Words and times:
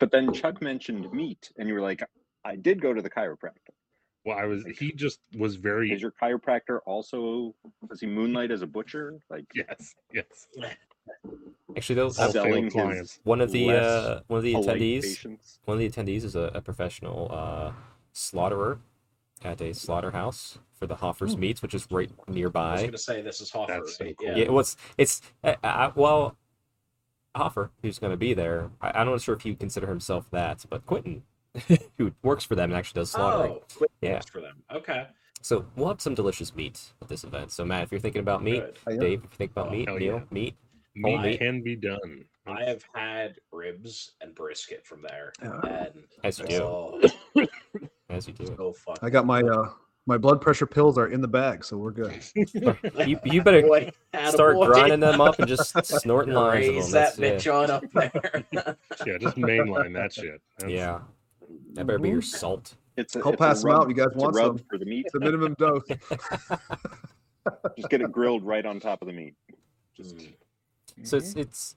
But 0.00 0.10
then 0.10 0.32
Chuck 0.32 0.60
mentioned 0.60 1.10
meat, 1.12 1.50
and 1.56 1.68
you 1.68 1.74
were 1.74 1.80
like, 1.80 2.02
I 2.44 2.56
did 2.56 2.82
go 2.82 2.92
to 2.92 3.00
the 3.00 3.08
chiropractor. 3.08 3.72
Well, 4.24 4.36
I 4.36 4.44
was. 4.44 4.64
He 4.78 4.92
just 4.92 5.20
was 5.36 5.56
very. 5.56 5.92
Is 5.92 6.02
your 6.02 6.12
chiropractor 6.12 6.80
also, 6.86 7.54
does 7.88 8.00
he 8.00 8.06
moonlight 8.06 8.50
as 8.50 8.62
a 8.62 8.66
butcher? 8.66 9.18
Like, 9.30 9.44
Yes. 9.54 9.94
Yes. 10.12 10.46
Actually, 11.76 11.96
though, 11.96 12.06
All 12.06 12.14
uh, 12.18 12.30
selling 12.30 12.70
clients. 12.70 13.12
his 13.12 13.20
one 13.24 13.40
of 13.40 13.50
the 13.50 13.70
uh, 13.70 14.20
one 14.28 14.38
of 14.38 14.44
the 14.44 14.54
attendees, 14.54 15.02
patients? 15.02 15.58
one 15.64 15.76
of 15.76 15.80
the 15.80 15.90
attendees 15.90 16.24
is 16.24 16.34
a, 16.36 16.50
a 16.54 16.60
professional 16.60 17.30
uh, 17.30 17.72
slaughterer 18.12 18.78
at 19.44 19.60
a 19.60 19.74
slaughterhouse 19.74 20.58
for 20.72 20.86
the 20.86 20.96
Hoffers 20.96 21.36
Meats, 21.36 21.60
which 21.60 21.74
is 21.74 21.86
right 21.90 22.10
nearby. 22.28 22.68
I 22.68 22.72
was 22.72 22.82
gonna 22.82 22.98
say 22.98 23.20
this 23.20 23.40
is 23.40 23.50
Hoffer. 23.50 23.72
That's 23.72 23.96
so 23.96 24.04
cool. 24.04 24.28
Yeah. 24.28 24.36
Yeah, 24.36 24.50
what's 24.50 24.76
it's 24.96 25.20
uh, 25.42 25.56
uh, 25.62 25.90
well, 25.94 26.36
Hoffer, 27.36 27.70
who's 27.82 27.98
going 27.98 28.12
to 28.12 28.16
be 28.16 28.34
there. 28.34 28.70
I, 28.80 28.92
I'm 29.00 29.06
not 29.08 29.20
sure 29.20 29.34
if 29.34 29.42
he 29.42 29.50
would 29.50 29.60
consider 29.60 29.86
himself 29.86 30.26
that, 30.30 30.64
but 30.70 30.86
Quentin, 30.86 31.22
who 31.98 32.12
works 32.22 32.44
for 32.44 32.54
them 32.54 32.70
and 32.70 32.78
actually 32.78 33.00
does 33.00 33.10
slaughtering. 33.10 33.52
Oh, 33.60 33.62
quick 33.76 33.90
Yeah. 34.00 34.14
works 34.14 34.30
for 34.30 34.40
them. 34.40 34.62
Okay. 34.72 35.06
So 35.42 35.66
we'll 35.76 35.88
have 35.88 36.00
some 36.00 36.14
delicious 36.14 36.54
meat 36.54 36.80
at 37.02 37.08
this 37.08 37.24
event. 37.24 37.50
So 37.52 37.64
Matt, 37.64 37.82
if 37.84 37.92
you're 37.92 38.00
thinking 38.00 38.20
about 38.20 38.42
meat, 38.42 38.62
Good. 38.86 39.00
Dave, 39.00 39.18
if 39.24 39.30
you 39.32 39.36
think 39.36 39.50
about 39.50 39.68
Oh, 39.68 39.72
meat, 39.72 39.88
Neil, 39.88 39.98
yeah. 40.00 40.20
meat. 40.30 40.54
Meat 40.96 41.20
meat. 41.20 41.38
can 41.38 41.60
be 41.62 41.74
done. 41.76 42.24
I 42.46 42.62
have 42.64 42.84
had 42.94 43.36
ribs 43.52 44.12
and 44.20 44.34
brisket 44.34 44.86
from 44.86 45.02
there, 45.02 45.32
Yeah. 45.42 45.60
and 45.86 46.04
As 46.22 46.38
you 46.38 46.46
do. 46.46 46.62
oh, 46.62 47.00
As 48.10 48.28
you 48.28 48.34
do. 48.34 48.46
so 48.56 48.72
fucking. 48.72 49.04
I 49.06 49.10
got 49.10 49.26
my 49.26 49.40
uh 49.42 49.70
my 50.06 50.18
blood 50.18 50.40
pressure 50.40 50.66
pills 50.66 50.98
are 50.98 51.08
in 51.08 51.20
the 51.20 51.28
bag, 51.28 51.64
so 51.64 51.76
we're 51.76 51.90
good. 51.92 52.12
You, 53.06 53.18
you 53.24 53.42
better 53.42 53.62
Boy, 53.62 53.90
start 54.28 54.56
attaboy. 54.56 54.66
grinding 54.66 55.00
them 55.00 55.20
up 55.20 55.38
and 55.38 55.48
just 55.48 55.74
snorting 55.86 56.34
lines 56.34 56.66
them. 56.66 56.74
Raise 56.76 56.90
that 56.92 57.16
That's- 57.16 57.44
bitch 57.44 57.54
on 57.54 57.70
up 57.70 57.84
there. 57.92 58.44
yeah, 59.06 59.18
just 59.18 59.36
mainline 59.36 59.94
that 59.94 60.12
shit. 60.12 60.40
yeah. 60.60 60.66
That's- 60.66 60.70
yeah. 60.70 60.98
That 61.74 61.86
better 61.86 61.98
be 61.98 62.08
your 62.10 62.22
salt. 62.22 62.74
It's 62.96 63.16
a, 63.16 63.20
I'll 63.20 63.30
it's 63.30 63.34
a 63.34 63.38
pass 63.38 63.62
them 63.62 63.72
out. 63.72 63.88
You 63.88 63.94
guys 63.94 64.06
it's 64.12 64.16
a 64.16 64.18
want 64.18 64.36
some? 64.36 64.58
for 64.70 64.78
the 64.78 64.84
meat. 64.84 65.06
It's 65.06 65.14
a 65.14 65.18
minimum 65.20 65.54
dose. 65.58 65.82
Just 67.76 67.88
get 67.90 68.00
it 68.00 68.12
grilled 68.12 68.44
right 68.44 68.64
on 68.64 68.78
top 68.80 69.02
of 69.02 69.06
the 69.08 69.12
meat. 69.14 69.34
Just 69.96 70.16
Mm. 70.96 71.08
So 71.08 71.16
it's 71.16 71.34
it's 71.34 71.74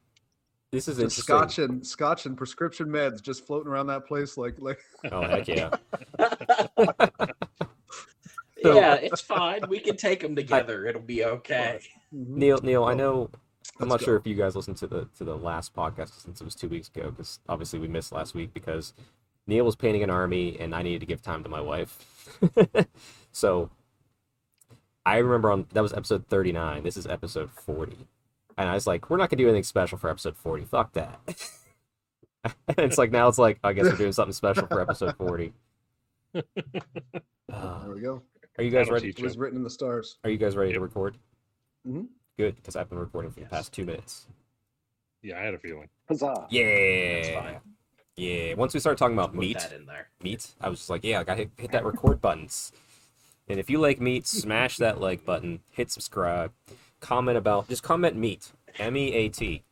this 0.72 0.88
is 0.88 0.98
Just 1.00 1.18
scotch 1.18 1.58
and 1.58 1.86
scotch 1.86 2.28
and 2.28 2.38
prescription 2.38 2.86
meds 2.88 3.20
just 3.20 3.48
floating 3.48 3.72
around 3.72 3.88
that 3.88 4.06
place 4.06 4.38
like 4.38 4.54
like 4.60 4.78
Oh 5.12 5.22
heck 5.24 5.48
yeah! 5.48 5.72
Yeah, 8.76 8.96
it's 8.96 9.22
fine. 9.22 9.62
We 9.70 9.80
can 9.80 9.96
take 9.98 10.20
them 10.22 10.36
together. 10.42 10.86
It'll 10.86 11.02
be 11.02 11.24
okay. 11.26 11.80
Neil, 12.12 12.60
Neil, 12.64 12.84
I 12.86 12.94
know. 12.94 13.30
I'm 13.80 13.90
Let's 13.90 13.90
not 13.90 14.00
go. 14.00 14.06
sure 14.06 14.16
if 14.18 14.26
you 14.26 14.34
guys 14.36 14.56
listened 14.56 14.78
to 14.78 14.88
the 14.88 15.08
to 15.18 15.24
the 15.24 15.38
last 15.38 15.76
podcast 15.76 16.22
since 16.22 16.42
it 16.42 16.44
was 16.44 16.56
two 16.56 16.70
weeks 16.70 16.90
ago, 16.94 17.12
because 17.12 17.40
obviously 17.48 17.80
we 17.80 17.88
missed 17.88 18.12
last 18.12 18.34
week 18.34 18.54
because 18.54 18.94
Neil 19.46 19.66
was 19.66 19.76
painting 19.76 20.04
an 20.04 20.10
army 20.10 20.58
and 20.60 20.74
I 20.74 20.82
needed 20.82 21.02
to 21.02 21.06
give 21.06 21.22
time 21.22 21.44
to 21.44 21.50
my 21.50 21.62
wife. 21.62 22.00
so 23.32 23.70
I 25.06 25.18
remember 25.18 25.52
on 25.52 25.68
that 25.74 25.82
was 25.82 25.94
episode 25.94 26.26
39. 26.28 26.84
This 26.84 26.98
is 26.98 27.06
episode 27.08 27.52
40, 27.52 27.98
and 28.58 28.70
I 28.70 28.74
was 28.74 28.88
like, 28.88 29.10
we're 29.10 29.18
not 29.18 29.30
gonna 29.30 29.44
do 29.44 29.48
anything 29.48 29.64
special 29.64 29.98
for 29.98 30.10
episode 30.10 30.36
40. 30.38 30.66
Fuck 30.66 30.94
that. 30.94 31.20
and 32.44 32.80
it's 32.80 32.98
like 32.98 33.12
now 33.12 33.28
it's 33.28 33.38
like 33.38 33.60
I 33.64 33.74
guess 33.74 33.86
we're 33.86 33.96
doing 33.98 34.12
something 34.14 34.34
special 34.34 34.66
for 34.68 34.82
episode 34.82 35.16
40. 35.18 35.54
Uh, 36.36 36.42
There 37.84 37.94
we 37.94 38.02
go. 38.02 38.22
Are 38.58 38.64
you 38.64 38.72
guys 38.72 38.90
ready? 38.90 39.08
teach 39.08 39.20
It 39.20 39.24
was 39.24 39.38
written 39.38 39.58
in 39.58 39.64
the 39.64 39.70
stars. 39.70 40.18
Are 40.24 40.30
you 40.30 40.38
guys 40.38 40.56
ready 40.56 40.72
to 40.74 40.76
Yep. 40.80 40.82
record? 40.82 41.18
Mhm. 41.88 42.08
Good, 42.38 42.56
because 42.58 42.76
I've 42.76 42.90
been 42.90 43.00
recording 43.00 43.32
for 43.32 43.40
the 43.40 43.46
past 43.48 43.74
two 43.74 43.86
minutes. 43.86 44.28
Yeah, 45.22 45.40
I 45.40 45.44
had 45.44 45.54
a 45.54 45.60
feeling. 45.60 45.90
huzzah. 46.08 46.48
Yeah. 46.50 47.42
fine. 47.42 47.62
Yeah. 48.16 48.54
Once 48.56 48.74
we 48.74 48.80
started 48.80 48.98
talking 48.98 49.16
about 49.16 49.32
Put 49.32 49.40
meat, 49.40 49.72
in 49.74 49.86
there. 49.86 50.10
meat, 50.24 50.56
I 50.62 50.70
was 50.70 50.80
just 50.80 50.90
like, 50.90 51.04
yeah, 51.04 51.20
I 51.20 51.24
gotta 51.24 51.40
hit, 51.42 51.52
hit 51.58 51.72
that 51.72 51.84
record 51.86 52.22
buttons. 52.22 52.72
And 53.48 53.60
if 53.60 53.70
you 53.70 53.80
like 53.80 54.00
meat, 54.02 54.26
smash 54.28 54.78
that 54.78 55.00
like 55.00 55.26
button, 55.26 55.62
hit 55.72 55.92
subscribe, 55.92 56.54
comment 57.00 57.38
about, 57.38 57.68
just 57.70 57.84
comment 57.84 58.16
meat, 58.16 58.52
M 58.78 58.96
E 58.98 59.14
A 59.14 59.30
T, 59.30 59.64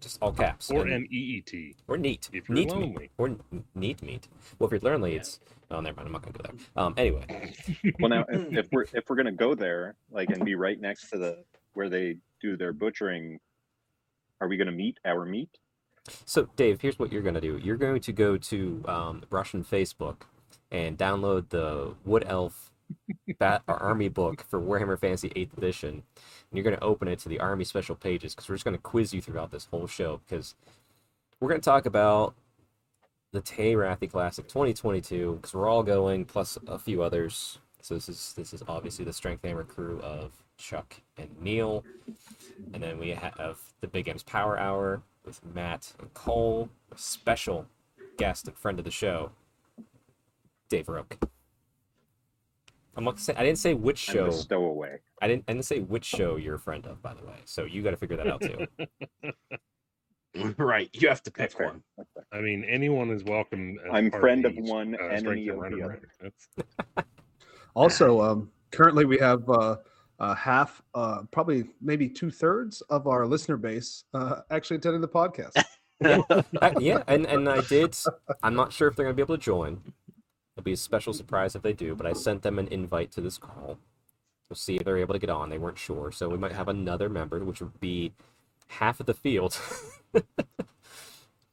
just 0.00 0.18
all 0.22 0.32
caps, 0.32 0.70
Or 0.70 0.82
and- 0.82 0.92
N 0.92 1.08
E 1.10 1.16
E 1.16 1.40
T. 1.42 1.74
or 1.88 1.96
neat, 1.98 2.28
if 2.32 2.48
you're 2.48 2.56
neat 2.56 2.70
lonely. 2.70 2.88
meat, 2.98 3.10
or 3.18 3.36
neat 3.74 4.02
meat. 4.02 4.28
Well, 4.58 4.66
if 4.68 4.72
you're 4.82 4.92
lonely, 4.92 5.12
Yeah. 5.14 5.20
it's 5.20 5.40
oh, 5.70 5.80
never 5.80 5.96
mind, 5.96 6.06
I'm 6.06 6.12
not 6.12 6.22
gonna 6.22 6.38
go 6.38 6.42
there. 6.44 6.84
Um, 6.84 6.94
anyway, 6.96 7.54
Well, 8.00 8.10
now 8.10 8.24
if, 8.28 8.52
if 8.52 8.66
we're 8.72 8.86
if 8.92 9.08
we're 9.08 9.16
gonna 9.16 9.32
go 9.32 9.54
there, 9.54 9.94
like, 10.10 10.30
and 10.30 10.44
be 10.44 10.54
right 10.54 10.80
next 10.80 11.10
to 11.10 11.18
the 11.18 11.44
where 11.74 11.88
they 11.88 12.16
do 12.40 12.56
their 12.56 12.72
butchering, 12.72 13.38
are 14.40 14.48
we 14.48 14.56
gonna 14.56 14.72
meet 14.72 14.98
our 15.04 15.24
meat? 15.24 15.50
So, 16.24 16.48
Dave, 16.56 16.80
here's 16.80 16.98
what 16.98 17.12
you're 17.12 17.22
going 17.22 17.34
to 17.34 17.40
do. 17.40 17.58
You're 17.58 17.76
going 17.76 18.00
to 18.00 18.12
go 18.12 18.36
to 18.36 18.84
um, 18.86 19.22
Russian 19.30 19.64
Facebook 19.64 20.22
and 20.70 20.96
download 20.96 21.48
the 21.50 21.94
Wood 22.04 22.24
Elf 22.26 22.70
Bat 23.38 23.62
Army 23.68 24.08
book 24.08 24.44
for 24.48 24.60
Warhammer 24.60 24.98
Fantasy 24.98 25.30
8th 25.30 25.56
Edition. 25.58 25.90
And 25.90 26.02
you're 26.52 26.64
going 26.64 26.76
to 26.76 26.84
open 26.84 27.08
it 27.08 27.18
to 27.20 27.28
the 27.28 27.40
Army 27.40 27.64
Special 27.64 27.94
Pages 27.94 28.34
because 28.34 28.48
we're 28.48 28.56
just 28.56 28.64
going 28.64 28.76
to 28.76 28.82
quiz 28.82 29.12
you 29.12 29.20
throughout 29.20 29.50
this 29.50 29.66
whole 29.66 29.86
show 29.86 30.20
because 30.26 30.54
we're 31.40 31.48
going 31.48 31.60
to 31.60 31.64
talk 31.64 31.86
about 31.86 32.34
the 33.36 33.42
Terathi 33.42 34.10
Classic 34.10 34.48
2022 34.48 35.34
because 35.34 35.52
we're 35.52 35.68
all 35.68 35.82
going, 35.82 36.24
plus 36.24 36.56
a 36.66 36.78
few 36.78 37.02
others. 37.02 37.58
So 37.82 37.92
this 37.92 38.08
is 38.08 38.32
this 38.34 38.54
is 38.54 38.62
obviously 38.66 39.04
the 39.04 39.12
Strength 39.12 39.44
Hammer 39.44 39.62
crew 39.62 40.00
of 40.00 40.32
Chuck 40.56 40.96
and 41.18 41.28
Neil, 41.38 41.84
and 42.72 42.82
then 42.82 42.98
we 42.98 43.10
have 43.10 43.58
the 43.82 43.88
Big 43.88 44.08
M's 44.08 44.22
Power 44.22 44.58
Hour 44.58 45.02
with 45.26 45.44
Matt 45.54 45.92
and 46.00 46.12
Cole, 46.14 46.70
a 46.90 46.96
special 46.96 47.66
guest 48.16 48.48
and 48.48 48.56
friend 48.56 48.78
of 48.78 48.86
the 48.86 48.90
show, 48.90 49.32
Dave 50.70 50.88
Roke. 50.88 51.18
I'm 52.96 53.04
not 53.04 53.20
say 53.20 53.34
I 53.36 53.44
didn't 53.44 53.58
say 53.58 53.74
which 53.74 54.08
I'm 54.08 54.14
show. 54.14 54.30
stowaway. 54.30 55.00
I 55.20 55.28
didn't 55.28 55.44
I 55.46 55.52
didn't 55.52 55.66
say 55.66 55.80
which 55.80 56.06
show 56.06 56.36
you're 56.36 56.54
a 56.54 56.58
friend 56.58 56.86
of, 56.86 57.02
by 57.02 57.12
the 57.12 57.26
way. 57.26 57.36
So 57.44 57.66
you 57.66 57.82
got 57.82 57.90
to 57.90 57.98
figure 57.98 58.16
that 58.16 58.28
out 58.28 58.40
too. 58.40 58.66
Right. 60.58 60.90
You 60.92 61.08
have 61.08 61.22
to 61.24 61.30
pick 61.30 61.52
fair. 61.52 61.68
one. 61.68 61.82
I 62.32 62.40
mean, 62.40 62.64
anyone 62.64 63.10
is 63.10 63.24
welcome. 63.24 63.78
I'm 63.92 64.10
friend 64.10 64.44
of 64.44 64.54
the, 64.54 64.62
one, 64.62 64.96
uh, 65.00 65.06
enemy 65.06 65.48
of 65.48 65.60
the 65.60 65.82
other. 65.82 66.02
Also, 67.74 68.22
um, 68.22 68.50
currently 68.70 69.04
we 69.04 69.18
have 69.18 69.46
uh, 69.50 69.76
uh, 70.18 70.34
half, 70.34 70.82
uh, 70.94 71.24
probably 71.30 71.68
maybe 71.82 72.08
two 72.08 72.30
thirds 72.30 72.80
of 72.88 73.06
our 73.06 73.26
listener 73.26 73.58
base 73.58 74.04
uh, 74.14 74.40
actually 74.50 74.78
attending 74.78 75.02
the 75.02 75.08
podcast. 75.08 75.62
Uh, 76.02 76.72
yeah, 76.80 77.02
and 77.06 77.26
and 77.26 77.48
I 77.48 77.60
did. 77.62 77.96
I'm 78.42 78.54
not 78.54 78.72
sure 78.72 78.88
if 78.88 78.96
they're 78.96 79.04
gonna 79.04 79.14
be 79.14 79.22
able 79.22 79.36
to 79.36 79.42
join. 79.42 79.80
It'll 80.54 80.64
be 80.64 80.72
a 80.72 80.76
special 80.76 81.12
surprise 81.12 81.54
if 81.54 81.62
they 81.62 81.72
do. 81.72 81.94
But 81.94 82.06
I 82.06 82.12
sent 82.14 82.42
them 82.42 82.58
an 82.58 82.68
invite 82.68 83.12
to 83.12 83.20
this 83.20 83.38
call. 83.38 83.78
We'll 84.48 84.56
see 84.56 84.76
if 84.76 84.84
they're 84.84 84.98
able 84.98 85.14
to 85.14 85.18
get 85.18 85.30
on. 85.30 85.50
They 85.50 85.58
weren't 85.58 85.78
sure, 85.78 86.12
so 86.12 86.28
we 86.28 86.38
might 86.38 86.52
have 86.52 86.68
another 86.68 87.08
member, 87.08 87.44
which 87.44 87.60
would 87.60 87.80
be 87.80 88.12
half 88.68 89.00
of 89.00 89.06
the 89.06 89.14
field. 89.14 89.58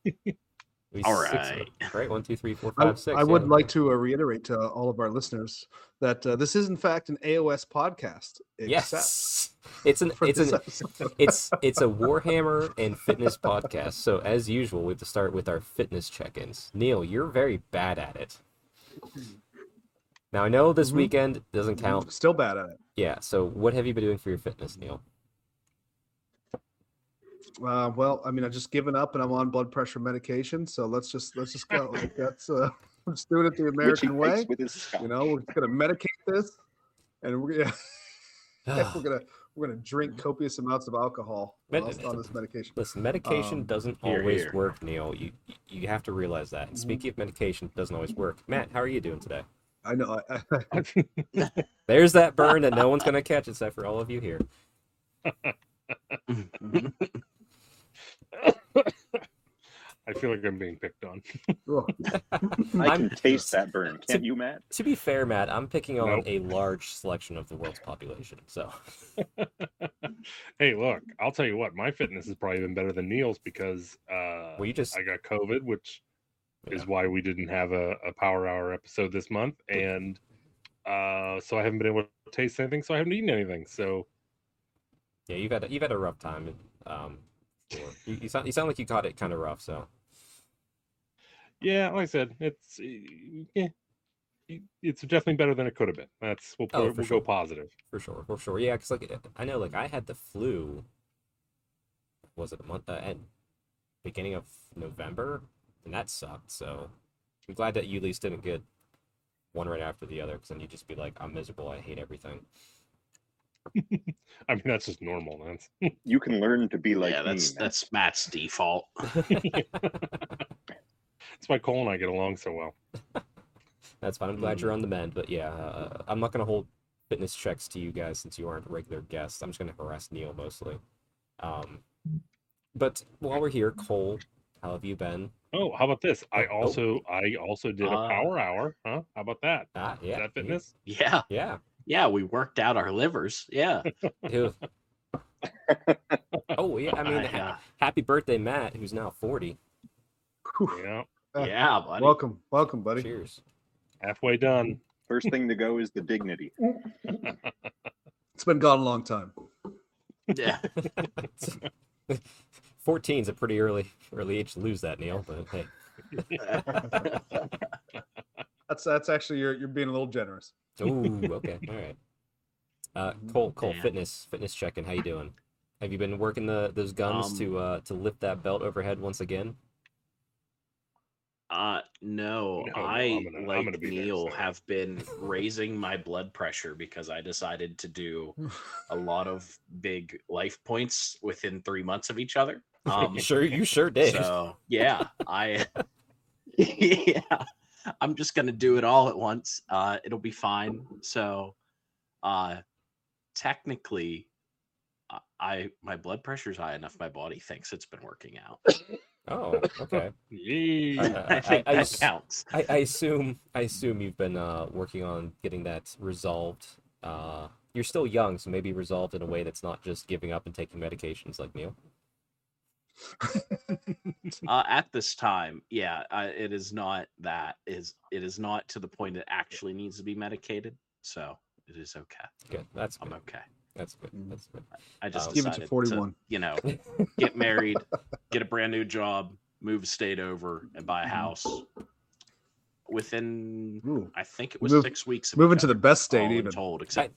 It'd 0.05 0.15
be 0.93 1.03
All 1.05 1.19
right. 1.19 1.67
them, 1.79 1.89
right? 1.93 2.09
One, 2.09 2.21
two, 2.21 2.35
three, 2.35 2.53
four, 2.53 2.71
I, 2.77 2.83
five, 2.85 2.99
six. 2.99 3.17
I 3.17 3.23
would 3.23 3.47
like 3.47 3.67
to 3.69 3.89
uh, 3.91 3.95
reiterate 3.95 4.43
to 4.45 4.59
all 4.59 4.89
of 4.89 4.99
our 4.99 5.09
listeners 5.09 5.67
that 6.01 6.25
uh, 6.25 6.35
this 6.35 6.55
is 6.55 6.69
in 6.69 6.77
fact 6.77 7.09
an 7.09 7.17
AOS 7.25 7.65
podcast. 7.67 8.41
Yes, 8.59 9.51
it's 9.85 10.01
an 10.03 10.11
it's 10.21 10.39
an 10.39 10.53
episode. 10.53 10.91
it's 11.17 11.49
it's 11.63 11.81
a 11.81 11.85
Warhammer 11.87 12.71
and 12.77 12.97
fitness 12.99 13.37
podcast. 13.37 13.93
So 13.93 14.19
as 14.19 14.49
usual, 14.49 14.83
we 14.83 14.91
have 14.91 14.99
to 14.99 15.05
start 15.05 15.33
with 15.33 15.49
our 15.49 15.61
fitness 15.61 16.09
check-ins. 16.09 16.69
Neil, 16.75 17.03
you're 17.03 17.27
very 17.27 17.57
bad 17.71 17.97
at 17.97 18.15
it. 18.15 18.37
Now 20.31 20.43
I 20.43 20.49
know 20.49 20.73
this 20.73 20.91
Mhm. 20.91 20.95
weekend 20.95 21.41
doesn't 21.53 21.77
count. 21.77 22.11
Still 22.13 22.33
bad 22.33 22.57
at 22.57 22.69
it. 22.69 22.79
Yeah. 22.95 23.19
So 23.19 23.45
what 23.45 23.73
have 23.73 23.87
you 23.87 23.93
been 23.95 24.03
doing 24.03 24.17
for 24.19 24.29
your 24.29 24.37
fitness, 24.37 24.77
Neil? 24.77 25.01
Uh, 27.65 27.91
well, 27.95 28.21
I 28.25 28.31
mean, 28.31 28.43
I've 28.45 28.51
just 28.51 28.71
given 28.71 28.95
up 28.95 29.15
and 29.15 29.23
I'm 29.23 29.31
on 29.31 29.49
blood 29.49 29.71
pressure 29.71 29.99
medication. 29.99 30.65
So 30.67 30.85
let's 30.85 31.11
just 31.11 31.35
let's 31.37 31.51
just 31.53 31.67
go. 31.69 31.89
Like 31.93 32.15
that's 32.17 32.49
uh, 32.49 32.69
I'm 33.07 33.15
just 33.15 33.29
doing 33.29 33.45
it 33.45 33.55
the 33.57 33.67
American 33.67 34.17
way. 34.17 34.45
with 34.47 34.59
his. 34.59 34.87
You 35.01 35.07
know, 35.07 35.25
we're 35.25 35.39
just 35.41 35.53
gonna 35.53 35.67
medicate 35.67 36.05
this, 36.27 36.57
and 37.21 37.41
we're 37.41 37.63
yeah. 37.63 37.71
we're 38.95 39.01
gonna 39.01 39.19
we're 39.55 39.67
gonna 39.67 39.79
drink 39.79 40.17
copious 40.17 40.57
amounts 40.59 40.87
of 40.87 40.93
alcohol 40.95 41.57
Med- 41.69 41.83
on 41.83 42.17
this 42.17 42.33
medication. 42.33 42.73
Listen, 42.75 43.01
medication 43.01 43.59
Um, 43.59 43.63
doesn't 43.65 43.97
here, 44.03 44.19
always 44.21 44.43
here. 44.43 44.51
work, 44.53 44.81
Neil. 44.81 45.13
You 45.15 45.31
you 45.67 45.87
have 45.87 46.01
to 46.03 46.11
realize 46.11 46.49
that. 46.51 46.69
And 46.69 46.79
speaking 46.79 47.09
of 47.11 47.17
medication, 47.17 47.67
it 47.67 47.75
doesn't 47.75 47.95
always 47.95 48.13
work. 48.15 48.39
Matt, 48.47 48.69
how 48.71 48.79
are 48.81 48.87
you 48.87 49.01
doing 49.01 49.19
today? 49.19 49.43
I 49.85 49.95
know. 49.95 50.21
I, 50.29 50.41
I, 50.71 51.51
There's 51.87 52.13
that 52.13 52.37
burn 52.37 52.61
that 52.61 52.73
no 52.73 52.87
one's 52.87 53.03
gonna 53.03 53.21
catch 53.21 53.47
except 53.49 53.75
for 53.75 53.85
all 53.85 53.99
of 53.99 54.09
you 54.09 54.21
here. 54.21 54.39
I 60.05 60.11
feel 60.13 60.31
like 60.31 60.43
I'm 60.43 60.57
being 60.57 60.75
picked 60.75 61.05
on. 61.05 61.21
I 62.81 62.97
can 62.97 63.09
taste 63.11 63.51
that 63.53 63.71
burn. 63.71 63.99
Can't 64.05 64.23
you, 64.23 64.35
Matt? 64.35 64.61
To 64.71 64.83
be 64.83 64.95
fair, 64.95 65.25
Matt, 65.25 65.49
I'm 65.49 65.67
picking 65.67 65.99
on 65.99 66.07
Nope. 66.07 66.23
a 66.27 66.39
large 66.39 66.89
selection 66.89 67.37
of 67.37 67.47
the 67.47 67.55
world's 67.55 67.79
population. 67.79 68.39
So 68.45 68.69
hey, 70.59 70.75
look, 70.75 71.03
I'll 71.21 71.31
tell 71.31 71.45
you 71.45 71.55
what, 71.55 71.73
my 71.73 71.89
fitness 71.89 72.25
has 72.27 72.35
probably 72.35 72.59
been 72.59 72.73
better 72.73 72.91
than 72.91 73.07
Neil's 73.07 73.39
because 73.39 73.97
uh, 74.11 74.55
well, 74.59 74.65
you 74.65 74.73
just 74.73 74.97
I 74.97 75.03
got 75.03 75.23
COVID, 75.23 75.61
which 75.61 76.03
is 76.69 76.85
why 76.85 77.07
we 77.07 77.21
didn't 77.21 77.47
have 77.47 77.71
a, 77.71 77.91
a 78.05 78.13
Power 78.13 78.45
Hour 78.45 78.73
episode 78.73 79.13
this 79.13 79.31
month, 79.31 79.55
and 79.69 80.19
uh, 80.85 81.39
so 81.39 81.57
I 81.57 81.63
haven't 81.63 81.77
been 81.77 81.87
able 81.87 82.03
to 82.03 82.09
taste 82.31 82.59
anything, 82.59 82.83
so 82.83 82.93
I 82.93 82.97
haven't 82.97 83.13
eaten 83.13 83.29
anything. 83.29 83.65
So 83.67 84.07
yeah, 85.27 85.37
you've 85.37 85.51
had 85.51 85.65
you've 85.69 85.81
had 85.81 85.93
a 85.93 85.97
rough 85.97 86.19
time. 86.19 86.53
Um, 86.85 87.19
for- 87.77 88.09
you, 88.11 88.17
you 88.21 88.29
sound 88.29 88.45
you 88.45 88.51
sound 88.51 88.67
like 88.67 88.79
you 88.79 88.85
caught 88.85 89.05
it 89.05 89.17
kind 89.17 89.33
of 89.33 89.39
rough. 89.39 89.61
So 89.61 89.87
yeah, 91.61 91.89
like 91.91 92.03
I 92.03 92.05
said, 92.05 92.35
it's 92.39 92.79
yeah, 93.55 93.67
it's 94.81 95.01
definitely 95.01 95.35
better 95.35 95.55
than 95.55 95.67
it 95.67 95.75
could 95.75 95.87
have 95.87 95.97
been. 95.97 96.07
That's 96.21 96.55
we'll 96.59 96.67
Oh, 96.73 96.83
we'll 96.85 96.93
for 96.93 97.03
sure. 97.03 97.19
go 97.19 97.25
positive. 97.25 97.69
for 97.89 97.99
sure, 97.99 98.23
for 98.27 98.37
sure, 98.37 98.59
yeah. 98.59 98.73
Because 98.75 98.91
like 98.91 99.11
I 99.37 99.45
know, 99.45 99.57
like 99.57 99.73
I 99.75 99.87
had 99.87 100.05
the 100.07 100.15
flu. 100.15 100.83
Was 102.35 102.51
it 102.51 102.59
a 102.59 102.63
month? 102.63 102.89
Uh, 102.89 102.93
at 102.93 103.17
beginning 104.03 104.33
of 104.33 104.43
November, 104.75 105.41
and 105.85 105.93
that 105.93 106.09
sucked. 106.09 106.51
So 106.51 106.89
I'm 107.47 107.53
glad 107.55 107.73
that 107.75 107.87
you 107.87 107.97
at 107.97 108.03
least 108.03 108.21
didn't 108.23 108.43
get 108.43 108.61
one 109.53 109.69
right 109.69 109.81
after 109.81 110.05
the 110.05 110.19
other, 110.19 110.33
because 110.33 110.49
then 110.49 110.59
you'd 110.59 110.71
just 110.71 110.87
be 110.87 110.95
like, 110.95 111.13
I'm 111.17 111.33
miserable. 111.33 111.69
I 111.69 111.77
hate 111.79 111.99
everything. 111.99 112.41
I 114.49 114.55
mean, 114.55 114.63
that's 114.65 114.85
just 114.85 115.01
normal. 115.01 115.39
That's 115.45 115.69
You 116.03 116.19
can 116.19 116.39
learn 116.39 116.69
to 116.69 116.77
be 116.77 116.95
like 116.95 117.13
yeah, 117.13 117.21
that's 117.23 117.53
me. 117.53 117.57
That's 117.59 117.91
Matt's 117.91 118.25
default. 118.27 118.87
that's 118.99 119.65
why 121.47 121.57
Cole 121.59 121.81
and 121.81 121.89
I 121.89 121.97
get 121.97 122.09
along 122.09 122.37
so 122.37 122.51
well. 122.53 122.75
That's 124.01 124.17
fine. 124.17 124.29
I'm 124.29 124.39
glad 124.39 124.59
you're 124.61 124.71
on 124.71 124.81
the 124.81 124.87
mend, 124.87 125.13
but 125.13 125.29
yeah, 125.29 125.49
uh, 125.49 126.03
I'm 126.07 126.19
not 126.19 126.31
gonna 126.31 126.45
hold 126.45 126.67
fitness 127.09 127.35
checks 127.35 127.67
to 127.69 127.79
you 127.79 127.91
guys 127.91 128.19
since 128.19 128.37
you 128.37 128.47
aren't 128.47 128.65
a 128.67 128.69
regular 128.69 129.01
guest. 129.01 129.41
I'm 129.41 129.49
just 129.49 129.59
gonna 129.59 129.73
harass 129.77 130.11
Neil 130.11 130.33
mostly. 130.35 130.77
Um, 131.39 131.79
but 132.75 133.03
while 133.19 133.39
we're 133.39 133.49
here, 133.49 133.71
Cole, 133.71 134.19
how 134.61 134.71
have 134.73 134.83
you 134.83 134.95
been? 134.95 135.29
Oh, 135.53 135.71
how 135.77 135.85
about 135.85 136.01
this? 136.01 136.23
I 136.31 136.45
Oh, 136.45 136.49
oh. 136.51 136.61
also 136.63 136.99
I 137.09 137.35
also 137.35 137.71
did 137.71 137.87
a 137.87 137.91
Uh, 137.91 138.09
Power 138.09 138.39
Hour. 138.39 138.75
Huh? 138.85 139.01
How 139.15 139.21
about 139.21 139.39
that? 139.41 139.67
Ah, 139.75 139.97
Is 140.01 140.17
that 140.17 140.33
fitness? 140.33 140.75
Yeah, 140.85 141.21
Yeah. 141.29 141.57
Yeah, 141.85 142.07
we 142.07 142.23
worked 142.23 142.59
out 142.59 142.77
our 142.77 142.91
livers. 142.91 143.45
Yeah, 143.49 143.81
oh 146.57 146.77
yeah, 146.77 146.95
I 146.95 147.03
mean, 147.03 147.17
I, 147.17 147.25
ha- 147.27 147.37
uh, 147.37 147.57
happy 147.77 148.01
birthday, 148.01 148.37
Matt, 148.37 148.75
who's 148.75 148.93
now 148.93 149.09
40. 149.19 149.57
Yeah, 150.83 151.03
Uh, 151.35 151.41
yeah, 151.47 151.81
buddy. 151.85 152.03
welcome, 152.03 152.39
welcome, 152.51 152.81
buddy. 152.81 153.01
Cheers. 153.03 153.41
halfway 154.01 154.37
done. 154.37 154.79
First 155.07 155.29
thing 155.31 155.47
to 155.49 155.55
go 155.55 155.79
is 155.79 155.91
the 155.91 156.01
dignity. 156.01 156.51
It's 158.35 158.45
been 158.45 158.57
gone 158.57 158.79
a 158.79 158.83
long 158.83 159.03
time. 159.03 159.31
Yeah, 160.35 160.57
14 162.79 163.19
is 163.21 163.29
a 163.29 163.33
pretty 163.33 163.59
early 163.59 163.85
early 164.11 164.39
age 164.39 164.53
to 164.53 164.59
lose 164.59 164.81
that, 164.81 164.99
Neil. 164.99 165.23
But 165.27 165.45
hey, 165.51 165.65
That's 168.67 168.83
that's 168.83 169.09
actually 169.09 169.37
you're 169.39 169.53
you're 169.53 169.67
being 169.67 169.87
a 169.87 169.91
little 169.91 170.07
generous. 170.07 170.53
Ooh, 170.81 171.21
okay, 171.33 171.59
all 171.69 171.75
right. 171.75 171.97
Uh, 172.95 173.13
Cole, 173.31 173.51
Cole, 173.51 173.73
Damn. 173.73 173.81
fitness, 173.81 174.27
fitness 174.29 174.53
checking. 174.53 174.83
How 174.85 174.91
you 174.93 175.01
doing? 175.03 175.33
Have 175.81 175.91
you 175.91 175.97
been 175.97 176.17
working 176.19 176.45
the 176.45 176.71
those 176.73 176.93
guns 176.93 177.31
Um, 177.31 177.37
to 177.39 177.57
uh 177.57 177.79
to 177.81 177.93
lift 177.93 178.19
that 178.21 178.43
belt 178.43 178.61
overhead 178.61 178.99
once 178.99 179.19
again? 179.21 179.55
Uh, 181.49 181.81
no, 182.01 182.63
No, 182.75 182.81
I 182.81 183.01
I'm 183.03 183.23
gonna- 183.25 183.37
I'm 183.39 183.45
like 183.45 183.65
gonna 183.65 183.77
be 183.77 183.95
there, 183.95 184.05
Neil 184.05 184.27
so- 184.29 184.35
have 184.35 184.65
been 184.65 185.03
raising 185.19 185.77
my 185.77 185.97
blood 185.97 186.33
pressure 186.33 186.73
because 186.73 187.09
I 187.11 187.21
decided 187.21 187.77
to 187.79 187.87
do 187.87 188.33
a 188.89 188.95
lot 188.95 189.27
of 189.27 189.47
big 189.81 190.19
life 190.29 190.57
points 190.63 191.17
within 191.21 191.61
three 191.61 191.83
months 191.83 192.09
of 192.09 192.17
each 192.19 192.37
other. 192.37 192.63
Um, 192.85 193.17
sure, 193.17 193.41
you 193.43 193.63
sure 193.63 193.89
did. 193.89 194.13
so 194.13 194.57
yeah, 194.67 195.07
I 195.25 195.65
yeah, 196.57 197.21
I'm 198.01 198.15
just 198.15 198.35
gonna 198.35 198.51
do 198.51 198.77
it 198.77 198.83
all 198.83 199.09
at 199.09 199.17
once. 199.17 199.61
Uh, 199.69 199.97
it'll 200.05 200.19
be 200.19 200.31
fine. 200.31 200.85
So, 201.01 201.55
uh, 202.23 202.57
technically, 203.35 204.27
I- 205.09 205.19
I 205.39 205.69
my 205.81 205.95
blood 205.97 206.23
pressure's 206.23 206.57
high 206.57 206.75
enough. 206.75 206.95
My 206.99 207.09
body 207.09 207.39
thinks 207.39 207.73
it's 207.73 207.85
been 207.85 208.01
working 208.01 208.37
out. 208.39 208.59
Oh, 209.27 209.61
okay. 209.79 210.11
Uh, 210.99 211.25
I 211.29 211.39
think 211.41 211.63
I 211.67 211.73
that 211.75 211.81
s- 211.81 211.99
counts. 211.99 212.45
I, 212.53 212.65
I 212.69 212.77
assume 212.77 213.39
I 213.55 213.61
assume 213.61 214.01
you've 214.01 214.17
been 214.17 214.35
uh, 214.37 214.67
working 214.71 215.03
on 215.03 215.31
getting 215.43 215.63
that 215.63 215.95
resolved. 215.99 216.67
Uh, 217.03 217.47
you're 217.73 217.83
still 217.83 218.05
young, 218.07 218.37
so 218.37 218.49
maybe 218.49 218.71
resolved 218.73 219.13
in 219.15 219.21
a 219.21 219.25
way 219.25 219.43
that's 219.43 219.63
not 219.63 219.81
just 219.81 220.07
giving 220.07 220.31
up 220.31 220.45
and 220.45 220.53
taking 220.53 220.79
medications 220.79 221.39
like 221.39 221.53
Neil. 221.55 221.75
uh, 224.47 224.63
at 224.67 224.91
this 224.91 225.15
time 225.15 225.61
yeah 225.69 226.03
uh, 226.11 226.27
it 226.35 226.53
is 226.53 226.71
not 226.73 227.07
that 227.19 227.55
is 227.65 227.95
it 228.11 228.23
is 228.23 228.39
not 228.39 228.67
to 228.67 228.79
the 228.79 228.87
point 228.87 229.17
it 229.17 229.23
actually 229.29 229.73
needs 229.73 229.97
to 229.97 230.03
be 230.03 230.15
medicated 230.15 230.75
so 231.01 231.37
it 231.67 231.75
is 231.77 231.95
okay 231.95 232.25
Good. 232.49 232.65
That's 232.73 232.97
i'm 233.01 233.09
good. 233.09 233.17
okay 233.27 233.39
That's 233.75 233.95
good. 233.95 234.11
Mm. 234.11 234.29
That's 234.29 234.47
good. 234.47 234.63
i 235.01 235.09
just 235.09 235.29
Um, 235.29 235.33
Give 235.33 235.45
it 235.47 235.53
to 235.53 235.67
41. 235.67 236.13
you 236.29 236.39
know 236.39 236.55
get 237.17 237.35
married 237.35 237.77
get 238.31 238.41
a 238.41 238.45
brand 238.45 238.71
new 238.71 238.85
job 238.85 239.33
move 239.61 239.83
a 239.83 239.85
state 239.87 240.19
over 240.19 240.67
and 240.75 240.85
buy 240.85 241.03
a 241.03 241.07
house 241.07 241.45
within 242.89 243.81
Ooh, 243.87 244.11
i 244.15 244.23
think 244.23 244.55
it 244.55 244.61
was 244.61 244.71
Move- 244.73 244.83
six 244.83 245.07
weeks 245.07 245.35
moving 245.35 245.57
to 245.57 245.67
the 245.67 245.75
best 245.75 246.03
state 246.03 246.19
all 246.19 246.25
in 246.27 246.31
even. 246.33 246.51
told 246.51 246.81
except 246.81 247.11
I 247.11 247.15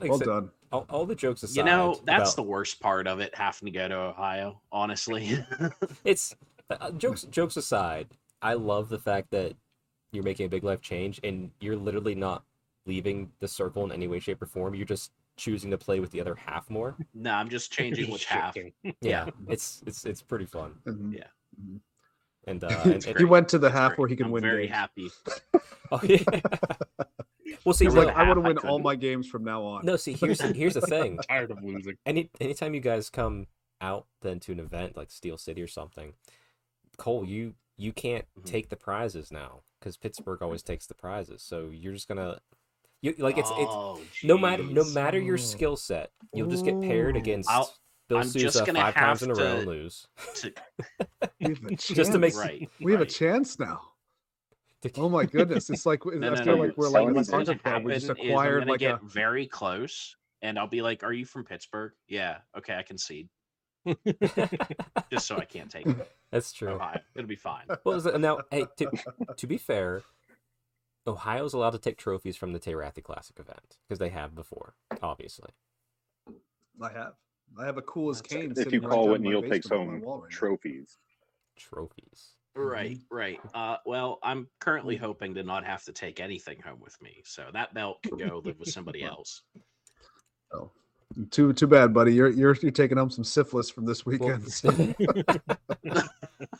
Well 0.00 0.18
said, 0.18 0.26
done. 0.26 0.50
all, 0.72 0.86
all 0.88 1.06
the 1.06 1.14
jokes 1.14 1.42
aside, 1.42 1.56
you 1.56 1.64
know 1.64 2.00
that's 2.04 2.34
the 2.34 2.42
worst 2.42 2.80
part 2.80 3.06
of 3.06 3.20
it 3.20 3.34
having 3.34 3.66
to 3.66 3.70
go 3.72 3.88
to 3.88 3.94
ohio 3.94 4.60
honestly 4.70 5.38
it's 6.04 6.34
uh, 6.70 6.90
jokes 6.92 7.22
jokes 7.24 7.56
aside 7.56 8.08
i 8.42 8.54
love 8.54 8.88
the 8.88 8.98
fact 8.98 9.30
that 9.30 9.54
you're 10.12 10.24
making 10.24 10.46
a 10.46 10.48
big 10.48 10.64
life 10.64 10.80
change 10.80 11.20
and 11.24 11.50
you're 11.60 11.76
literally 11.76 12.14
not 12.14 12.42
leaving 12.86 13.30
the 13.40 13.48
circle 13.48 13.84
in 13.84 13.92
any 13.92 14.08
way 14.08 14.18
shape 14.18 14.40
or 14.42 14.46
form 14.46 14.74
you're 14.74 14.84
just 14.86 15.12
choosing 15.36 15.70
to 15.70 15.78
play 15.78 16.00
with 16.00 16.10
the 16.10 16.20
other 16.20 16.34
half 16.34 16.68
more 16.70 16.96
no 17.14 17.32
i'm 17.32 17.48
just 17.48 17.72
changing 17.78 18.10
which 18.10 18.24
half 18.26 18.56
yeah 19.00 19.26
it's 19.48 19.82
it's 19.86 20.04
it's 20.04 20.22
pretty 20.22 20.46
fun 20.46 20.74
Mhm. 20.86 21.14
Yeah. 21.14 21.24
Mhm. 21.60 21.80
and 22.46 22.64
uh 22.64 22.80
and, 22.84 23.18
he 23.18 23.24
went 23.24 23.48
to 23.50 23.58
the 23.58 23.70
half 23.70 23.90
great. 23.90 23.98
where 23.98 24.08
he 24.08 24.16
can 24.16 24.26
I'm 24.26 24.32
win 24.32 24.42
very 24.42 24.66
games. 24.66 24.76
happy 24.76 25.10
oh, 25.92 26.00
yeah. 26.04 26.18
Well 27.64 27.72
see 27.74 27.84
He's 27.86 27.94
Never 27.94 28.06
like, 28.06 28.16
I 28.16 28.24
want 28.26 28.36
to 28.36 28.48
win 28.48 28.58
all 28.58 28.78
my 28.78 28.96
games 28.96 29.26
from 29.28 29.44
now 29.44 29.62
on. 29.64 29.84
no 29.84 29.96
see 29.96 30.12
here's 30.14 30.38
the, 30.38 30.52
here's 30.52 30.74
the 30.74 30.80
thing 30.82 31.18
Tired 31.28 31.50
of 31.50 31.62
losing. 31.62 31.96
any 32.06 32.30
anytime 32.40 32.74
you 32.74 32.80
guys 32.80 33.10
come 33.10 33.46
out 33.80 34.06
then 34.22 34.40
to 34.40 34.52
an 34.52 34.60
event 34.60 34.96
like 34.96 35.10
Steel 35.10 35.38
City 35.38 35.62
or 35.62 35.66
something, 35.66 36.12
Cole, 36.98 37.24
you 37.24 37.54
you 37.76 37.92
can't 37.92 38.26
Mhm. 38.38 38.44
take 38.44 38.68
the 38.68 38.76
prizes 38.76 39.30
now 39.32 39.62
because 39.78 39.96
Pittsburgh 39.96 40.42
always 40.42 40.62
takes 40.62 40.86
the 40.86 40.94
prizes. 40.94 41.42
So 41.42 41.70
you're 41.72 41.94
just 41.94 42.08
gonna 42.08 42.40
you 43.02 43.14
like 43.18 43.38
it's 43.38 43.48
it's 43.50 43.70
Oh, 43.72 44.00
no 44.22 44.36
matter 44.36 44.62
no 44.62 44.84
matter 44.84 45.18
your 45.18 45.34
Oh. 45.36 45.38
skill 45.38 45.76
set, 45.76 46.10
you'll 46.34 46.50
just 46.50 46.64
get 46.64 46.78
paired 46.80 47.16
against 47.16 47.48
I'll- 47.50 47.72
Bill 48.08 48.18
I'm 48.18 48.28
just 48.30 48.66
gonna 48.66 48.80
five 48.80 48.94
times 48.94 49.20
have 49.20 49.30
in 49.30 49.36
a 49.36 49.38
row 49.40 49.52
to- 49.52 49.58
and 49.58 49.66
lose. 49.68 50.06
To- 50.34 50.52
have 51.40 51.64
a 51.64 51.76
Just 51.76 52.12
to 52.12 52.18
make- 52.18 52.34
right. 52.36 52.68
we 52.80 52.90
have 52.92 53.00
a 53.00 53.06
chance 53.06 53.58
now. 53.58 53.80
Oh 54.96 55.08
my 55.08 55.24
goodness! 55.26 55.68
It's 55.70 55.84
like 55.86 56.04
No, 56.06 56.12
I 56.12 56.30
no, 56.30 56.36
feel 56.36 56.56
no. 56.56 56.62
like 56.64 56.76
we're 56.76 56.90
Selling 56.90 57.06
like 57.08 57.12
a 57.12 57.14
what's 57.16 57.30
What's 57.30 57.48
soccer 57.48 57.60
gonna 57.64 57.76
club. 57.80 57.84
We 57.84 57.92
just 57.94 58.06
happen 58.08 58.22
is 58.22 58.24
I'm 58.24 58.30
acquired 58.30 58.68
like 58.68 58.80
get 58.80 58.94
a. 58.94 59.06
very 59.06 59.46
close, 59.46 60.16
and 60.42 60.58
I'll 60.58 60.66
be 60.68 60.80
like, 60.82 61.02
"Are 61.04 61.12
you 61.12 61.24
from 61.26 61.44
Pittsburgh?" 61.44 61.92
Yeah. 62.08 62.38
Okay, 62.56 62.74
I 62.76 62.82
concede. 62.82 63.28
Just 65.10 65.26
so 65.26 65.36
I 65.38 65.44
can't 65.46 65.70
take 65.70 65.86
it. 65.86 66.10
That's 66.30 66.52
true. 66.52 66.72
Ohio. 66.72 67.00
It'll 67.14 67.26
be 67.28 67.34
fine. 67.36 67.64
Well, 67.84 67.96
is 67.96 68.04
it- 68.06 68.20
now, 68.20 68.40
hey, 68.50 68.66
to, 68.76 68.90
to 69.36 69.46
be 69.46 69.56
fair, 69.56 70.02
Ohio's 71.06 71.54
allowed 71.54 71.70
to 71.70 71.78
take 71.78 71.96
trophies 71.96 72.36
from 72.36 72.52
the 72.52 72.60
Terathi 72.60 73.02
Classic 73.02 73.38
event 73.38 73.78
because 73.88 73.98
they 73.98 74.10
have 74.10 74.34
before, 74.34 74.74
obviously. 75.02 75.50
I 76.80 76.92
have. 76.92 77.14
I 77.58 77.64
have 77.64 77.78
a 77.78 77.82
cool 77.82 78.10
as 78.10 78.20
That's- 78.20 78.42
cane. 78.42 78.52
If 78.56 78.70
you 78.72 78.80
call 78.82 79.04
down 79.04 79.10
what 79.12 79.20
my 79.22 79.30
Neil 79.30 79.42
takes 79.42 79.66
basement 79.68 79.80
on 79.80 80.00
my 80.00 80.06
home 80.06 80.20
right 80.22 80.30
trophies. 80.30 80.98
Trophies. 81.56 82.36
Right, 82.54 82.98
right. 83.10 83.40
Uh, 83.54 83.76
well, 83.86 84.18
I'm 84.22 84.48
currently 84.60 84.96
hoping 84.96 85.34
to 85.34 85.42
not 85.42 85.64
have 85.64 85.84
to 85.84 85.92
take 85.92 86.20
anything 86.20 86.60
home 86.60 86.80
with 86.80 87.00
me, 87.00 87.22
so 87.24 87.46
that 87.52 87.72
belt 87.74 88.02
can 88.02 88.16
go 88.18 88.42
live 88.44 88.58
with 88.58 88.68
somebody 88.72 89.04
else. 89.04 89.42
Oh, 90.52 90.70
Too 91.30 91.52
too 91.52 91.66
bad, 91.66 91.94
buddy. 91.94 92.12
You're 92.12 92.28
you're 92.30 92.56
you're 92.56 92.72
taking 92.72 92.98
home 92.98 93.10
some 93.10 93.24
syphilis 93.24 93.70
from 93.70 93.86
this 93.86 94.04
Well, 94.04 94.18
weekend. 94.18 94.94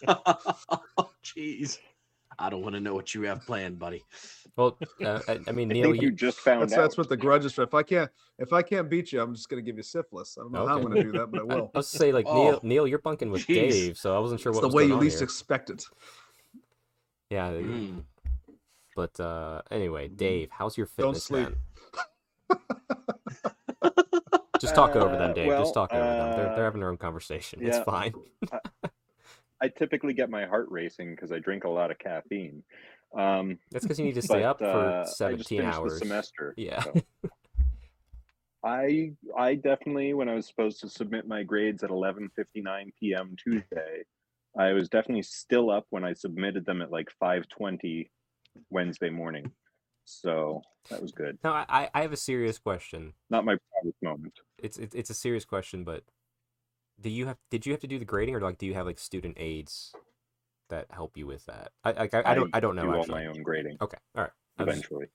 Oh, 0.06 1.10
Jeez. 1.24 1.78
I 2.40 2.48
don't 2.50 2.62
want 2.62 2.74
to 2.74 2.80
know 2.80 2.94
what 2.94 3.14
you 3.14 3.22
have 3.22 3.44
planned, 3.44 3.78
buddy. 3.78 4.02
well, 4.56 4.78
uh, 5.04 5.20
I, 5.28 5.38
I 5.46 5.52
mean, 5.52 5.70
I 5.70 5.74
Neil, 5.74 5.90
think 5.90 6.02
you 6.02 6.08
you, 6.08 6.14
just 6.14 6.38
found 6.38 6.62
that's 6.62 6.72
out. 6.72 6.80
that's 6.80 6.96
what 6.96 7.08
the 7.10 7.16
grudge 7.16 7.44
is 7.44 7.52
for. 7.52 7.62
If 7.62 7.74
I 7.74 7.82
can't 7.82 8.10
if 8.38 8.52
I 8.54 8.62
can't 8.62 8.88
beat 8.88 9.12
you, 9.12 9.20
I'm 9.20 9.34
just 9.34 9.48
gonna 9.50 9.62
give 9.62 9.76
you 9.76 9.82
syphilis. 9.82 10.36
I 10.38 10.42
don't 10.42 10.52
know 10.52 10.66
how 10.66 10.76
I'm 10.78 10.82
gonna 10.82 11.02
do 11.02 11.12
that, 11.12 11.30
but 11.30 11.40
I 11.40 11.42
I, 11.42 11.44
will. 11.54 11.70
I 11.74 11.78
was 11.78 11.88
say 11.88 12.12
like 12.12 12.24
Neil, 12.24 12.34
Oh, 12.56 12.60
Neil, 12.62 12.86
you're 12.86 12.98
bunking 12.98 13.30
with 13.30 13.42
jeez. 13.46 13.70
Dave, 13.70 13.98
so 13.98 14.16
I 14.16 14.18
wasn't 14.18 14.40
sure 14.40 14.50
It's 14.50 14.56
what 14.56 14.62
the 14.62 14.66
was 14.68 14.74
way 14.74 14.88
going 14.88 14.94
you 14.98 15.04
least 15.04 15.18
here. 15.18 15.24
expect 15.24 15.68
it. 15.70 15.84
Yeah, 17.28 17.50
Mm. 17.52 18.04
but 18.96 19.20
uh, 19.20 19.62
anyway, 19.70 20.08
Dave, 20.08 20.48
how's 20.50 20.76
your 20.78 20.86
Don't 20.98 21.14
fitness 21.14 21.24
sleep. 21.24 21.48
then? 22.48 22.58
Just 24.60 24.74
talk 24.74 24.94
over 24.96 25.16
them, 25.16 25.30
Uh, 25.30 25.34
Dave. 25.34 25.48
Just 25.48 25.74
well, 25.74 25.86
talk 25.86 25.92
over 25.94 26.04
them. 26.04 26.30
They're 26.36 26.44
they're 26.54 26.54
uh, 26.54 26.64
having 26.64 26.80
their 26.80 26.90
own 26.90 26.96
conversation. 26.98 27.60
It's 27.62 27.78
fine. 27.78 28.12
I 29.62 29.68
typically 29.68 30.14
get 30.14 30.30
my 30.30 30.46
heart 30.46 30.66
racing 30.70 31.14
because 31.14 31.32
I 31.32 31.38
drink 31.38 31.64
a 31.64 31.68
lot 31.68 31.90
of 31.90 31.98
caffeine. 31.98 32.62
Um, 33.16 33.58
That's 33.70 33.84
because 33.84 33.98
you 33.98 34.04
need 34.04 34.14
to 34.14 34.22
stay 34.30 34.44
up 34.44 34.58
but, 34.60 34.68
uh, 34.68 35.04
for 35.04 35.06
just 35.06 35.18
17 35.18 35.62
hours. 35.62 35.98
Semester. 35.98 36.54
Yeah. 36.56 36.82
so. 36.82 36.94
I 38.62 39.12
I 39.38 39.54
definitely 39.54 40.12
when 40.12 40.28
I 40.28 40.34
was 40.34 40.46
supposed 40.46 40.80
to 40.80 40.88
submit 40.88 41.26
my 41.26 41.42
grades 41.42 41.82
at 41.82 41.90
11:59 41.90 42.90
p.m. 43.00 43.34
Tuesday, 43.42 44.04
I 44.58 44.72
was 44.72 44.88
definitely 44.88 45.22
still 45.22 45.70
up 45.70 45.86
when 45.90 46.04
I 46.04 46.12
submitted 46.12 46.66
them 46.66 46.82
at 46.82 46.90
like 46.90 47.08
5:20 47.22 48.10
Wednesday 48.68 49.08
morning. 49.08 49.50
So 50.04 50.60
that 50.90 51.00
was 51.00 51.12
good. 51.12 51.38
Now, 51.44 51.52
I, 51.68 51.88
I- 51.94 52.02
have 52.02 52.12
a 52.12 52.16
serious 52.16 52.58
question. 52.58 53.14
Not 53.30 53.44
my 53.44 53.56
proudest 53.72 54.02
moment. 54.02 54.34
It's, 54.58 54.76
it's 54.76 54.94
it's 54.94 55.10
a 55.10 55.14
serious 55.14 55.44
question, 55.44 55.84
but 55.84 56.02
do 57.00 57.10
you 57.10 57.26
have 57.26 57.38
did 57.50 57.66
you 57.66 57.72
have 57.72 57.80
to 57.80 57.86
do 57.86 57.98
the 57.98 58.04
grading 58.04 58.34
or 58.34 58.40
like 58.40 58.58
do 58.58 58.66
you 58.66 58.74
have 58.74 58.86
like 58.86 58.98
student 58.98 59.36
aides 59.38 59.92
that 60.68 60.86
help 60.90 61.16
you 61.16 61.26
with 61.26 61.44
that? 61.46 61.72
I 61.84 61.92
I, 61.92 62.08
I, 62.12 62.22
I 62.32 62.34
don't 62.34 62.50
I 62.52 62.60
don't 62.60 62.76
know 62.76 62.82
do 62.82 62.94
all 62.94 63.06
my 63.08 63.26
own 63.26 63.42
grading 63.42 63.78
Okay, 63.80 63.98
all 64.16 64.22
right. 64.24 64.32
I, 64.58 64.62
eventually. 64.62 65.06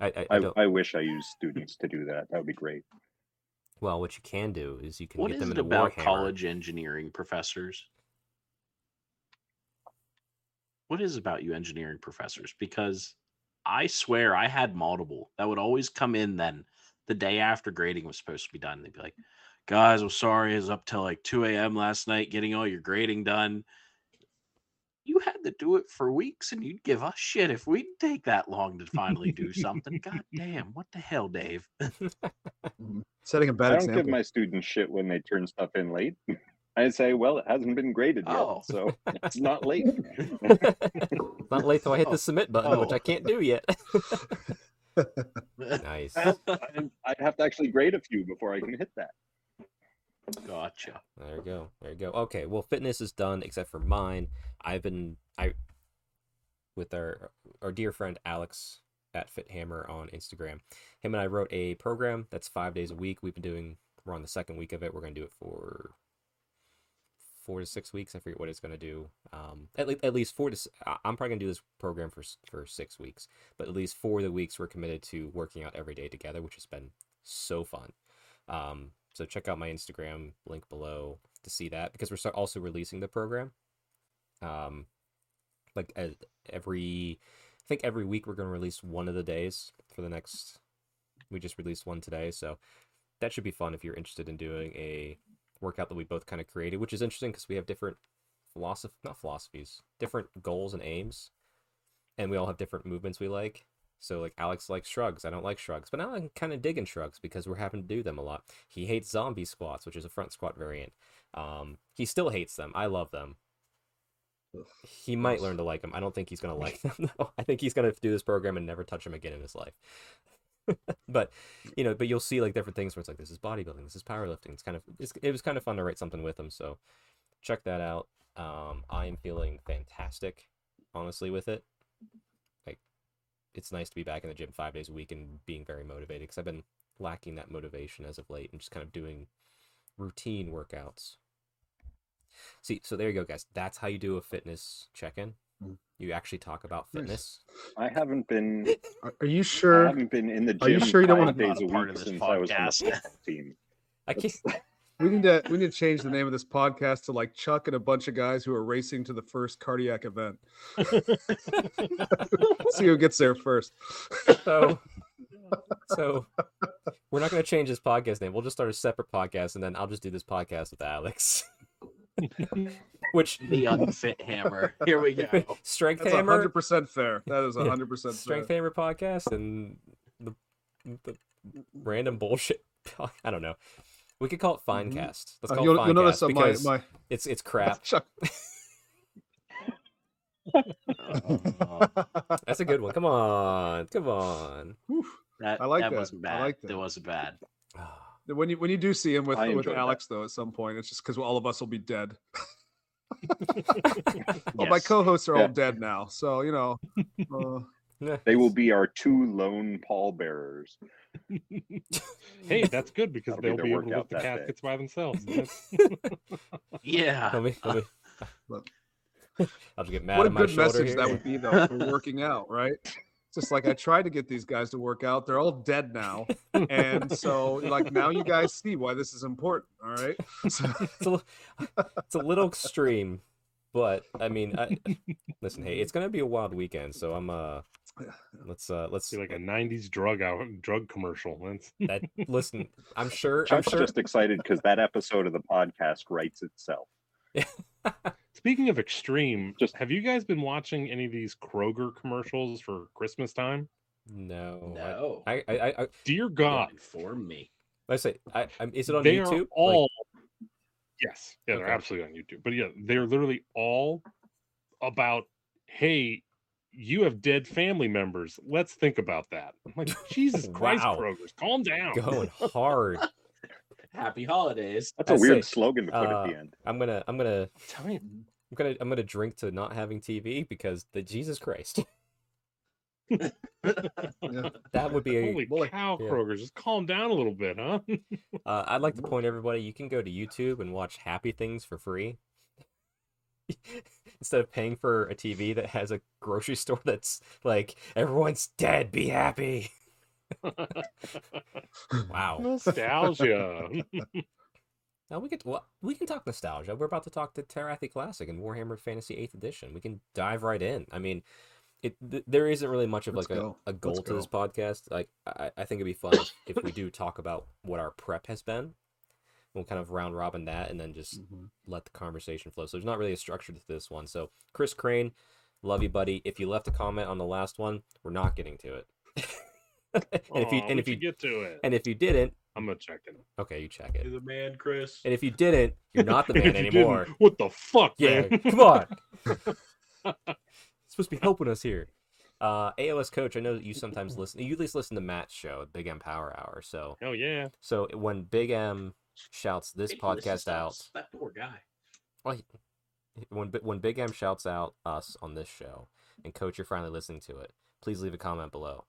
I, 0.00 0.06
I, 0.06 0.26
I 0.30 0.38
I. 0.38 0.52
I 0.56 0.66
wish 0.66 0.94
I 0.94 1.00
used 1.00 1.28
students 1.28 1.76
to 1.76 1.88
do 1.88 2.04
that. 2.06 2.28
That 2.30 2.38
would 2.38 2.46
be 2.46 2.52
great. 2.52 2.82
well, 3.80 4.00
what 4.00 4.16
you 4.16 4.22
can 4.22 4.52
do 4.52 4.78
is 4.82 5.00
you 5.00 5.08
can 5.08 5.20
What 5.20 5.28
get 5.28 5.36
is 5.36 5.40
them 5.40 5.50
it 5.50 5.58
into 5.58 5.62
about 5.62 5.92
Warhammer. 5.92 6.04
college 6.04 6.44
engineering 6.44 7.10
professors? 7.10 7.84
What 10.88 11.00
is 11.00 11.16
about 11.16 11.42
you 11.42 11.54
engineering 11.54 11.98
professors? 12.00 12.54
Because 12.58 13.14
I 13.64 13.86
swear 13.86 14.36
I 14.36 14.46
had 14.48 14.74
multiple 14.76 15.30
that 15.38 15.48
would 15.48 15.58
always 15.58 15.88
come 15.88 16.14
in 16.14 16.36
then 16.36 16.64
the 17.08 17.14
day 17.14 17.38
after 17.38 17.70
grading 17.70 18.04
was 18.06 18.16
supposed 18.16 18.46
to 18.46 18.52
be 18.52 18.58
done. 18.58 18.78
And 18.78 18.84
they'd 18.84 18.92
be 18.92 19.00
like, 19.00 19.16
guys, 19.66 20.02
I'm 20.02 20.10
sorry, 20.10 20.52
I 20.52 20.56
was 20.56 20.70
up 20.70 20.86
till 20.86 21.02
like 21.02 21.22
2 21.22 21.44
a.m. 21.46 21.74
last 21.74 22.08
night 22.08 22.30
getting 22.30 22.54
all 22.54 22.66
your 22.66 22.80
grading 22.80 23.24
done. 23.24 23.64
You 25.04 25.18
had 25.18 25.36
to 25.44 25.52
do 25.58 25.76
it 25.76 25.90
for 25.90 26.12
weeks 26.12 26.52
and 26.52 26.62
you'd 26.62 26.82
give 26.84 27.02
us 27.02 27.14
shit 27.18 27.50
if 27.50 27.66
we'd 27.66 27.86
take 27.98 28.24
that 28.24 28.48
long 28.48 28.78
to 28.78 28.86
finally 28.86 29.32
do 29.32 29.52
something. 29.52 29.98
God 30.02 30.20
damn, 30.34 30.66
what 30.74 30.86
the 30.92 30.98
hell, 30.98 31.28
Dave? 31.28 31.66
Mm-hmm. 31.80 33.00
Setting 33.24 33.48
a 33.48 33.52
bad 33.52 33.72
I 33.72 33.78
don't 33.78 33.92
give 33.94 34.06
my 34.08 34.22
students 34.22 34.66
shit 34.66 34.90
when 34.90 35.08
they 35.08 35.20
turn 35.20 35.46
stuff 35.46 35.70
in 35.74 35.90
late. 35.92 36.14
I 36.76 36.88
say, 36.88 37.12
well, 37.12 37.36
it 37.38 37.44
hasn't 37.46 37.76
been 37.76 37.92
graded 37.92 38.24
yet, 38.26 38.34
Oh. 38.36 38.62
so 38.64 38.96
it's 39.06 39.36
not 39.36 39.66
late. 39.66 39.84
It's 40.42 41.12
not 41.50 41.64
late 41.66 41.82
till 41.82 41.92
I 41.92 41.98
hit 41.98 42.06
Oh. 42.08 42.12
the 42.12 42.18
submit 42.18 42.50
button, 42.50 42.78
which 42.80 42.92
Oh. 42.92 42.94
I 42.94 42.98
can't 42.98 43.26
do 43.26 43.40
yet. 43.42 43.62
nice. 45.58 46.16
I'd 46.16 46.36
I'd 47.04 47.16
have 47.20 47.36
to 47.36 47.42
actually 47.42 47.68
grade 47.68 47.94
a 47.94 48.00
few 48.00 48.24
before 48.24 48.54
I 48.54 48.60
can 48.60 48.76
hit 48.78 48.90
that. 48.96 49.10
Gotcha. 50.46 51.00
There 51.16 51.36
you 51.36 51.42
go. 51.42 51.68
There 51.80 51.90
you 51.92 51.98
go. 51.98 52.10
Okay, 52.10 52.46
well, 52.46 52.62
fitness 52.62 53.00
is 53.00 53.12
done 53.12 53.42
except 53.42 53.70
for 53.70 53.78
mine. 53.78 54.28
I've 54.64 54.82
been 54.82 55.16
I 55.38 55.52
with 56.76 56.94
our 56.94 57.30
our 57.60 57.72
dear 57.72 57.92
friend 57.92 58.18
Alex 58.24 58.80
at 59.14 59.34
FitHammer 59.34 59.88
on 59.88 60.08
Instagram. 60.08 60.60
Him 61.00 61.14
and 61.14 61.20
I 61.20 61.26
wrote 61.26 61.48
a 61.50 61.74
program 61.76 62.26
that's 62.30 62.48
five 62.48 62.74
days 62.74 62.90
a 62.90 62.94
week. 62.96 63.22
We've 63.22 63.34
been 63.34 63.42
doing. 63.42 63.76
We're 64.04 64.14
on 64.14 64.22
the 64.22 64.28
second 64.28 64.56
week 64.56 64.72
of 64.72 64.82
it. 64.82 64.94
We're 64.94 65.00
gonna 65.00 65.14
do 65.14 65.24
it 65.24 65.32
for 65.38 65.92
four 67.44 67.60
to 67.60 67.66
six 67.66 67.92
weeks. 67.92 68.14
I 68.14 68.20
forget 68.20 68.40
what 68.40 68.48
it's 68.48 68.60
gonna 68.60 68.76
do. 68.76 69.08
Um, 69.32 69.68
at 69.76 69.86
least 69.86 70.04
at 70.04 70.14
least 70.14 70.34
four 70.34 70.50
to. 70.50 70.70
I'm 70.86 71.16
probably 71.16 71.30
gonna 71.30 71.40
do 71.40 71.48
this 71.48 71.62
program 71.78 72.10
for 72.10 72.22
for 72.50 72.66
six 72.66 72.98
weeks, 72.98 73.28
but 73.58 73.68
at 73.68 73.74
least 73.74 73.96
four 73.96 74.20
of 74.20 74.24
the 74.24 74.32
weeks 74.32 74.58
we're 74.58 74.66
committed 74.66 75.02
to 75.04 75.30
working 75.34 75.62
out 75.62 75.74
every 75.74 75.94
day 75.94 76.08
together, 76.08 76.42
which 76.42 76.54
has 76.54 76.66
been 76.66 76.90
so 77.22 77.64
fun. 77.64 77.92
Um, 78.48 78.90
so 79.12 79.24
check 79.24 79.48
out 79.48 79.58
my 79.58 79.68
Instagram 79.68 80.32
link 80.46 80.68
below 80.68 81.18
to 81.42 81.50
see 81.50 81.68
that 81.68 81.92
because 81.92 82.10
we're 82.10 82.30
also 82.30 82.60
releasing 82.60 83.00
the 83.00 83.08
program. 83.08 83.52
Um, 84.40 84.86
like 85.74 85.92
every, 86.50 87.18
I 87.22 87.64
think 87.68 87.82
every 87.84 88.04
week 88.04 88.26
we're 88.26 88.34
going 88.34 88.48
to 88.48 88.52
release 88.52 88.82
one 88.82 89.08
of 89.08 89.14
the 89.14 89.22
days 89.22 89.72
for 89.94 90.02
the 90.02 90.08
next. 90.08 90.58
We 91.30 91.40
just 91.40 91.58
released 91.58 91.86
one 91.86 92.00
today, 92.00 92.30
so 92.30 92.58
that 93.20 93.32
should 93.32 93.44
be 93.44 93.50
fun 93.50 93.74
if 93.74 93.84
you're 93.84 93.94
interested 93.94 94.28
in 94.28 94.36
doing 94.36 94.72
a 94.74 95.16
workout 95.60 95.88
that 95.88 95.94
we 95.94 96.04
both 96.04 96.26
kind 96.26 96.40
of 96.40 96.48
created, 96.48 96.78
which 96.78 96.92
is 96.92 97.02
interesting 97.02 97.30
because 97.30 97.48
we 97.48 97.54
have 97.54 97.66
different 97.66 97.96
philosophy, 98.52 98.94
not 99.04 99.18
philosophies, 99.18 99.80
different 99.98 100.28
goals 100.42 100.74
and 100.74 100.82
aims, 100.82 101.30
and 102.18 102.30
we 102.30 102.36
all 102.36 102.46
have 102.46 102.58
different 102.58 102.84
movements 102.84 103.20
we 103.20 103.28
like. 103.28 103.64
So 104.02 104.20
like 104.20 104.34
Alex 104.36 104.68
likes 104.68 104.88
shrugs, 104.88 105.24
I 105.24 105.30
don't 105.30 105.44
like 105.44 105.58
shrugs, 105.58 105.88
but 105.90 105.98
now 105.98 106.12
I'm 106.14 106.30
kind 106.34 106.52
of 106.52 106.60
digging 106.60 106.84
shrugs 106.86 107.18
because 107.20 107.46
we're 107.46 107.56
having 107.56 107.82
to 107.82 107.88
do 107.88 108.02
them 108.02 108.18
a 108.18 108.22
lot. 108.22 108.42
He 108.68 108.86
hates 108.86 109.10
zombie 109.10 109.44
squats, 109.44 109.86
which 109.86 109.96
is 109.96 110.04
a 110.04 110.08
front 110.10 110.32
squat 110.32 110.58
variant. 110.58 110.92
Um, 111.34 111.78
he 111.94 112.04
still 112.04 112.30
hates 112.30 112.56
them. 112.56 112.72
I 112.74 112.86
love 112.86 113.12
them. 113.12 113.36
Ugh, 114.56 114.66
He 114.86 115.16
might 115.16 115.40
learn 115.40 115.56
to 115.56 115.62
like 115.62 115.82
them. 115.82 115.92
I 115.94 116.00
don't 116.00 116.14
think 116.14 116.28
he's 116.28 116.40
gonna 116.40 116.54
like 116.66 116.80
them 116.82 117.10
though. 117.18 117.30
I 117.38 117.42
think 117.44 117.60
he's 117.60 117.74
gonna 117.74 117.92
do 118.00 118.10
this 118.10 118.22
program 118.22 118.56
and 118.56 118.66
never 118.66 118.84
touch 118.84 119.04
them 119.04 119.14
again 119.14 119.32
in 119.32 119.40
his 119.40 119.54
life. 119.54 119.74
but 121.08 121.30
you 121.76 121.84
know, 121.84 121.94
but 121.94 122.08
you'll 122.08 122.20
see 122.20 122.40
like 122.40 122.54
different 122.54 122.76
things 122.76 122.94
where 122.94 123.00
it's 123.00 123.08
like 123.08 123.18
this 123.18 123.30
is 123.30 123.38
bodybuilding, 123.38 123.84
this 123.84 123.96
is 123.96 124.02
powerlifting. 124.02 124.50
It's 124.52 124.62
kind 124.62 124.76
of 124.76 124.82
it's, 124.98 125.12
it 125.22 125.32
was 125.32 125.42
kind 125.42 125.56
of 125.56 125.64
fun 125.64 125.76
to 125.76 125.84
write 125.84 125.98
something 125.98 126.22
with 126.22 126.38
him. 126.38 126.50
So 126.50 126.78
check 127.42 127.64
that 127.64 127.80
out. 127.80 128.08
Um, 128.36 128.84
I 128.90 129.06
am 129.06 129.16
feeling 129.16 129.58
fantastic, 129.66 130.48
honestly, 130.94 131.30
with 131.30 131.48
it. 131.48 131.64
Like, 133.52 133.58
it's 133.58 133.72
nice 133.72 133.88
to 133.90 133.94
be 133.94 134.02
back 134.02 134.22
in 134.24 134.28
the 134.28 134.34
gym 134.34 134.50
five 134.52 134.72
days 134.74 134.88
a 134.88 134.92
week 134.92 135.12
and 135.12 135.44
being 135.44 135.64
very 135.64 135.84
motivated 135.84 136.22
because 136.22 136.38
I've 136.38 136.44
been 136.44 136.62
lacking 136.98 137.34
that 137.36 137.50
motivation 137.50 138.06
as 138.06 138.18
of 138.18 138.30
late 138.30 138.50
and 138.52 138.60
just 138.60 138.70
kind 138.70 138.82
of 138.82 138.92
doing 138.92 139.26
routine 139.98 140.50
workouts. 140.50 141.16
See, 142.62 142.80
so 142.82 142.96
there 142.96 143.08
you 143.08 143.14
go, 143.14 143.24
guys. 143.24 143.44
That's 143.52 143.78
how 143.78 143.88
you 143.88 143.98
do 143.98 144.16
a 144.16 144.22
fitness 144.22 144.88
check-in. 144.94 145.34
Mm. 145.62 145.76
You 145.98 146.12
actually 146.12 146.38
talk 146.38 146.64
about 146.64 146.88
fitness. 146.90 147.40
I 147.76 147.88
haven't 147.88 148.26
been 148.26 148.66
Are, 149.02 149.14
are 149.20 149.26
you 149.26 149.40
I 149.40 149.42
sure? 149.42 149.86
haven't 149.86 150.10
been 150.10 150.30
in 150.30 150.46
the 150.46 150.56
Are 150.62 150.70
you 150.70 150.78
gym 150.78 150.88
sure 150.88 151.00
you 151.02 151.06
don't 151.06 151.18
five 151.18 151.36
wanna- 151.36 151.54
days 151.54 151.56
I'm 151.60 151.68
a 151.68 151.70
not 151.70 151.70
a 151.70 151.72
part 151.72 151.88
week 151.88 151.90
of 151.90 151.98
this 151.98 152.08
since 152.08 152.22
I 152.22 152.38
was 152.38 152.50
on 152.50 152.56
the 152.64 152.70
podcast. 152.70 153.02
team. 153.26 153.56
I 154.08 154.14
can't. 154.14 154.34
We 155.02 155.08
need 155.08 155.24
to 155.24 155.42
we 155.50 155.58
need 155.58 155.72
to 155.72 155.76
change 155.76 156.02
the 156.02 156.10
name 156.10 156.26
of 156.26 156.32
this 156.32 156.44
podcast 156.44 157.06
to 157.06 157.12
like 157.12 157.34
Chuck 157.34 157.66
and 157.66 157.74
a 157.74 157.80
bunch 157.80 158.06
of 158.06 158.14
guys 158.14 158.44
who 158.44 158.54
are 158.54 158.62
racing 158.62 159.02
to 159.04 159.12
the 159.12 159.22
first 159.22 159.58
cardiac 159.58 160.04
event. 160.04 160.38
See 162.70 162.86
who 162.86 162.96
gets 162.96 163.18
there 163.18 163.34
first. 163.34 163.72
So, 164.44 164.78
so 165.88 166.26
we're 167.10 167.18
not 167.18 167.32
going 167.32 167.42
to 167.42 167.48
change 167.48 167.68
this 167.68 167.80
podcast 167.80 168.20
name. 168.20 168.32
We'll 168.32 168.42
just 168.42 168.56
start 168.56 168.70
a 168.70 168.72
separate 168.72 169.10
podcast, 169.10 169.56
and 169.56 169.64
then 169.64 169.74
I'll 169.74 169.88
just 169.88 170.04
do 170.04 170.10
this 170.10 170.22
podcast 170.22 170.70
with 170.70 170.82
Alex. 170.82 171.50
Which 173.12 173.38
The 173.38 173.66
unfit 173.66 174.20
hammer. 174.20 174.74
Here 174.84 175.00
we 175.00 175.14
go. 175.14 175.58
Strength 175.64 176.04
That's 176.04 176.14
Hammer, 176.14 176.30
hundred 176.30 176.50
percent 176.50 176.88
fair. 176.88 177.24
That 177.26 177.42
is 177.42 177.56
hundred 177.56 177.88
percent 177.88 178.14
fair. 178.14 178.20
Strength 178.22 178.48
Hammer 178.50 178.70
podcast, 178.70 179.32
and 179.32 179.78
the, 180.20 180.32
the 181.02 181.16
random 181.74 182.18
bullshit. 182.18 182.64
I 183.24 183.32
don't 183.32 183.42
know. 183.42 183.54
We 184.22 184.28
could 184.28 184.38
call 184.38 184.54
it 184.54 184.60
Mhm. 184.66 184.92
Finecast. 184.92 185.36
Let's 185.42 185.50
Uh, 185.50 185.54
call 185.56 185.64
you'll, 185.64 185.80
it 185.80 185.86
you'll 185.86 185.94
notice 185.94 186.20
Finecast 186.20 186.26
on 186.28 186.34
my, 186.34 186.42
because 186.46 186.64
my 186.64 186.82
it's 187.10 187.26
it's 187.26 187.42
crap. 187.50 187.82
Chuck. 187.82 188.06
Oh, 190.54 191.86
That's 192.46 192.60
a 192.60 192.64
good 192.64 192.80
one. 192.80 192.92
Come 192.92 193.04
on, 193.04 193.86
come 193.88 194.08
on. 194.08 194.76
That, 195.40 195.60
I 195.60 195.66
like 195.66 195.82
that 195.82 195.90
that. 195.90 195.98
wasn't 195.98 196.24
I 196.26 196.30
bad. 196.30 196.40
like 196.40 196.60
that. 196.60 196.68
That 196.68 196.78
wasn't 196.78 197.06
bad. 197.06 197.38
when 198.26 198.48
you 198.48 198.58
when 198.58 198.70
you 198.70 198.76
do 198.76 198.94
see 198.94 199.14
him 199.14 199.24
with 199.24 199.38
I 199.38 199.48
with 199.48 199.58
enjoyed 199.58 199.74
that. 199.74 199.80
Alex 199.80 200.06
though, 200.06 200.22
at 200.24 200.30
some 200.30 200.52
point, 200.52 200.78
it's 200.78 200.88
just 200.88 201.02
because 201.02 201.18
all 201.18 201.36
of 201.36 201.44
us 201.46 201.58
will 201.60 201.66
be 201.68 201.78
dead. 201.78 202.16
Well, 204.54 204.68
my 204.68 204.80
co-hosts 204.80 205.28
are 205.28 205.36
Yeah. 205.36 205.42
all 205.42 205.48
dead 205.48 205.78
now, 205.78 206.06
so 206.06 206.40
you 206.40 206.50
know. 206.50 206.78
Uh, 207.32 208.16
They 208.24 208.36
will 208.36 208.50
be 208.50 208.72
our 208.72 208.86
two 208.86 209.30
lone 209.32 209.78
pallbearers. 209.86 210.76
hey, 212.48 212.64
that's 212.64 212.90
good 212.90 213.12
because 213.12 213.36
That'll 213.36 213.56
they'll 213.56 213.56
their 213.56 213.64
be 213.64 213.72
able 213.72 213.82
to 213.82 213.88
workout 213.88 214.10
lift 214.10 214.10
the 214.10 214.16
that 214.16 214.22
day. 214.22 214.38
caskets 214.38 214.60
by 214.60 214.76
themselves. 214.76 215.24
Yeah. 216.82 217.30
Let 217.32 217.42
me, 217.44 217.56
let 217.64 217.76
me. 217.76 217.82
Look. 218.48 218.68
I'll 219.40 219.84
just 219.84 219.90
get 219.92 220.04
mad 220.04 220.18
what 220.18 220.26
a 220.26 220.28
on 220.30 220.34
my 220.34 220.46
good 220.46 220.56
message 220.56 220.88
here. 220.88 220.96
that 220.96 221.08
would 221.08 221.22
be 221.22 221.36
though 221.36 221.66
for 221.66 221.78
working 221.78 222.22
out, 222.22 222.50
right? 222.50 222.74
just 223.34 223.50
like 223.50 223.66
I 223.66 223.72
tried 223.72 224.02
to 224.02 224.10
get 224.10 224.28
these 224.28 224.44
guys 224.44 224.70
to 224.70 224.78
work 224.78 225.04
out. 225.04 225.26
They're 225.26 225.38
all 225.38 225.52
dead 225.52 225.94
now, 225.94 226.26
and 226.68 227.10
so 227.16 227.54
like 227.54 227.92
now 227.92 228.10
you 228.10 228.24
guys 228.24 228.52
see 228.54 228.76
why 228.76 228.94
this 228.94 229.14
is 229.14 229.22
important. 229.24 229.70
All 229.82 229.94
right. 229.94 230.16
So, 230.48 230.66
it's 230.82 231.06
a, 231.06 231.86
it's 231.98 232.14
a 232.14 232.18
little 232.18 232.46
extreme, 232.46 233.20
but 233.72 234.02
I 234.20 234.28
mean, 234.28 234.58
I, 234.58 234.76
listen, 235.40 235.64
hey, 235.64 235.78
it's 235.78 235.92
gonna 235.92 236.10
be 236.10 236.18
a 236.20 236.26
wild 236.26 236.52
weekend, 236.54 236.94
so 236.94 237.14
I'm 237.14 237.30
uh, 237.30 237.62
let's 238.46 238.70
uh, 238.70 238.88
let's 238.90 239.08
See, 239.08 239.16
like 239.18 239.32
a 239.32 239.36
'90s 239.38 239.90
drug 239.90 240.22
out 240.22 240.40
drug 240.60 240.88
commercial. 240.88 241.38
That's 241.44 241.72
that. 241.80 242.02
Listen, 242.28 242.68
I'm 242.96 243.10
sure. 243.10 243.42
I'm 243.42 243.46
Chuck's 243.46 243.70
sure. 243.70 243.80
just 243.80 243.98
excited 243.98 244.38
because 244.42 244.60
that 244.64 244.78
episode 244.78 245.26
of 245.26 245.32
the 245.32 245.40
podcast 245.40 246.04
writes 246.10 246.42
itself. 246.42 246.88
Speaking 248.34 248.68
of 248.70 248.78
extreme, 248.78 249.54
Just- 249.58 249.76
have 249.76 249.90
you 249.90 250.00
guys 250.00 250.24
been 250.24 250.40
watching 250.40 250.90
any 250.90 251.04
of 251.04 251.12
these 251.12 251.34
Kroger 251.34 251.94
commercials 251.94 252.60
for 252.60 252.86
Christmas 252.94 253.32
time? 253.32 253.68
No, 254.10 254.72
No. 254.74 255.22
I, 255.26 255.44
I, 255.46 255.58
I, 255.58 255.82
I, 255.82 255.86
Dear 256.04 256.28
God, 256.28 256.72
inform 256.72 257.26
me. 257.26 257.50
I 257.88 257.96
say, 257.96 258.18
I, 258.34 258.48
I, 258.58 258.68
is 258.72 258.88
it 258.88 258.94
on 258.96 259.02
YouTube? 259.02 259.04
they 259.04 259.16
YouTube? 259.16 259.30
are 259.30 259.38
Like, 259.38 259.48
all. 259.52 259.90
yes, 261.00 261.36
yeah, 261.46 261.56
they're 261.56 261.68
absolutely 261.68 262.08
on 262.08 262.14
YouTube. 262.14 262.42
But 262.42 262.54
yeah, 262.54 262.68
they're 262.84 263.06
literally 263.06 263.44
all 263.54 264.02
about, 264.82 265.24
hey, 265.66 266.22
you 266.72 267.02
have 267.04 267.20
dead 267.22 267.46
family 267.46 267.88
members. 267.88 268.38
Let's 268.46 268.72
think 268.74 268.98
about 268.98 269.26
that. 269.30 269.54
I'm 269.66 269.72
like, 269.76 269.90
Jesus 270.10 270.48
Christ, 270.52 270.84
Wow. 270.84 270.96
Kroger's, 270.98 271.32
calm 271.38 271.62
down. 271.62 271.94
going 271.94 272.28
hard. 272.52 272.98
Happy 273.92 274.24
holidays. 274.24 274.94
That's 274.96 275.10
a 275.10 275.14
I 275.14 275.18
weird 275.18 275.44
say, 275.44 275.50
slogan 275.54 275.86
to 275.86 275.92
put 275.92 276.06
uh, 276.08 276.22
at 276.24 276.28
the 276.30 276.38
end. 276.38 276.54
I'm 276.64 276.78
gonna, 276.78 277.04
I'm 277.06 277.16
gonna, 277.18 277.48
Tell 277.68 277.84
me, 277.86 277.96
I'm 277.96 278.24
gonna, 278.54 278.74
I'm 278.80 278.88
gonna 278.88 279.02
drink 279.02 279.36
to 279.38 279.50
not 279.50 279.74
having 279.74 280.00
TV 280.00 280.48
because 280.48 280.86
the 280.94 281.02
Jesus 281.02 281.38
Christ, 281.38 281.80
that 283.10 284.92
would 284.92 285.04
be. 285.04 285.16
A, 285.18 285.32
holy 285.32 285.44
boy. 285.44 285.68
cow, 285.68 285.98
Yeah. 286.00 286.08
Kroger, 286.08 286.36
just 286.38 286.54
calm 286.54 286.86
down 286.86 287.10
a 287.10 287.14
little 287.14 287.34
bit, 287.34 287.58
huh? 287.58 287.80
Uh, 288.46 288.64
I'd 288.66 288.80
like 288.82 288.94
to 288.96 289.02
point 289.02 289.26
everybody, 289.26 289.60
you 289.60 289.74
can 289.74 289.88
go 289.88 290.00
to 290.00 290.10
YouTube 290.10 290.60
and 290.60 290.72
watch 290.72 290.96
Happy 290.98 291.32
Things 291.32 291.64
for 291.64 291.76
free. 291.76 292.16
Instead 294.20 294.40
of 294.40 294.50
paying 294.50 294.76
for 294.76 295.06
a 295.08 295.14
TV 295.14 295.54
that 295.54 295.66
has 295.66 295.90
a 295.90 296.00
grocery 296.20 296.56
store 296.56 296.80
that's 296.84 297.20
like, 297.44 297.76
everyone's 297.96 298.48
dead, 298.58 298.92
be 298.92 299.08
happy. 299.08 299.70
Wow. 302.10 302.38
Nostalgia. 302.40 303.68
Now 305.10 305.18
we 305.18 305.28
could 305.28 305.42
well, 305.44 305.66
we 305.82 305.94
can 305.94 306.06
talk 306.06 306.26
nostalgia. 306.26 306.74
We're 306.74 306.86
about 306.86 307.04
to 307.04 307.10
talk 307.10 307.34
to 307.34 307.42
Terathi 307.42 307.92
Classic 307.92 308.26
and 308.30 308.40
Warhammer 308.40 308.80
Fantasy 308.80 309.14
8th 309.16 309.34
Edition. 309.34 309.74
We 309.74 309.80
can 309.82 310.00
dive 310.14 310.42
right 310.42 310.62
in. 310.62 310.86
I 310.90 311.00
mean, 311.00 311.22
it 311.82 311.96
th- 312.10 312.24
there 312.26 312.48
isn't 312.48 312.66
really 312.66 312.86
much 312.86 313.08
of 313.08 313.14
Let's 313.14 313.28
like 313.28 313.38
a, 313.38 313.42
go. 313.42 313.58
a 313.66 313.74
goal 313.74 313.96
Let's 313.96 314.08
to 314.08 314.14
this 314.14 314.26
podcast. 314.26 314.90
Like 314.90 315.10
I, 315.26 315.50
I 315.54 315.64
think 315.64 315.80
it'd 315.80 315.84
be 315.84 315.92
fun 315.92 316.14
if, 316.14 316.32
if 316.56 316.64
we 316.64 316.72
do 316.72 316.88
talk 316.88 317.18
about 317.18 317.46
what 317.60 317.78
our 317.78 317.90
prep 317.90 318.26
has 318.28 318.40
been. 318.40 318.72
We'll 319.54 319.64
kind 319.64 319.80
of 319.80 319.90
round 319.90 320.16
robin 320.16 320.46
that 320.46 320.70
and 320.70 320.80
then 320.80 320.94
just 320.94 321.20
Mhm. 321.30 321.50
let 321.66 321.84
the 321.84 321.90
conversation 321.90 322.50
flow. 322.50 322.66
So 322.66 322.76
there's 322.76 322.84
not 322.86 322.98
really 322.98 323.12
a 323.12 323.16
structure 323.18 323.52
to 323.52 323.60
this 323.68 323.90
one. 323.90 324.06
So 324.06 324.30
Chris 324.54 324.72
Crane, 324.74 325.12
love 325.62 325.82
you, 325.82 325.88
buddy. 325.90 326.22
If 326.24 326.40
you 326.40 326.48
left 326.48 326.68
a 326.68 326.70
comment 326.72 327.08
on 327.08 327.18
the 327.18 327.26
last 327.26 327.58
one, 327.58 327.82
we're 328.02 328.12
not 328.12 328.34
getting 328.36 328.56
to 328.58 328.74
it. 328.76 328.86
and 329.94 330.04
if 330.44 330.52
you 330.52 330.58
and 330.60 330.78
if 330.80 330.88
you 330.88 330.96
get 330.96 331.18
to 331.18 331.42
it, 331.42 331.60
and 331.62 331.74
if 331.74 331.86
you 331.86 331.94
didn't, 331.94 332.32
I'm 332.56 332.64
gonna 332.66 332.78
check 332.78 333.00
it. 333.06 333.14
okay, 333.38 333.60
you 333.60 333.68
check 333.68 333.94
it. 333.94 334.04
You're 334.06 334.20
the 334.20 334.26
man, 334.26 334.56
Chris. 334.56 335.00
And 335.04 335.12
if 335.12 335.22
you 335.22 335.30
didn't, 335.30 335.74
you're 335.92 336.04
not 336.04 336.26
the 336.26 336.34
man 336.42 336.56
anymore. 336.56 337.06
What 337.18 337.36
the 337.36 337.50
fuck, 337.50 337.94
Yeah, 337.98 338.22
man? 338.28 338.38
come 338.40 338.60
on. 338.60 338.86
supposed 340.88 341.10
to 341.10 341.16
be 341.16 341.20
helping 341.22 341.48
us 341.48 341.62
here. 341.62 341.88
Uh, 342.40 342.72
AOS 342.78 343.10
coach, 343.12 343.36
I 343.36 343.40
know 343.40 343.54
that 343.54 343.64
you 343.64 343.72
sometimes 343.72 344.18
listen. 344.18 344.40
You 344.42 344.52
at 344.54 344.58
least 344.60 344.74
listen 344.74 344.94
to 344.96 345.00
Matt's 345.00 345.32
show, 345.32 345.66
Big 345.72 345.86
M 345.86 345.98
Power 346.00 346.34
Hour. 346.38 346.60
So, 346.62 346.96
oh 347.02 347.12
yeah. 347.12 347.48
so 347.60 347.86
when 347.94 348.22
Big 348.22 348.50
M 348.50 348.94
shouts 349.14 349.72
this 349.72 349.94
podcast 349.94 350.48
out, 350.48 350.76
That 350.94 351.10
poor 351.12 351.30
guy. 351.30 351.60
well, 352.24 352.36
he- 352.36 352.44
when 353.28 353.48
when 353.62 353.78
Big 353.78 353.98
M 353.98 354.10
shouts 354.12 354.46
out 354.46 354.74
us 354.86 355.16
on 355.20 355.34
this 355.34 355.48
show, 355.48 355.88
and 356.24 356.32
coach, 356.34 356.56
you're 356.58 356.64
finally 356.64 356.90
listening 356.90 357.20
to 357.22 357.36
it. 357.38 357.52
Please 357.82 358.00
leave 358.00 358.14
a 358.14 358.18
comment 358.18 358.50
below. 358.52 358.84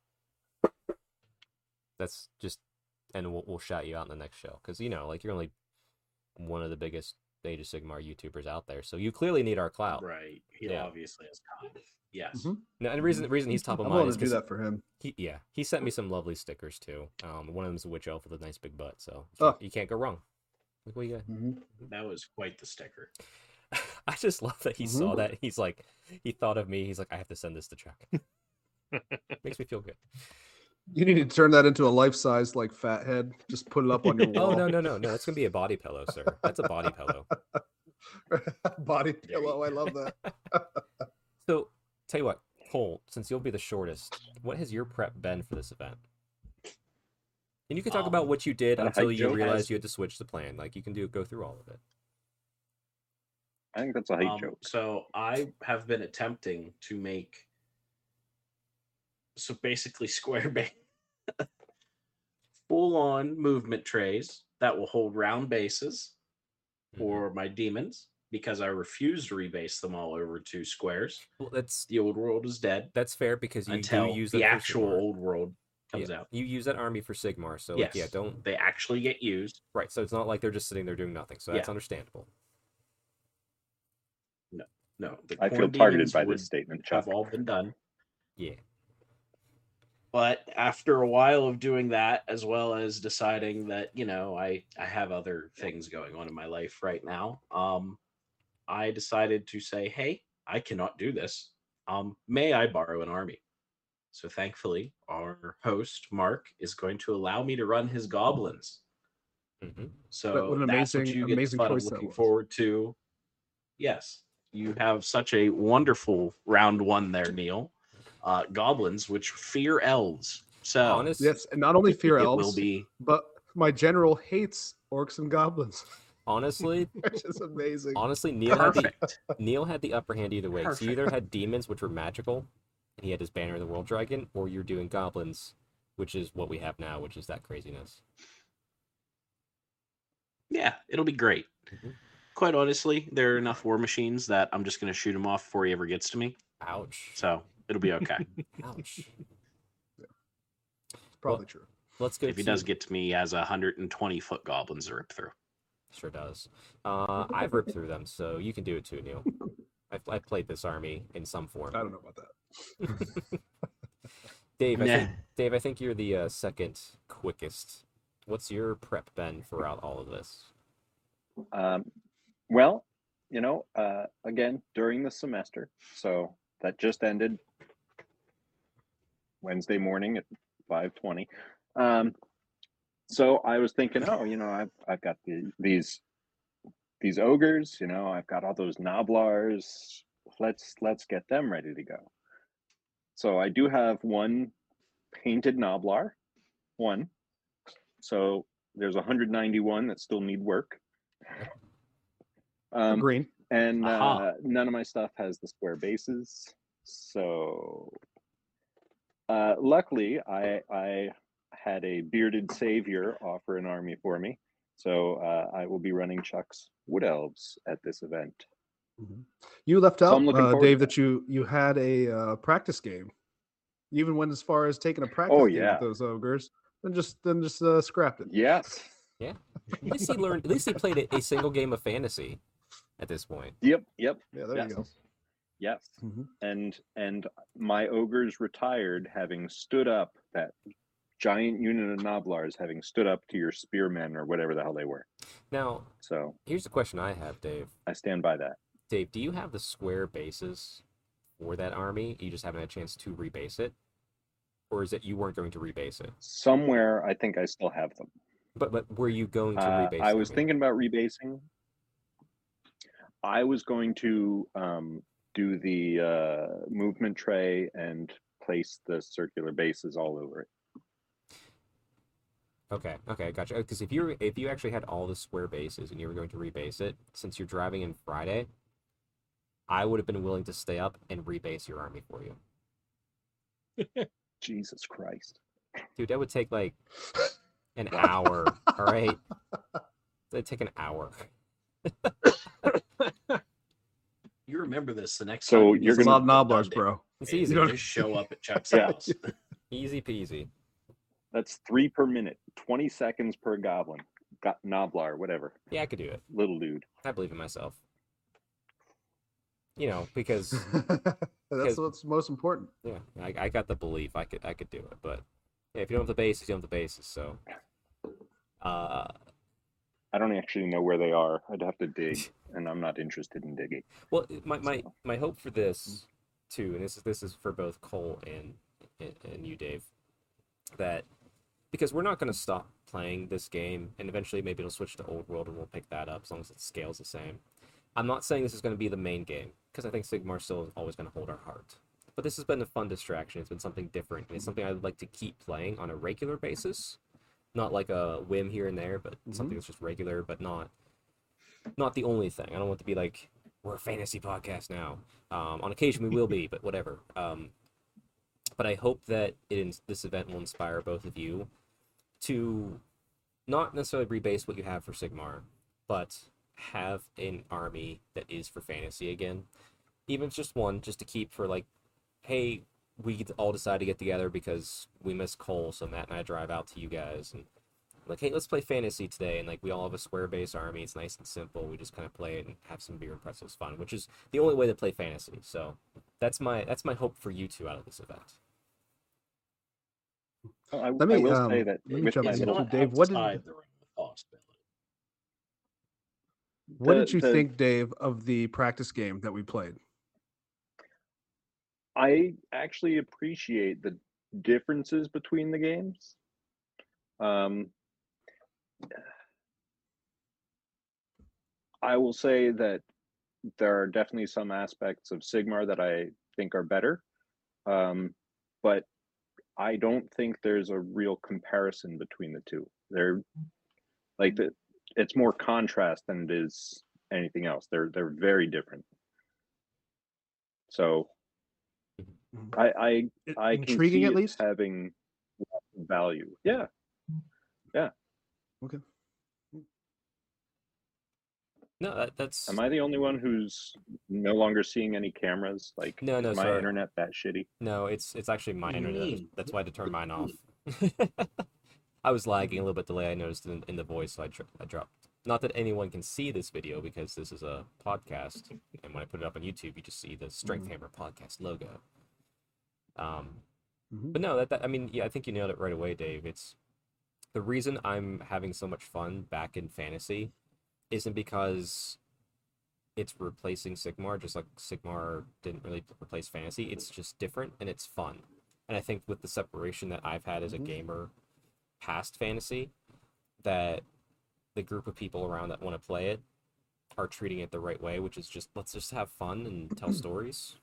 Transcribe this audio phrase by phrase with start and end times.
[1.99, 2.59] That's just,
[3.13, 5.33] and we'll we'll shout you out in the next show because you know, like you're
[5.33, 5.51] only
[6.35, 9.69] one of the biggest Age of Sigmar YouTubers out there, so you clearly need our
[9.69, 10.03] clout.
[10.03, 10.41] Right.
[10.57, 10.83] He Yeah.
[10.83, 11.71] obviously has time.
[12.11, 12.43] Yes.
[12.43, 12.61] Mhm.
[12.79, 14.25] No, and the reason the reason he's top of I'm mind willing is to do
[14.25, 14.83] 'cause that for him.
[14.99, 17.09] he yeah he sent me some lovely stickers too.
[17.23, 19.51] Um, one of them's a witch elf with a nice big butt, so you Oh.
[19.53, 20.21] can't, you can't go wrong.
[20.85, 21.25] Look what you got.
[21.27, 21.63] Mhm.
[21.89, 23.11] That was quite the sticker.
[24.07, 25.17] I just love that he saw Mhm.
[25.17, 25.37] that.
[25.41, 25.83] He's like,
[26.23, 26.85] he thought of me.
[26.85, 28.03] He's like, I have to send this to Chuck.
[29.43, 29.97] Makes me feel good.
[30.91, 33.31] You need to turn that into a life size like fat head.
[33.49, 34.57] Just put it up on your Oh wall.
[34.57, 35.09] no no no no!
[35.09, 36.25] That's gonna be a body pillow, sir.
[36.43, 37.25] That's a body pillow.
[38.79, 39.63] Body There pillow.
[39.63, 40.15] I love that.
[41.49, 41.69] So,
[42.07, 42.39] tell you what,
[42.71, 45.95] Cole, since you'll be the shortest, what has your prep been for this event?
[47.69, 49.35] And you can talk about Um, what you did until you joke?
[49.35, 50.55] realized Has- you had to switch the plan.
[50.57, 51.79] Like you can do go through all of it.
[53.75, 54.57] I think that's a hate Um, joke.
[54.61, 57.47] So I have been attempting to make
[59.35, 60.71] so basically square base
[62.67, 66.13] full on movement trays that will hold round bases
[66.95, 66.97] Mhm.
[66.99, 71.19] for my demons because I refuse to rebase them all over to squares.
[71.39, 74.43] Well, that's The old world is dead that's fair because you until do use the
[74.43, 74.99] actual Sigmar.
[74.99, 75.55] old world
[75.91, 76.27] comes Yeah, out.
[76.31, 79.61] You use that army for Sigmar, so yes, like, yeah, don't they actually get used?
[79.73, 79.91] right.
[79.91, 81.39] So it's not like they're just sitting there doing nothing.
[81.39, 81.71] So that's Yeah.
[81.71, 82.27] understandable.
[84.51, 84.65] No,
[84.99, 85.17] no.
[85.39, 87.05] I feel targeted by this statement, Chuck.
[87.05, 87.73] have all been done.
[88.37, 88.55] Yeah.
[90.13, 94.63] But after a while of doing that as well as deciding that you know i
[94.79, 97.97] i have other things going on in my life right now um
[98.67, 101.49] i decided to say hey i cannot do this.
[101.87, 103.41] Um may i borrow an army?
[104.11, 108.79] So thankfully our host mark is going to allow me to run his goblins.
[109.61, 112.49] Hmm so what an that's what amazing- you get amazing fun choice that looking forward
[112.51, 112.95] to.
[113.77, 114.19] Yes
[114.55, 117.71] you have such a wonderful round one there neil
[118.23, 122.53] uh goblins which fear elves so Honest, Yes, and not only fear it elves, will
[122.55, 123.23] be but
[123.55, 125.85] my general hates orcs and goblins,
[126.27, 127.93] honestly, which is amazing.
[127.97, 128.91] honestly, Neil had the.
[129.37, 130.65] Neil had the upper hand either way.
[130.71, 132.45] So you either had demons, which were magical,
[132.97, 135.53] and he had his banner of the world dragon, or you're doing goblins,
[135.97, 138.01] which is what we have now, which is that craziness.
[140.49, 141.45] yeah, it'll be great.
[141.71, 141.93] Mhm.
[142.35, 145.65] Quite honestly, there are enough war machines that I'm just gonna shoot him off before
[145.65, 146.37] he ever gets to me.
[146.61, 147.11] Ouch.
[147.15, 148.25] So it'll be okay.
[148.63, 149.09] Ouch.
[151.21, 151.65] Probably true.
[151.99, 152.27] Let's go.
[152.27, 155.11] if he to- does get to me, he has a 120 foot goblins to rip
[155.11, 155.31] through.
[155.91, 156.49] Sure does.
[156.83, 159.23] Uh, I've ripped through them, so you can do it too, Neil.
[159.91, 161.75] I've, I've played this army in some form.
[161.75, 163.39] I don't know about that.
[164.59, 167.85] Dave, I think, Dave, I think you're the uh, second quickest.
[168.25, 170.45] What's your prep been throughout all of this?
[171.51, 171.85] Um,
[172.49, 172.85] well,
[173.29, 177.37] you know, uh, again during the semester, so that just ended
[179.41, 180.25] Wednesday morning at
[180.67, 181.27] five twenty.
[181.75, 182.15] Um,
[183.07, 185.99] so I was thinking, oh, you know, I've I've got the, these
[187.01, 190.01] these ogres, you know, I've got all those gnoblars.
[190.39, 191.99] Let's let's get them ready to go.
[193.15, 194.51] So I do have one
[195.13, 196.11] painted gnoblar,
[196.77, 197.09] one.
[197.99, 198.45] So
[198.75, 200.79] there's 191 that still need work.
[202.71, 203.27] Um, Green.
[203.51, 204.17] And Aha.
[204.17, 206.53] uh, none of my stuff has the square bases.
[206.83, 207.91] So
[209.29, 211.09] uh, luckily, I I
[211.51, 214.37] had a bearded savior offer an army for me.
[214.75, 218.33] So uh, I will be running Chuck's Wood Elves at this event.
[219.65, 223.11] You left So out, I'm uh, Dave, that you you had a uh, practice game.
[223.91, 225.71] You even went as far as taking a practice Oh, game yeah.
[225.73, 226.51] with those ogres,
[226.83, 228.27] and just then just uh, scrapped it.
[228.31, 228.83] Yes.
[229.19, 229.33] Yeah.
[229.71, 230.45] At least he learned.
[230.45, 232.39] At least he played a, a single game of fantasy
[233.03, 233.53] at this point.
[233.61, 233.83] Yep.
[233.97, 234.17] Yep.
[234.33, 234.69] Yeah, there yes.
[234.69, 234.85] you go.
[235.59, 235.81] Yes.
[236.01, 236.27] Mhm.
[236.41, 240.51] And and my ogres retired, having stood up that
[241.19, 244.85] giant unit of Gnoblars, having stood up to your spearmen or whatever the hell they
[244.85, 245.05] were.
[245.51, 247.67] Now, So here's the question I have, Dave.
[247.87, 248.57] I stand by that.
[248.89, 250.81] Dave, do you have the square bases
[251.39, 252.17] for that army?
[252.19, 253.73] You just haven't had a chance to rebase it,
[254.69, 256.11] or is it you weren't going to rebase it?
[256.19, 258.07] Somewhere, I think I still have them.
[258.55, 260.01] But but were you going to Uh, rebase?
[260.01, 261.39] I was thinking about rebasing.
[263.23, 265.01] I was going to um,
[265.33, 268.11] do the uh, movement tray and
[268.43, 270.47] place the circular bases all over it.
[272.71, 273.53] Okay, okay, gotcha.
[273.53, 276.29] Because if you if you actually had all the square bases and you were going
[276.29, 278.47] to rebase it, since you're driving in Friday,
[279.69, 284.05] I would have been willing to stay up and rebase your army for you,
[284.41, 285.39] Jesus Christ!
[285.95, 286.09] dude.
[286.09, 286.73] That would take like
[287.75, 288.45] an hour.
[288.77, 289.17] all right,
[290.31, 291.11] that'd take an hour.
[294.53, 295.65] You remember this the next So time.
[295.67, 297.01] you you're It's a visit lot of gonna- gnoblars, bro.
[297.21, 298.85] It's and easy, You Just show up at Chuck's Yeah.
[298.85, 299.09] house.
[299.71, 300.47] easy peasy.
[301.31, 304.01] That's three per minute, twenty seconds per goblin.
[304.43, 306.21] Got Gnoblar, whatever, Yeah, I could do it.
[306.31, 306.85] little dude.
[307.03, 307.73] I believe in myself.
[309.75, 310.51] You know, because
[311.49, 312.69] That's what's most important.
[312.83, 314.97] yeah, I, I got the belief I could I could do it.
[315.01, 315.23] But
[315.73, 317.07] yeah, if you don't have the bases, you don't have the bases.
[317.07, 317.39] So,
[318.61, 319.07] uh,
[320.13, 321.41] I don't actually know where they are.
[321.49, 323.83] I'd have to dig, and I'm not interested in digging.
[324.11, 326.05] Well, my my, my hope for this
[326.49, 328.53] too, and this is this is for both Cole and
[328.99, 329.83] and, and you, Dave,
[330.77, 331.03] that
[331.71, 335.05] because we're not going to stop playing this game, and eventually maybe it'll switch to
[335.05, 337.39] Old World, and we'll pick that up as long as it scales the same.
[337.95, 340.41] I'm not saying this is going to be the main game because I think Sigmar
[340.41, 341.77] still is always going to hold our heart.
[342.15, 343.41] But this has been a fun distraction.
[343.41, 346.37] It's been something different, and it's something I'd like to keep playing on a regular
[346.37, 346.99] basis,
[347.55, 350.69] not like a whim here and there, but something that's just regular, but not
[351.77, 352.49] not the only thing.
[352.49, 353.29] I don't want to be like
[353.63, 354.97] we're a fantasy podcast now.
[355.31, 356.99] Um, on occasion we will be, but whatever.
[357.15, 357.49] Um,
[358.57, 361.47] but I hope that it ins- this event will inspire both of you
[362.21, 362.79] to
[363.47, 365.41] not necessarily rebase what you have for Sigmar,
[365.87, 366.17] but
[366.55, 369.43] have an army that is for fantasy again.
[370.07, 371.65] Even if it's just one, just to keep for like,
[372.21, 372.63] hey,
[373.03, 376.49] we all decide to get together because we miss Cole, so Matt and I drive
[376.49, 377.43] out to you guys and
[378.05, 380.83] like, hey, let's play fantasy today, and like we all have a square base army.
[380.83, 381.63] It's nice and simple.
[381.65, 384.07] We just kind of play it and have some beer and pretzels fun, which is
[384.31, 385.39] the only way to play fantasy.
[385.41, 385.77] So
[386.19, 388.19] that's my that's my hope for you two out of this event.
[390.73, 392.29] Oh, I, Let me, I will um, say that let me with jump in.
[392.31, 393.37] It's So, little, not Dave, what did- the realm
[393.81, 394.39] of possibility.
[396.79, 399.75] What The- did you the- think, Dave, of the practice game that we played?
[401.95, 403.97] I actually appreciate the
[404.41, 406.15] differences between the games.
[407.19, 407.67] Um,
[411.81, 412.81] I will say that
[413.59, 417.03] there are definitely some aspects of Sigmar that I think are better,
[417.65, 418.15] um,
[418.63, 418.85] but
[419.57, 422.65] I don't think there's a real comparison between the two.
[422.89, 423.21] They're
[424.17, 424.51] like the,
[424.95, 427.67] it's more contrast than it is anything else.
[427.69, 428.85] They're they're very different.
[430.69, 431.07] So
[432.35, 432.59] Mm-hmm.
[432.59, 432.87] I I
[433.37, 434.41] I- I can Intriguing, see at least.
[434.41, 434.91] having
[435.77, 436.29] value.
[436.43, 436.67] Yeah.
[437.73, 437.89] Yeah.
[438.63, 438.77] Okay.
[441.81, 443.75] No, that, that's Am I the only one who's
[444.07, 445.73] no longer seeing any cameras?
[445.75, 446.57] Like, No, no, is my sorry.
[446.57, 447.45] internet that shitty?
[447.59, 447.87] no.
[447.87, 449.07] It's it's actually my What do you internet.
[449.07, 449.27] mean?
[449.35, 450.31] That's why I had to turn mine off.
[452.05, 452.65] I was lagging a mm-hmm.
[452.67, 453.11] little bit delay.
[453.11, 455.09] I noticed in, in the voice, so I, dro- I dropped.
[455.25, 458.49] Not that anyone can see this video because this is a podcast,
[458.83, 460.71] and when I put it up on YouTube, you just see the Strength mm-hmm.
[460.73, 461.79] Hammer podcast logo.
[462.95, 463.41] Um,
[463.93, 464.11] Mhm.
[464.13, 466.25] But no, that, that I mean, yeah, I think you nailed it right away, Dave.
[466.25, 466.55] It's
[467.33, 470.31] the reason I'm having so much fun back in fantasy
[470.89, 471.97] isn't because
[472.95, 476.65] it's replacing Sigmar, just like Sigmar didn't really replace fantasy.
[476.71, 478.23] It's just different and it's fun.
[478.67, 480.65] And I think with the separation that I've had as a Mhm.
[480.65, 481.09] gamer
[481.81, 482.71] past fantasy,
[483.43, 483.83] that
[484.55, 486.21] the group of people around that want to play it
[486.97, 489.91] are treating it the right way, which is just let's just have fun and tell
[489.93, 490.55] stories.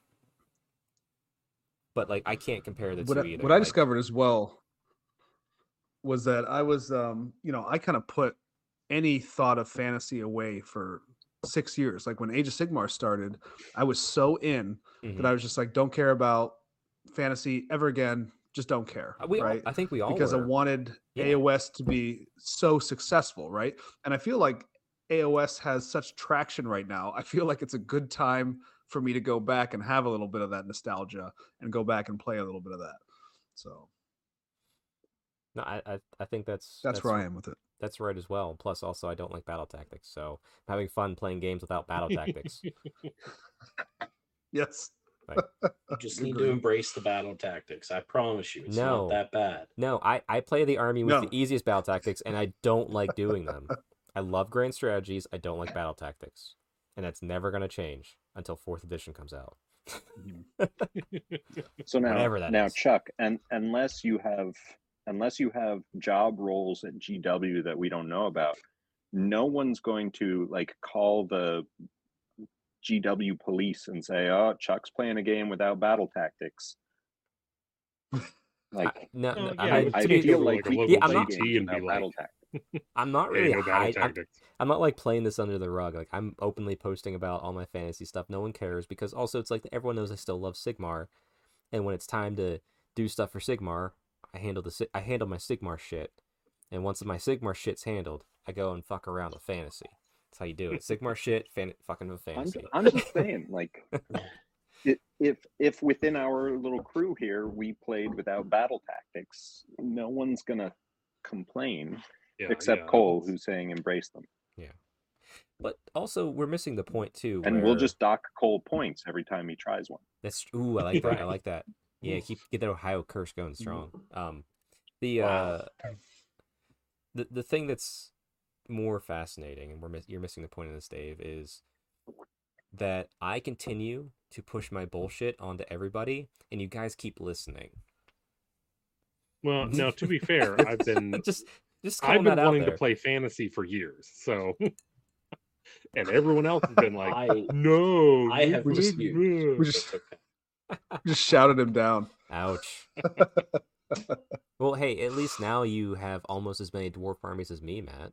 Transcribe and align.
But 1.94 2.08
like 2.08 2.22
I 2.26 2.36
can't 2.36 2.62
compare 2.64 2.94
the 2.94 3.02
what 3.04 3.14
two 3.14 3.20
I, 3.20 3.24
either. 3.24 3.42
what 3.42 3.52
I 3.52 3.58
discovered 3.58 3.96
as 3.96 4.12
well 4.12 4.62
was 6.02 6.24
that 6.24 6.48
I 6.48 6.62
was, 6.62 6.90
um, 6.90 7.32
you 7.42 7.52
know, 7.52 7.66
I 7.68 7.78
kind 7.78 7.96
of 7.96 8.06
put 8.06 8.34
any 8.88 9.18
thought 9.18 9.58
of 9.58 9.68
fantasy 9.68 10.20
away 10.20 10.60
for 10.60 11.02
six 11.44 11.76
years. 11.76 12.06
Like 12.06 12.20
when 12.20 12.30
Age 12.34 12.48
of 12.48 12.54
Sigmar 12.54 12.90
started, 12.90 13.38
I 13.74 13.84
was 13.84 13.98
so 13.98 14.36
in 14.36 14.78
Mhm. 15.02 15.16
that 15.16 15.26
I 15.26 15.32
was 15.32 15.42
just 15.42 15.58
like, 15.58 15.72
don't 15.72 15.92
care 15.92 16.10
about 16.10 16.54
fantasy 17.14 17.66
ever 17.70 17.88
again. 17.88 18.32
Just 18.54 18.68
don't 18.68 18.86
care. 18.86 19.16
Uh, 19.20 19.26
we 19.28 19.40
all- 19.40 19.46
right? 19.46 19.62
I 19.66 19.72
think 19.72 19.90
we 19.90 20.00
all 20.00 20.12
because 20.12 20.32
were. 20.32 20.42
I 20.42 20.46
wanted 20.46 20.96
Yeah. 21.14 21.26
AOS 21.26 21.68
to 21.74 21.84
be 21.84 22.26
so 22.38 22.78
successful, 22.78 23.50
right? 23.50 23.74
And 24.04 24.12
I 24.14 24.18
feel 24.18 24.38
like 24.38 24.66
AOS 25.10 25.58
has 25.58 25.88
such 25.90 26.14
traction 26.16 26.66
right 26.66 26.86
now. 26.86 27.12
I 27.16 27.22
feel 27.22 27.44
like 27.44 27.62
it's 27.62 27.74
a 27.74 27.78
good 27.78 28.10
time 28.10 28.60
for 28.90 29.00
me 29.00 29.12
to 29.14 29.20
go 29.20 29.40
back 29.40 29.72
and 29.72 29.82
have 29.82 30.04
a 30.04 30.10
little 30.10 30.28
bit 30.28 30.42
of 30.42 30.50
that 30.50 30.66
nostalgia 30.66 31.32
and 31.60 31.72
go 31.72 31.82
back 31.84 32.08
and 32.08 32.18
play 32.20 32.36
a 32.38 32.44
little 32.44 32.60
bit 32.60 32.72
of 32.72 32.80
that. 32.80 32.96
So 33.54 33.88
No, 35.54 35.62
I, 35.62 35.80
I 35.86 36.00
I 36.20 36.24
think 36.26 36.44
that's 36.44 36.80
that's, 36.84 37.02
where 37.02 37.14
I 37.14 37.24
am 37.24 37.34
with 37.34 37.48
it. 37.48 37.56
That's 37.80 37.98
right 37.98 38.16
as 38.16 38.28
well. 38.28 38.56
Plus, 38.58 38.82
also, 38.82 39.08
I 39.08 39.14
don't 39.14 39.32
like 39.32 39.46
battle 39.46 39.64
tactics, 39.66 40.08
so 40.12 40.38
I'm 40.68 40.72
having 40.74 40.88
fun 40.88 41.16
playing 41.16 41.40
games 41.40 41.62
without 41.62 41.86
battle 41.86 42.10
tactics. 42.10 42.60
Yes. 44.52 44.90
You 45.28 45.96
just 46.00 46.20
need 46.20 46.36
to 46.38 46.50
embrace 46.50 46.90
the 46.92 47.00
battle 47.00 47.36
tactics. 47.36 47.92
I 47.92 48.00
promise 48.00 48.56
you, 48.56 48.64
it's 48.66 48.76
No. 48.76 49.02
not 49.02 49.10
that 49.10 49.30
bad. 49.30 49.66
No, 49.76 50.00
I 50.02 50.22
I 50.28 50.40
play 50.40 50.64
the 50.64 50.78
army 50.78 51.04
with 51.04 51.14
No. 51.14 51.20
the 51.20 51.28
easiest 51.30 51.64
battle 51.64 51.82
tactics, 51.82 52.20
and 52.22 52.36
I 52.36 52.52
don't 52.62 52.90
like 52.90 53.14
doing 53.14 53.44
them. 53.44 53.68
I 54.16 54.20
love 54.20 54.50
grand 54.50 54.74
strategies. 54.74 55.28
I 55.32 55.36
don't 55.36 55.58
like 55.58 55.72
battle 55.72 55.94
tactics, 55.94 56.56
and 56.96 57.04
that's 57.04 57.22
never 57.22 57.50
gonna 57.50 57.68
change 57.68 58.16
until 58.34 58.56
fourth 58.56 58.84
edition 58.84 59.12
comes 59.12 59.32
out. 59.32 59.56
Mm-hmm. 59.88 60.64
So 61.86 61.98
now, 61.98 62.28
that 62.28 62.52
now 62.52 62.66
is. 62.66 62.74
Chuck, 62.74 63.08
and 63.18 63.38
unless 63.50 64.04
you 64.04 64.18
have 64.18 64.52
unless 65.06 65.40
you 65.40 65.50
have 65.54 65.80
job 65.98 66.36
roles 66.38 66.84
at 66.84 66.98
GW 66.98 67.64
that 67.64 67.76
we 67.76 67.88
don't 67.88 68.08
know 68.08 68.26
about, 68.26 68.56
no 69.12 69.46
one's 69.46 69.80
going 69.80 70.12
to 70.12 70.46
like 70.50 70.74
call 70.80 71.26
the 71.26 71.66
GW 72.88 73.40
police 73.40 73.88
and 73.88 74.04
say, 74.04 74.28
"Oh, 74.28 74.54
Chuck's 74.58 74.90
playing 74.90 75.16
a 75.16 75.22
game 75.22 75.48
without 75.48 75.80
battle 75.80 76.10
tactics." 76.14 76.76
Like, 78.72 78.86
I, 78.86 79.06
no, 79.12 79.34
no, 79.34 79.46
yeah, 79.46 79.52
I, 79.58 79.68
I, 79.68 79.80
mean, 79.82 79.90
I 79.94 80.06
to 80.06 80.22
feel 80.22 80.38
like 80.38 80.64
like, 80.64 80.66
a 80.66 80.70
we 80.70 80.76
local 80.76 80.94
can 80.94 81.02
I'm 81.02 81.08
play 81.10 81.14
not- 81.18 81.28
games 81.28 81.40
and 81.40 81.48
be 81.48 81.58
without 81.58 81.82
like, 81.82 81.94
battle 81.96 82.12
tactics. 82.12 82.39
I'm 82.96 83.12
not 83.12 83.30
Hey, 83.32 83.42
really 83.42 83.54
no 83.54 83.62
hide, 83.62 83.96
I'm. 83.96 84.14
I'm 84.58 84.68
not 84.68 84.80
like 84.80 84.96
playing 84.96 85.24
this 85.24 85.38
under 85.38 85.58
the 85.58 85.70
rug. 85.70 85.94
Like 85.94 86.08
I'm 86.12 86.34
openly 86.40 86.76
posting 86.76 87.14
about 87.14 87.42
all 87.42 87.52
my 87.52 87.64
fantasy 87.64 88.04
stuff. 88.04 88.26
No 88.28 88.40
one 88.40 88.52
cares 88.52 88.86
because 88.86 89.12
also 89.12 89.38
it's 89.38 89.50
like 89.50 89.66
everyone 89.72 89.96
knows 89.96 90.10
I 90.12 90.16
still 90.16 90.40
love 90.40 90.54
Sigmar, 90.54 91.06
and 91.72 91.84
when 91.84 91.94
it's 91.94 92.06
time 92.06 92.36
to 92.36 92.60
do 92.94 93.08
stuff 93.08 93.30
for 93.32 93.40
Sigmar, 93.40 93.92
I 94.34 94.38
handle 94.38 94.62
the 94.62 94.70
Si- 94.70 94.88
I 94.94 95.00
handle 95.00 95.28
my 95.28 95.36
Sigmar 95.36 95.78
shit, 95.78 96.12
and 96.70 96.84
once 96.84 97.04
my 97.04 97.16
Sigmar 97.16 97.54
shit's 97.54 97.84
handled, 97.84 98.24
I 98.46 98.52
go 98.52 98.72
and 98.72 98.84
fuck 98.84 99.08
around 99.08 99.34
with 99.34 99.42
fantasy. 99.42 99.86
That's 100.30 100.38
how 100.38 100.44
you 100.44 100.54
do 100.54 100.72
it. 100.72 100.82
Sigmar 100.82 101.16
shit, 101.16 101.48
fan, 101.54 101.72
fucking 101.86 102.08
with 102.08 102.22
I'm, 102.36 102.50
fantasy. 102.52 102.64
I'm 102.72 102.90
just 102.90 103.12
saying, 103.12 103.46
like, 103.48 103.84
if 104.84 105.38
if 105.58 105.82
within 105.82 106.16
our 106.16 106.56
little 106.56 106.82
crew 106.82 107.14
here 107.18 107.46
we 107.46 107.74
played 107.84 108.14
without 108.14 108.50
battle 108.50 108.82
tactics, 108.86 109.64
no 109.78 110.08
one's 110.08 110.42
gonna 110.42 110.72
complain 111.24 112.02
Yeah, 112.40 112.48
except 112.50 112.82
yeah, 112.82 112.86
Cole, 112.86 113.22
who's 113.24 113.44
saying 113.44 113.70
embrace 113.70 114.08
them, 114.08 114.24
Yeah. 114.56 114.72
But 115.60 115.76
also 115.94 116.28
we're 116.30 116.46
missing 116.46 116.74
the 116.74 116.82
point 116.82 117.12
too. 117.12 117.42
and 117.44 117.62
we'll 117.62 117.76
just 117.76 117.98
dock 117.98 118.26
Cole 118.38 118.60
points 118.60 119.04
every 119.06 119.24
time 119.24 119.46
he 119.48 119.56
tries 119.56 119.90
one. 119.90 120.00
That's 120.22 120.46
ooh, 120.54 120.78
I 120.78 120.82
like 120.82 121.02
that. 121.02 121.20
I 121.20 121.24
like 121.24 121.44
that. 121.44 121.66
Yeah, 122.00 122.18
keep 122.20 122.38
get 122.50 122.62
that 122.62 122.70
Ohio 122.70 123.02
curse 123.02 123.32
going 123.32 123.54
strong. 123.54 123.90
Um, 124.14 124.44
the 125.02 125.20
Wow. 125.20 125.28
uh, 125.28 125.64
the 127.14 127.26
the 127.30 127.42
thing 127.42 127.66
that's 127.66 128.12
more 128.68 129.00
fascinating, 129.00 129.70
and 129.70 129.82
we're 129.82 129.90
miss- 129.90 130.08
you're 130.08 130.20
missing 130.20 130.42
the 130.42 130.48
point 130.48 130.70
of 130.70 130.74
this, 130.74 130.88
Dave, 130.88 131.20
is 131.20 131.62
that 132.72 133.08
I 133.20 133.38
continue 133.40 134.12
to 134.30 134.42
push 134.42 134.70
my 134.72 134.86
bullshit 134.86 135.36
onto 135.38 135.64
everybody, 135.68 136.28
and 136.50 136.60
you 136.62 136.68
guys 136.68 136.94
keep 136.94 137.20
listening. 137.20 137.70
Well, 139.42 139.66
now 139.72 139.90
to 139.90 140.06
be 140.06 140.18
fair, 140.18 140.58
I've 140.66 140.78
been 140.78 141.20
just 141.24 141.44
just 141.84 142.02
I've 142.04 142.16
been 142.18 142.24
that 142.24 142.38
out 142.38 142.46
wanting 142.46 142.62
there. 142.62 142.70
to 142.72 142.76
play 142.76 142.94
fantasy 142.94 143.48
for 143.48 143.64
years, 143.64 144.10
so 144.14 144.54
and 145.96 146.08
everyone 146.08 146.46
else 146.46 146.62
has 146.66 146.74
been 146.76 146.94
like, 146.94 147.12
I 147.14 147.46
"No, 147.52 148.30
I 148.32 148.46
have 148.46 148.64
We 148.64 148.74
just- 148.74 148.96
couldn't." 148.96 149.58
we 149.58 149.64
just- 149.66 149.94
okay. 149.94 150.16
Just 151.06 151.20
shouted 151.26 151.58
him 151.58 151.72
down. 151.72 152.06
Ouch. 152.30 152.86
well, 154.60 154.74
hey, 154.74 155.04
at 155.04 155.12
least 155.14 155.40
now 155.40 155.64
you 155.64 155.94
have 155.94 156.20
almost 156.28 156.60
as 156.60 156.72
many 156.72 156.90
dwarf 156.92 157.16
armies 157.24 157.50
as 157.50 157.60
me, 157.60 157.80
Matt. 157.80 158.12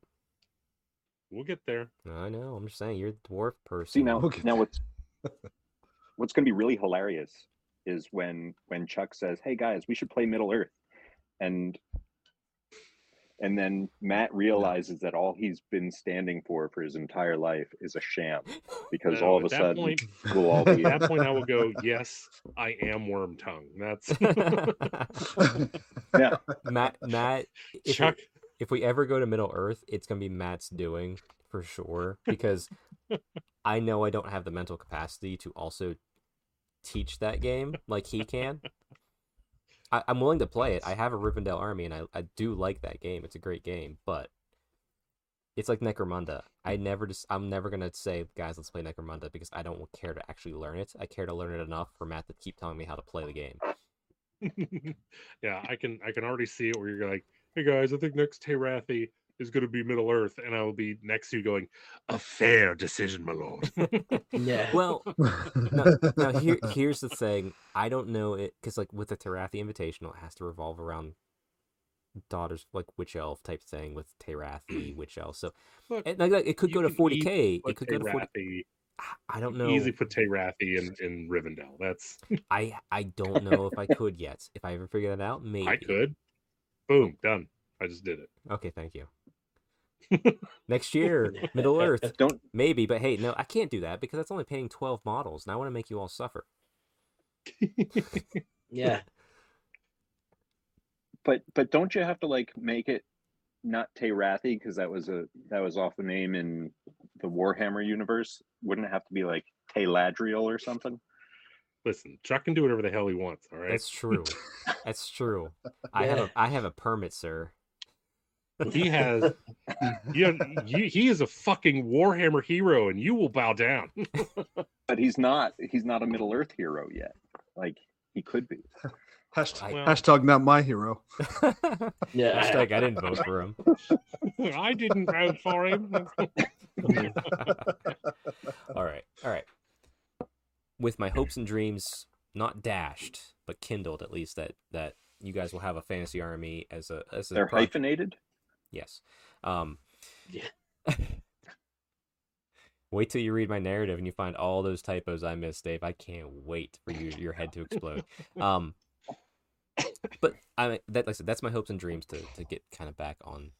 We'll 1.29 1.43
get 1.43 1.59
there. 1.67 1.89
I 2.11 2.29
know. 2.29 2.55
I'm 2.55 2.65
just 2.65 2.79
saying, 2.79 2.97
you're 2.97 3.11
the 3.11 3.17
dwarf 3.29 3.51
person. 3.65 3.91
See 3.91 4.03
now, 4.03 4.21
Okay. 4.21 4.41
now 4.43 4.55
what's 4.55 4.79
what's 6.15 6.33
going 6.33 6.45
to 6.45 6.49
be 6.49 6.51
really 6.51 6.77
hilarious 6.77 7.31
is 7.85 8.07
when 8.09 8.55
when 8.69 8.87
Chuck 8.87 9.13
says, 9.13 9.39
"Hey 9.43 9.55
guys, 9.55 9.83
we 9.87 9.93
should 9.93 10.09
play 10.09 10.25
Middle 10.25 10.51
Earth," 10.51 10.71
and 11.39 11.77
and 13.39 13.57
then 13.57 13.89
Matt 14.01 14.33
realizes 14.33 14.99
that 15.01 15.13
all 15.13 15.35
he's 15.37 15.61
been 15.71 15.91
standing 15.91 16.41
for 16.45 16.69
for 16.69 16.81
his 16.81 16.95
entire 16.95 17.37
life 17.37 17.67
is 17.79 17.95
a 17.95 18.01
sham 18.01 18.41
because 18.91 19.21
No, 19.21 19.27
all 19.27 19.37
of 19.37 19.45
a 19.45 19.49
sudden 19.49 19.75
point, 19.75 20.03
we'll 20.33 20.49
all 20.49 20.65
be 20.75 20.83
at 20.85 20.99
that 20.99 21.07
point, 21.07 21.21
I 21.21 21.31
will 21.31 21.45
go. 21.45 21.71
Yes, 21.83 22.27
I 22.57 22.75
am 22.81 23.07
worm 23.07 23.37
tongue. 23.37 23.65
That's 23.77 24.13
yeah. 26.19 26.37
Matt, 26.65 26.97
Matt, 27.01 27.45
if, 27.85 27.95
Chuck. 27.95 28.17
we, 28.17 28.23
if 28.59 28.71
we 28.71 28.83
ever 28.83 29.05
go 29.05 29.19
to 29.19 29.25
Middle 29.25 29.51
Earth, 29.53 29.83
it's 29.87 30.07
gonna 30.07 30.19
be 30.19 30.29
Matt's 30.29 30.69
doing 30.69 31.19
for 31.49 31.63
sure 31.63 32.17
because 32.25 32.69
I 33.63 33.79
know 33.79 34.03
I 34.03 34.09
don't 34.09 34.29
have 34.29 34.45
the 34.45 34.51
mental 34.51 34.77
capacity 34.77 35.37
to 35.37 35.51
also 35.51 35.95
teach 36.83 37.19
that 37.19 37.41
game 37.41 37.75
like 37.87 38.07
he 38.07 38.23
can. 38.23 38.61
I, 39.91 40.03
I'm 40.07 40.19
willing 40.19 40.39
to 40.39 40.47
play 40.47 40.75
it. 40.75 40.83
I 40.85 40.95
have 40.95 41.13
a 41.13 41.17
Rivendell 41.17 41.59
army, 41.59 41.85
and 41.85 41.93
I, 41.93 42.01
I 42.13 42.23
do 42.35 42.53
like 42.53 42.81
that 42.81 42.99
game. 42.99 43.23
It's 43.23 43.35
a 43.35 43.39
great 43.39 43.63
game, 43.63 43.97
but 44.05 44.29
it's 45.55 45.69
like 45.69 45.79
Necromunda. 45.79 46.43
I 46.63 46.75
hmm. 46.75 46.83
never 46.83 47.07
just 47.07 47.25
I'm 47.29 47.49
never 47.49 47.69
gonna 47.69 47.91
say, 47.93 48.25
guys, 48.37 48.57
let's 48.57 48.69
play 48.69 48.81
Necromunda 48.81 49.31
because 49.31 49.49
I 49.51 49.63
don't 49.63 49.81
care 49.99 50.13
to 50.13 50.21
actually 50.29 50.53
learn 50.53 50.77
it. 50.77 50.93
I 50.99 51.05
care 51.05 51.25
to 51.25 51.33
learn 51.33 51.59
it 51.59 51.63
enough 51.63 51.89
for 51.97 52.05
Matt 52.05 52.27
to 52.27 52.33
keep 52.33 52.57
telling 52.57 52.77
me 52.77 52.85
how 52.85 52.95
to 52.95 53.01
play 53.01 53.25
the 53.25 53.33
game. 53.33 53.59
yeah, 55.41 55.63
I 55.67 55.75
can 55.75 55.99
I 56.05 56.11
can 56.11 56.23
already 56.23 56.45
see 56.45 56.69
it 56.69 56.77
where 56.77 56.89
you're 56.89 57.09
like, 57.09 57.25
hey 57.55 57.63
guys, 57.63 57.91
I 57.91 57.97
think 57.97 58.15
next 58.15 58.43
Terathi 58.43 59.09
is 59.39 59.49
going 59.49 59.63
to 59.63 59.69
be 59.69 59.83
Middle 59.83 60.09
Earth, 60.09 60.39
and 60.43 60.55
I 60.55 60.61
will 60.63 60.73
be 60.73 60.97
next 61.01 61.29
to 61.31 61.37
you 61.37 61.43
going, 61.43 61.67
a 62.09 62.19
fair 62.19 62.75
decision, 62.75 63.23
my 63.23 63.33
lord. 63.33 63.71
Yeah. 64.31 64.67
Well, 64.73 65.03
now, 65.71 65.85
now 66.15 66.39
here 66.39 66.57
here's 66.71 66.99
the 66.99 67.09
thing. 67.09 67.53
I 67.73 67.89
don't 67.89 68.09
know 68.09 68.33
it 68.35 68.53
because 68.61 68.77
like 68.77 68.91
with 68.93 69.09
the 69.09 69.17
Terathi 69.17 69.55
Invitational, 69.55 70.15
it 70.15 70.19
has 70.21 70.35
to 70.35 70.45
revolve 70.45 70.79
around 70.79 71.13
daughters 72.29 72.65
like 72.73 72.85
witch 72.97 73.15
elf 73.15 73.41
type 73.43 73.63
thing 73.63 73.93
with 73.93 74.07
Terathi 74.19 74.95
witch 74.95 75.17
elf. 75.17 75.37
So 75.37 75.51
Look, 75.89 76.05
and, 76.05 76.19
like, 76.19 76.45
it 76.45 76.57
could 76.57 76.73
go 76.73 76.81
to 76.81 76.89
forty 76.89 77.19
k. 77.19 77.61
It 77.65 77.75
could 77.75 77.87
go 77.87 77.97
to 77.97 78.11
forty. 78.11 78.27
Terathi, 78.37 78.61
I 79.29 79.39
don't 79.39 79.57
know. 79.57 79.69
easy 79.69 79.91
put 79.91 80.09
Terathi 80.09 80.77
in 80.77 80.95
in 80.99 81.29
Rivendell. 81.29 81.77
That's 81.79 82.17
I 82.51 82.73
I 82.91 83.03
don't 83.03 83.43
know 83.43 83.67
if 83.67 83.77
I 83.77 83.85
could 83.87 84.19
yet. 84.19 84.47
If 84.53 84.63
I 84.65 84.73
ever 84.73 84.87
figure 84.87 85.15
that 85.15 85.23
out, 85.23 85.43
maybe 85.43 85.67
I 85.67 85.77
could. 85.77 86.15
Boom, 86.87 87.17
done. 87.23 87.47
I 87.81 87.87
just 87.87 88.03
did 88.03 88.19
it. 88.19 88.29
Okay, 88.51 88.71
thank 88.71 88.95
you. 88.95 89.07
Next 90.67 90.95
year, 90.95 91.33
Middle 91.53 91.81
Earth, 91.81 92.13
don't 92.17 92.39
maybe. 92.53 92.85
But 92.85 93.01
hey, 93.01 93.17
no, 93.17 93.33
I 93.37 93.43
can't 93.43 93.71
do 93.71 93.81
that 93.81 93.99
because 94.01 94.17
that's 94.17 94.31
only 94.31 94.43
paying 94.43 94.69
twelve 94.69 95.01
models, 95.05 95.45
and 95.45 95.53
I 95.53 95.55
want 95.55 95.67
to 95.67 95.71
make 95.71 95.89
you 95.89 95.99
all 95.99 96.07
suffer. 96.07 96.45
yeah. 98.69 99.01
but 101.23 101.41
but 101.53 101.71
don't 101.71 101.95
you 101.95 102.01
have 102.01 102.19
to 102.19 102.27
like 102.27 102.51
make 102.57 102.89
it 102.89 103.03
not 103.63 103.87
Terathi 103.99 104.57
because 104.59 104.75
that 104.77 104.89
was 104.89 105.09
a 105.09 105.25
that 105.49 105.59
was 105.59 105.77
off 105.77 105.95
the 105.95 106.03
name 106.03 106.35
in 106.35 106.71
the 107.21 107.27
Warhammer 107.27 107.85
universe? 107.85 108.41
Wouldn't 108.63 108.87
it 108.87 108.91
have 108.91 109.05
to 109.05 109.13
be 109.13 109.23
like 109.23 109.45
Teladriel 109.75 110.43
or 110.43 110.59
something? 110.59 110.99
Listen, 111.85 112.17
Chuck 112.23 112.45
can 112.45 112.53
do 112.53 112.63
whatever 112.63 112.81
the 112.81 112.89
hell 112.89 113.07
he 113.07 113.13
wants. 113.13 113.47
All 113.51 113.59
right. 113.59 113.71
That's 113.71 113.89
true. 113.89 114.23
That's 114.85 115.09
true. 115.09 115.51
I 115.93 116.05
have 116.05 116.19
a 116.19 116.31
I 116.35 116.47
have 116.47 116.65
a 116.65 116.71
permit, 116.71 117.13
sir. 117.13 117.51
He 118.71 118.87
has. 118.89 119.33
Yeah, 120.13 120.31
he, 120.65 120.87
he 120.87 121.07
is 121.09 121.21
a 121.21 121.27
fucking 121.27 121.85
Warhammer 121.85 122.43
hero, 122.43 122.89
and 122.89 122.99
you 122.99 123.13
will 123.15 123.29
bow 123.29 123.53
down. 123.53 123.91
But 124.87 124.97
he's 124.99 125.17
not. 125.17 125.53
He's 125.69 125.83
not 125.83 126.01
a 126.01 126.07
Middle 126.07 126.33
Earth 126.33 126.53
hero 126.55 126.87
yet. 126.93 127.13
Like 127.57 127.77
he 128.13 128.21
could 128.21 128.47
be. 128.47 128.59
Hashtag, 129.35 129.73
Well- 129.73 129.85
hashtag 129.85 130.23
not 130.23 130.41
my 130.41 130.61
hero. 130.61 131.01
Yeah. 132.13 132.41
Hashtag 132.41 132.71
I 132.71 132.79
didn't 132.79 133.01
vote 133.01 133.19
for 133.25 133.41
him. 133.41 133.55
I 134.55 134.73
didn't 134.73 135.05
vote 135.07 135.37
for 135.43 135.65
him. 135.67 135.93
all 138.75 138.83
right, 138.85 139.03
all 139.23 139.31
right. 139.31 139.43
With 140.79 140.99
my 140.99 141.09
hopes 141.09 141.37
and 141.37 141.45
dreams 141.45 142.05
not 142.35 142.61
dashed, 142.61 143.33
but 143.45 143.59
kindled 143.61 144.01
at 144.01 144.11
least 144.11 144.35
that 144.37 144.53
that 144.71 144.93
you 145.19 145.33
guys 145.33 145.51
will 145.51 145.59
have 145.61 145.75
a 145.75 145.81
fantasy 145.81 146.21
army 146.21 146.65
as 146.71 146.89
a 146.91 147.03
as 147.11 147.31
a 147.31 147.33
They're 147.33 147.47
project. 147.47 147.73
hyphenated. 147.73 148.15
Yes. 148.71 149.01
Um, 149.43 149.77
Yeah. 150.29 150.43
wait 152.91 153.09
till 153.09 153.21
you 153.21 153.33
read 153.33 153.49
my 153.49 153.59
narrative 153.59 153.97
and 153.97 154.07
you 154.07 154.13
find 154.13 154.35
all 154.35 154.61
those 154.63 154.81
typos 154.81 155.23
I 155.23 155.35
missed, 155.35 155.63
Dave. 155.63 155.83
I 155.83 155.91
can't 155.91 156.29
wait 156.45 156.77
for 156.83 156.91
you 156.91 157.11
your 157.17 157.33
head 157.33 157.51
to 157.53 157.61
explode. 157.61 158.03
Um, 158.39 158.75
but 160.21 160.35
I 160.57 160.79
that 160.87 161.07
like 161.07 161.09
I 161.09 161.11
said, 161.13 161.27
that's 161.27 161.43
my 161.43 161.51
hopes 161.51 161.69
and 161.69 161.79
dreams 161.79 162.05
to 162.07 162.19
to 162.35 162.43
get 162.43 162.63
kind 162.75 162.89
of 162.89 162.97
back 162.97 163.17
on 163.23 163.51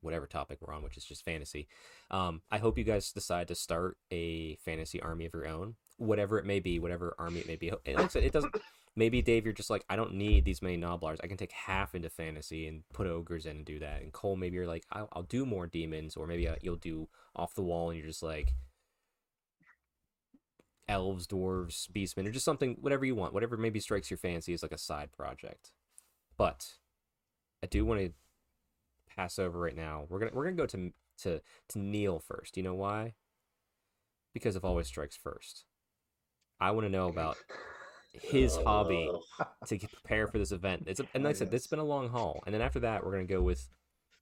whatever 0.00 0.26
topic 0.26 0.58
we're 0.60 0.74
on, 0.74 0.82
which 0.82 0.96
is 0.96 1.04
just 1.04 1.24
fantasy. 1.24 1.66
Um, 2.10 2.42
I 2.50 2.58
hope 2.58 2.78
you 2.78 2.84
guys 2.84 3.12
decide 3.12 3.48
to 3.48 3.54
start 3.54 3.96
a 4.12 4.56
fantasy 4.56 5.00
army 5.00 5.26
of 5.26 5.34
your 5.34 5.46
own, 5.46 5.74
whatever 5.96 6.38
it 6.38 6.44
may 6.46 6.60
be, 6.60 6.78
whatever 6.78 7.14
army 7.18 7.40
it 7.40 7.48
may 7.48 7.56
be. 7.56 7.70
And 7.84 7.96
like 7.96 8.04
I 8.04 8.08
said, 8.08 8.24
it 8.24 8.32
doesn't. 8.32 8.54
Maybe 8.98 9.20
Dave, 9.20 9.44
you're 9.44 9.52
just 9.52 9.68
like, 9.68 9.84
I 9.90 9.96
don't 9.96 10.14
need 10.14 10.46
these 10.46 10.62
many 10.62 10.78
Gnoblars. 10.78 11.18
I 11.22 11.26
can 11.26 11.36
take 11.36 11.52
half 11.52 11.94
into 11.94 12.08
fantasy 12.08 12.66
and 12.66 12.82
put 12.94 13.06
ogres 13.06 13.44
in 13.44 13.58
and 13.58 13.64
do 13.64 13.78
that. 13.78 14.00
And 14.00 14.10
Cole, 14.10 14.36
maybe 14.36 14.56
you're 14.56 14.66
like, 14.66 14.84
I'll, 14.90 15.08
I'll 15.12 15.22
do 15.22 15.44
more 15.44 15.66
demons, 15.66 16.16
or 16.16 16.26
maybe 16.26 16.48
uh, 16.48 16.56
you'll 16.62 16.76
do 16.76 17.08
off 17.34 17.54
the 17.54 17.62
wall, 17.62 17.90
and 17.90 17.98
you're 17.98 18.08
just 18.08 18.22
like 18.22 18.54
elves, 20.88 21.26
dwarves, 21.26 21.90
beastmen, 21.90 22.26
or 22.26 22.30
just 22.30 22.44
something, 22.44 22.78
whatever 22.80 23.04
you 23.04 23.14
want, 23.14 23.34
whatever 23.34 23.58
maybe 23.58 23.80
strikes 23.80 24.10
your 24.10 24.18
fancy 24.18 24.54
is 24.54 24.62
like 24.62 24.72
a 24.72 24.78
side 24.78 25.12
project. 25.12 25.72
But 26.38 26.74
I 27.62 27.66
do 27.66 27.84
want 27.84 28.00
to 28.00 28.12
pass 29.14 29.38
over 29.38 29.58
right 29.58 29.76
now. 29.76 30.06
We're 30.08 30.18
gonna 30.18 30.30
we're 30.34 30.44
gonna 30.44 30.56
go 30.56 30.66
to 30.66 30.92
to 31.22 31.40
to 31.68 31.78
Neil 31.78 32.18
first. 32.18 32.56
You 32.56 32.62
know 32.62 32.74
why? 32.74 33.14
Because 34.32 34.56
of 34.56 34.64
always 34.64 34.86
strikes 34.86 35.16
first. 35.16 35.64
I 36.60 36.70
want 36.70 36.86
to 36.86 36.90
know 36.90 37.08
about 37.08 37.36
his 38.22 38.56
hobby 38.56 39.10
to 39.66 39.78
prepare 39.88 40.26
for 40.26 40.38
this 40.38 40.52
event. 40.52 40.84
It's 40.86 41.00
a, 41.00 41.06
and 41.14 41.24
like 41.24 41.36
I 41.36 41.38
said, 41.38 41.50
this 41.50 41.62
has 41.62 41.66
been 41.68 41.78
a 41.78 41.84
long 41.84 42.08
haul. 42.08 42.42
And 42.46 42.54
then 42.54 42.62
after 42.62 42.80
that, 42.80 43.04
we're 43.04 43.12
gonna 43.12 43.24
go 43.24 43.42
with 43.42 43.68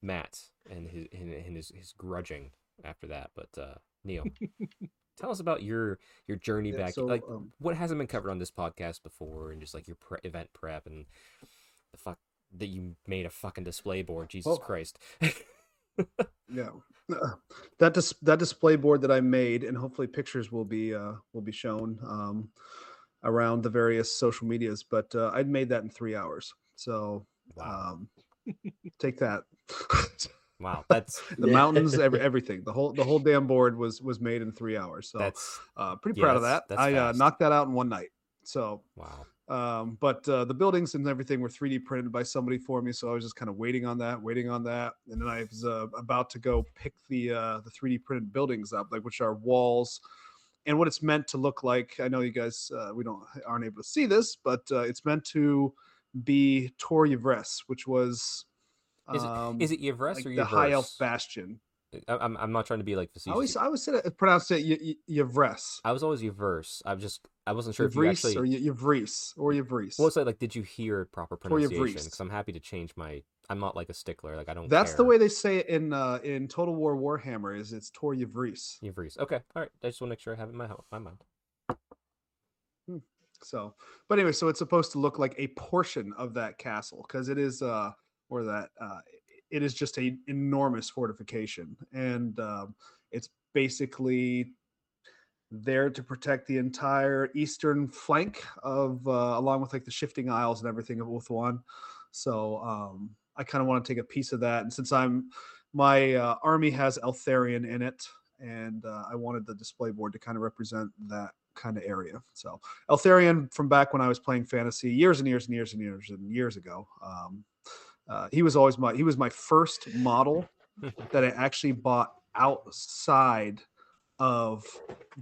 Matt 0.03 0.39
and 0.71 0.89
his 0.89 1.07
and 1.13 1.33
and 1.33 1.57
his, 1.57 1.69
his 1.75 1.93
grudging 1.97 2.51
after 2.85 3.07
that. 3.09 3.31
But 3.35 3.49
uh, 3.61 3.75
Neil, 4.05 4.25
tell 5.19 5.31
us 5.31 5.41
about 5.41 5.63
your 5.63 5.99
your 6.27 6.37
journey 6.37 6.71
Yeah, 6.73 6.79
back. 6.79 6.95
so, 6.95 7.05
like 7.07 7.23
um, 7.29 7.53
what 7.59 7.77
hasn't 7.77 7.99
been 7.99 8.07
covered 8.07 8.31
on 8.31 8.39
this 8.39 8.51
podcast 8.51 9.03
before, 9.03 9.51
and 9.53 9.61
just 9.61 9.75
like 9.75 9.87
your 9.87 9.97
pre- 9.97 10.19
event 10.25 10.51
prep 10.53 10.87
and 10.87 11.07
the 11.93 11.99
fuck 11.99 12.19
that 12.57 12.67
you 12.67 12.95
made 13.07 13.27
a 13.27 13.31
fucking 13.31 13.65
display 13.65 14.03
board. 14.03 14.29
Jesus 14.31 14.47
Well- 14.47 14.59
Christ. 14.59 14.99
Yeah, 16.53 16.69
that 17.79 17.95
dis- 17.95 18.15
that 18.23 18.39
display 18.39 18.77
board 18.77 19.01
that 19.03 19.11
I 19.11 19.21
made, 19.21 19.65
and 19.65 19.77
hopefully 19.77 20.07
pictures 20.07 20.53
will 20.53 20.65
be 20.65 20.95
uh, 20.95 21.13
will 21.33 21.41
be 21.41 21.53
shown 21.53 21.99
um, 22.07 22.49
around 23.25 23.63
the 23.63 23.71
various 23.71 24.15
social 24.15 24.47
medias. 24.47 24.83
But 24.83 25.15
uh, 25.15 25.31
I'd 25.35 25.49
made 25.49 25.69
that 25.71 25.83
in 25.83 25.91
three 25.91 26.15
hours. 26.15 26.55
So 26.77 27.27
wow. 27.57 27.93
um, 27.93 28.09
take 28.99 29.19
that. 29.19 29.43
wow. 30.61 30.85
That's 30.89 31.23
the 31.39 31.49
mountains, 31.49 31.99
every, 31.99 32.21
everything. 32.31 32.63
The 32.65 32.73
whole 32.73 32.93
the 32.93 33.05
whole 33.05 33.19
damn 33.19 33.47
board 33.47 33.77
was 33.77 34.01
was 34.01 34.21
made 34.21 34.43
in 34.43 34.53
three 34.53 34.77
hours. 34.77 35.09
So 35.11 35.19
that's 35.19 35.61
uh, 35.77 35.97
pretty 35.97 36.21
yeah, 36.21 36.25
proud 36.25 36.37
of 36.37 36.43
that. 36.43 36.65
I 36.77 36.95
uh, 36.95 37.13
knocked 37.13 37.41
that 37.41 37.53
out 37.53 37.67
in 37.67 37.73
one 37.73 37.89
night. 37.89 38.11
So 38.47 38.83
wow. 38.95 39.25
um, 39.49 39.97
but 40.01 40.29
uh, 40.29 40.45
the 40.45 40.53
buildings 40.53 40.95
and 40.95 41.09
everything 41.09 41.41
were 41.41 41.49
3D 41.49 41.85
printed 41.85 42.13
by 42.13 42.23
somebody 42.23 42.59
for 42.59 42.83
me, 42.83 42.93
so 42.93 43.09
I 43.11 43.15
was 43.15 43.25
just 43.25 43.37
kind 43.37 43.49
of 43.49 43.57
waiting 43.57 43.87
on 43.87 43.97
that, 43.99 44.21
waiting 44.21 44.51
on 44.51 44.63
that, 44.65 44.93
and 45.09 45.19
then 45.19 45.29
I 45.29 45.45
was 45.45 45.65
uh, 45.65 45.87
about 45.97 46.29
to 46.31 46.39
go 46.39 46.67
pick 46.75 46.93
the 47.09 47.31
uh, 47.31 47.61
the 47.61 47.71
3D 47.71 48.05
printed 48.05 48.35
buildings 48.35 48.75
up, 48.75 48.89
like 48.91 49.03
which 49.03 49.23
are 49.23 49.35
walls 49.35 50.01
and 50.67 50.79
what 50.79 50.89
it's 50.89 51.03
meant 51.03 51.29
to 51.29 51.39
look 51.39 51.63
like. 51.63 52.01
I 52.01 52.09
know 52.09 52.21
you 52.21 52.31
guys 52.33 52.71
uh, 52.77 52.91
we 52.95 53.05
don't 53.05 53.23
aren't 53.47 53.65
able 53.65 53.83
to 53.83 53.89
see 53.89 54.07
this, 54.07 54.37
but 54.37 54.63
uh, 54.71 54.81
it's 54.81 55.05
meant 55.05 55.25
to 55.27 55.73
be 56.23 56.73
Tor 56.79 57.07
Yvres, 57.07 57.63
which 57.67 57.87
was 57.87 58.45
Is 59.13 59.23
it, 59.23 59.29
um, 59.29 59.61
is 59.61 59.73
it 59.73 59.81
Yvres 59.81 60.17
like 60.17 60.27
or 60.27 60.35
the 60.35 60.45
High 60.45 60.71
Elf 60.71 60.91
bastion. 60.99 61.61
I- 62.09 62.17
I'm, 62.17 62.37
I'm 62.37 62.51
not 62.51 62.67
trying 62.67 62.81
to 62.81 62.85
be 62.85 62.97
like 62.97 63.11
I 63.11 63.13
facetious. 63.13 63.33
always 63.35 63.57
I 63.57 63.65
always 63.67 63.83
said 63.83 63.95
it 63.95 64.19
pronounced 64.19 64.51
it 64.51 64.65
y- 64.67 64.97
y- 65.09 65.23
Yvres. 65.23 65.81
I 65.85 65.93
was 65.93 66.03
always 66.03 66.23
Yvers. 66.23 66.83
I 66.85 66.95
was 66.95 67.03
just 67.03 67.29
I 67.47 67.53
wasn't 67.53 67.77
sure 67.77 67.87
if 67.87 67.95
you 67.95 68.07
actually. 68.07 68.37
or 68.37 68.43
y- 68.43 68.49
Yvres 68.63 69.33
or 69.37 69.53
Yvres. 69.53 69.99
Well, 69.99 70.09
it's 70.09 70.17
like, 70.17 70.27
like, 70.27 70.39
did 70.39 70.55
you 70.57 70.63
hear 70.63 71.05
proper 71.05 71.37
pronunciation? 71.37 72.03
Because 72.05 72.19
I'm 72.21 72.31
happy 72.31 72.53
to 72.53 72.61
change 72.61 72.93
my. 72.97 73.23
I'm 73.51 73.61
not 73.61 73.77
like 73.77 73.89
a 73.89 73.95
stickler. 73.95 74.37
Like 74.37 74.49
I 74.49 74.55
don't. 74.55 74.69
That's 74.69 74.95
the 74.95 75.05
way 75.05 75.19
they 75.19 75.29
say 75.29 75.59
it 75.59 75.69
in 75.69 75.93
uh, 75.93 76.19
in 76.25 76.49
Total 76.49 76.75
War 76.75 76.97
Warhammer. 76.97 77.59
Is 77.59 77.73
it's 77.73 77.91
Tor 77.91 78.15
Yvres. 78.15 78.79
Yvres. 78.83 79.19
Okay. 79.19 79.41
All 79.55 79.63
right. 79.63 79.71
I 79.83 79.89
just 79.89 80.01
want 80.01 80.09
to 80.09 80.13
make 80.13 80.21
sure 80.21 80.35
I 80.35 80.39
have 80.39 80.49
it 80.49 80.53
in 80.53 80.59
my 80.59 80.69
my 80.91 80.99
mind. 80.99 81.19
So, 83.45 83.75
but 84.09 84.19
anyway, 84.19 84.33
so 84.33 84.49
it's 84.49 84.59
supposed 84.59 84.93
to 84.93 84.99
look 84.99 85.19
like 85.19 85.35
a 85.37 85.49
portion 85.49 86.13
of 86.17 86.35
that 86.35 86.57
castle 86.59 87.05
because 87.07 87.29
it 87.29 87.39
is, 87.39 87.61
uh, 87.61 87.91
or 88.31 88.43
that 88.45 88.71
uh, 88.81 88.99
it 89.51 89.63
is 89.63 89.75
just 89.75 89.99
a 89.99 90.17
enormous 90.29 90.89
fortification, 90.89 91.77
and 91.93 92.39
um, 92.41 92.75
it's 93.13 93.29
basically 93.53 94.53
there 95.51 95.91
to 95.91 96.03
protect 96.03 96.47
the 96.47 96.57
entire 96.57 97.31
eastern 97.35 97.87
flank 97.87 98.43
of, 98.63 99.07
uh, 99.07 99.39
along 99.39 99.61
with 99.61 99.73
like 99.73 99.85
the 99.85 99.91
shifting 99.91 100.31
isles 100.31 100.61
and 100.61 100.69
everything 100.69 101.01
of 101.01 101.07
Ulthuan. 101.07 101.59
So, 102.11 102.59
um, 102.59 103.11
I 103.37 103.45
kind 103.45 103.63
of 103.63 103.69
want 103.69 103.85
to 103.85 103.89
take 103.93 104.01
a 104.01 104.07
piece 104.07 104.33
of 104.33 104.41
that, 104.41 104.63
and 104.63 104.73
since 104.73 104.93
I'm 104.93 105.31
my 105.73 106.15
uh, 106.15 106.37
army 106.43 106.71
has 106.71 106.99
Eltharion 107.03 107.69
in 107.69 107.83
it, 107.83 108.07
and 108.41 108.85
uh, 108.85 109.05
I 109.11 109.17
wanted 109.17 109.47
the 109.47 109.55
display 109.55 109.91
board 109.91 110.13
to 110.13 110.19
kind 110.19 110.37
of 110.37 110.43
represent 110.43 110.91
that 111.09 111.31
kind 111.55 111.77
of 111.77 111.85
area. 111.85 112.23
So 112.33 112.61
Eltharion 112.91 113.53
from 113.53 113.69
back 113.69 113.93
when 113.93 114.03
I 114.03 114.09
was 114.09 114.19
playing 114.19 114.45
fantasy 114.45 114.93
years 114.93 115.21
and 115.21 115.29
years 115.29 115.47
and 115.47 115.55
years 115.55 115.73
and 115.73 115.83
years 115.83 116.11
and 116.11 116.31
years 116.31 116.57
ago. 116.57 116.87
Um, 117.05 117.45
uh, 118.09 118.29
he 118.33 118.43
was 118.43 118.55
always 118.55 118.79
my 118.79 118.95
he 118.95 119.03
was 119.03 119.17
my 119.17 119.31
first 119.31 119.93
model 119.95 120.49
that 121.11 121.25
I 121.25 121.29
actually 121.29 121.73
bought 121.73 122.13
outside 122.35 123.61
of 124.19 124.65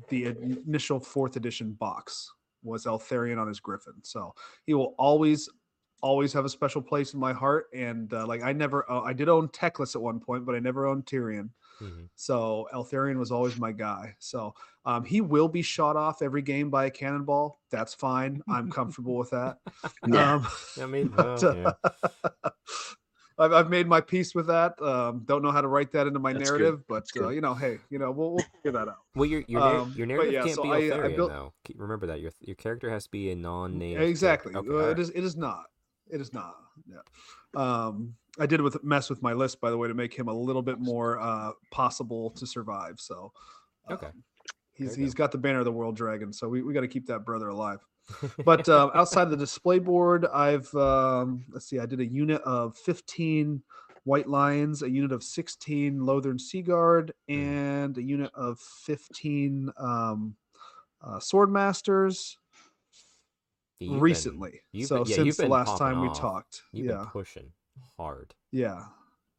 the 0.08 0.26
initial 0.66 1.00
fourth 1.00 1.36
edition 1.36 1.72
box 1.72 2.30
was 2.62 2.84
Eltharion 2.84 3.40
on 3.40 3.48
his 3.48 3.60
Griffin. 3.60 3.94
So 4.02 4.34
he 4.66 4.74
will 4.74 4.94
always 4.98 5.48
always 6.02 6.32
have 6.34 6.44
a 6.44 6.48
special 6.50 6.82
place 6.82 7.14
in 7.14 7.20
my 7.20 7.32
heart. 7.32 7.68
And 7.74 8.12
uh, 8.12 8.26
like 8.26 8.42
I 8.42 8.52
never 8.52 8.90
uh, 8.90 9.00
I 9.00 9.12
did 9.14 9.28
own 9.30 9.48
Teclis 9.48 9.94
at 9.96 10.02
one 10.02 10.20
point, 10.20 10.44
but 10.44 10.54
I 10.54 10.58
never 10.58 10.86
owned 10.86 11.06
Tyrion. 11.06 11.48
Mhm. 11.80 12.08
So 12.16 12.68
Eltharion 12.74 13.18
was 13.18 13.32
always 13.32 13.56
my 13.58 13.72
guy. 13.72 14.14
So 14.18 14.54
um, 14.84 15.04
he 15.04 15.20
will 15.20 15.48
be 15.48 15.62
shot 15.62 15.96
off 15.96 16.22
every 16.22 16.42
game 16.42 16.70
by 16.70 16.84
a 16.86 16.90
cannonball. 16.90 17.58
That's 17.70 17.94
fine. 17.94 18.42
I'm 18.48 18.70
comfortable 18.70 19.16
with 19.16 19.30
that. 19.30 19.58
Yeah. 20.06 20.34
Um, 20.34 20.46
I 20.80 20.86
mean, 20.86 21.08
but, 21.16 21.42
well, 21.42 21.56
yeah. 21.56 21.72
uh, 22.44 22.50
I've, 23.38 23.52
I've 23.52 23.70
made 23.70 23.88
my 23.88 24.00
peace 24.00 24.34
with 24.34 24.46
that. 24.48 24.80
Um, 24.82 25.22
don't 25.24 25.42
know 25.42 25.50
how 25.50 25.62
to 25.62 25.66
write 25.66 25.90
that 25.92 26.06
into 26.06 26.18
my 26.20 26.32
That's 26.34 26.50
good. 26.50 26.60
narrative, 26.60 26.82
but 26.86 27.04
uh, 27.16 27.28
you 27.30 27.40
know, 27.40 27.54
hey, 27.54 27.78
you 27.90 27.98
know, 27.98 28.10
we'll, 28.10 28.32
we'll 28.34 28.44
figure 28.62 28.72
that 28.78 28.88
out. 28.88 28.98
Well, 29.16 29.24
your 29.24 29.42
your, 29.48 29.60
nar- 29.60 29.76
Um, 29.78 29.94
your 29.96 30.06
narrative 30.06 30.32
yeah, 30.34 30.42
can't 30.42 30.54
so 30.54 30.62
be 30.64 30.70
I- 30.92 31.04
I 31.06 31.16
built- 31.16 31.30
though. 31.30 31.52
Remember 31.76 32.06
that 32.06 32.20
your 32.20 32.30
your 32.40 32.56
character 32.56 32.90
has 32.90 33.04
to 33.04 33.10
be 33.10 33.30
a 33.30 33.34
non-named. 33.34 34.02
exactly. 34.02 34.52
character. 34.52 34.72
Uh, 34.72 34.82
Okay, 34.82 34.90
It 34.92 34.98
is. 34.98 35.10
It 35.10 35.24
is 35.24 35.36
not. 35.36 35.64
It 36.12 36.20
is 36.20 36.32
not. 36.34 36.56
Yeah. 36.86 36.98
Um, 37.54 38.14
I 38.38 38.46
did 38.46 38.60
with 38.60 38.84
mess 38.84 39.08
with 39.08 39.22
my 39.22 39.32
list 39.32 39.60
by 39.60 39.70
the 39.70 39.78
way 39.78 39.88
to 39.88 39.94
make 39.94 40.14
him 40.14 40.28
a 40.28 40.32
little 40.32 40.62
bit 40.62 40.78
more 40.78 41.18
uh, 41.18 41.52
possible 41.70 42.30
to 42.30 42.46
survive. 42.46 43.00
So 43.00 43.32
Okay. 43.90 44.06
um, 44.06 44.22
he's 44.74 44.90
There 44.90 44.98
you 44.98 45.04
he's 45.04 45.14
got 45.14 45.32
the 45.32 45.38
banner 45.38 45.58
of 45.58 45.64
the 45.64 45.72
world 45.72 45.96
dragon. 45.96 46.32
So 46.32 46.48
we, 46.48 46.62
we 46.62 46.74
got 46.74 46.82
to 46.82 46.88
keep 46.88 47.06
that 47.06 47.24
brother 47.24 47.48
alive. 47.48 47.80
but 48.44 48.68
uh, 48.68 48.90
outside 48.94 49.22
of 49.22 49.30
the 49.30 49.36
display 49.36 49.78
board, 49.78 50.26
I've 50.26 50.72
um, 50.74 51.44
let's 51.50 51.66
see, 51.66 51.78
I 51.78 51.86
did 51.86 52.00
a 52.00 52.06
unit 52.06 52.42
of 52.42 52.76
15 52.76 53.62
White 54.04 54.28
Lions, 54.28 54.82
a 54.82 54.90
unit 54.90 55.12
of 55.12 55.22
16 55.22 56.00
Lothern 56.00 56.38
Sea 56.38 56.62
Guard, 56.62 57.12
and 57.28 57.96
a 57.96 58.02
unit 58.02 58.30
of 58.34 58.58
15 58.58 59.70
um, 59.78 60.36
uh, 61.00 61.20
Sword 61.20 61.50
Masters 61.50 62.36
You've 63.80 63.90
been- 63.90 64.00
recently. 64.00 64.60
you've 64.72 64.88
so 64.88 64.98
been- 64.98 65.06
yeah, 65.06 65.16
since 65.16 65.36
the 65.38 65.46
last 65.48 65.78
time 65.78 66.00
we 66.00 66.08
talked, 66.08 66.62
You've 66.72 66.86
yeah, 66.86 66.96
been 66.98 67.06
pushing 67.06 67.52
hard. 67.96 68.34
yeah, 68.52 68.84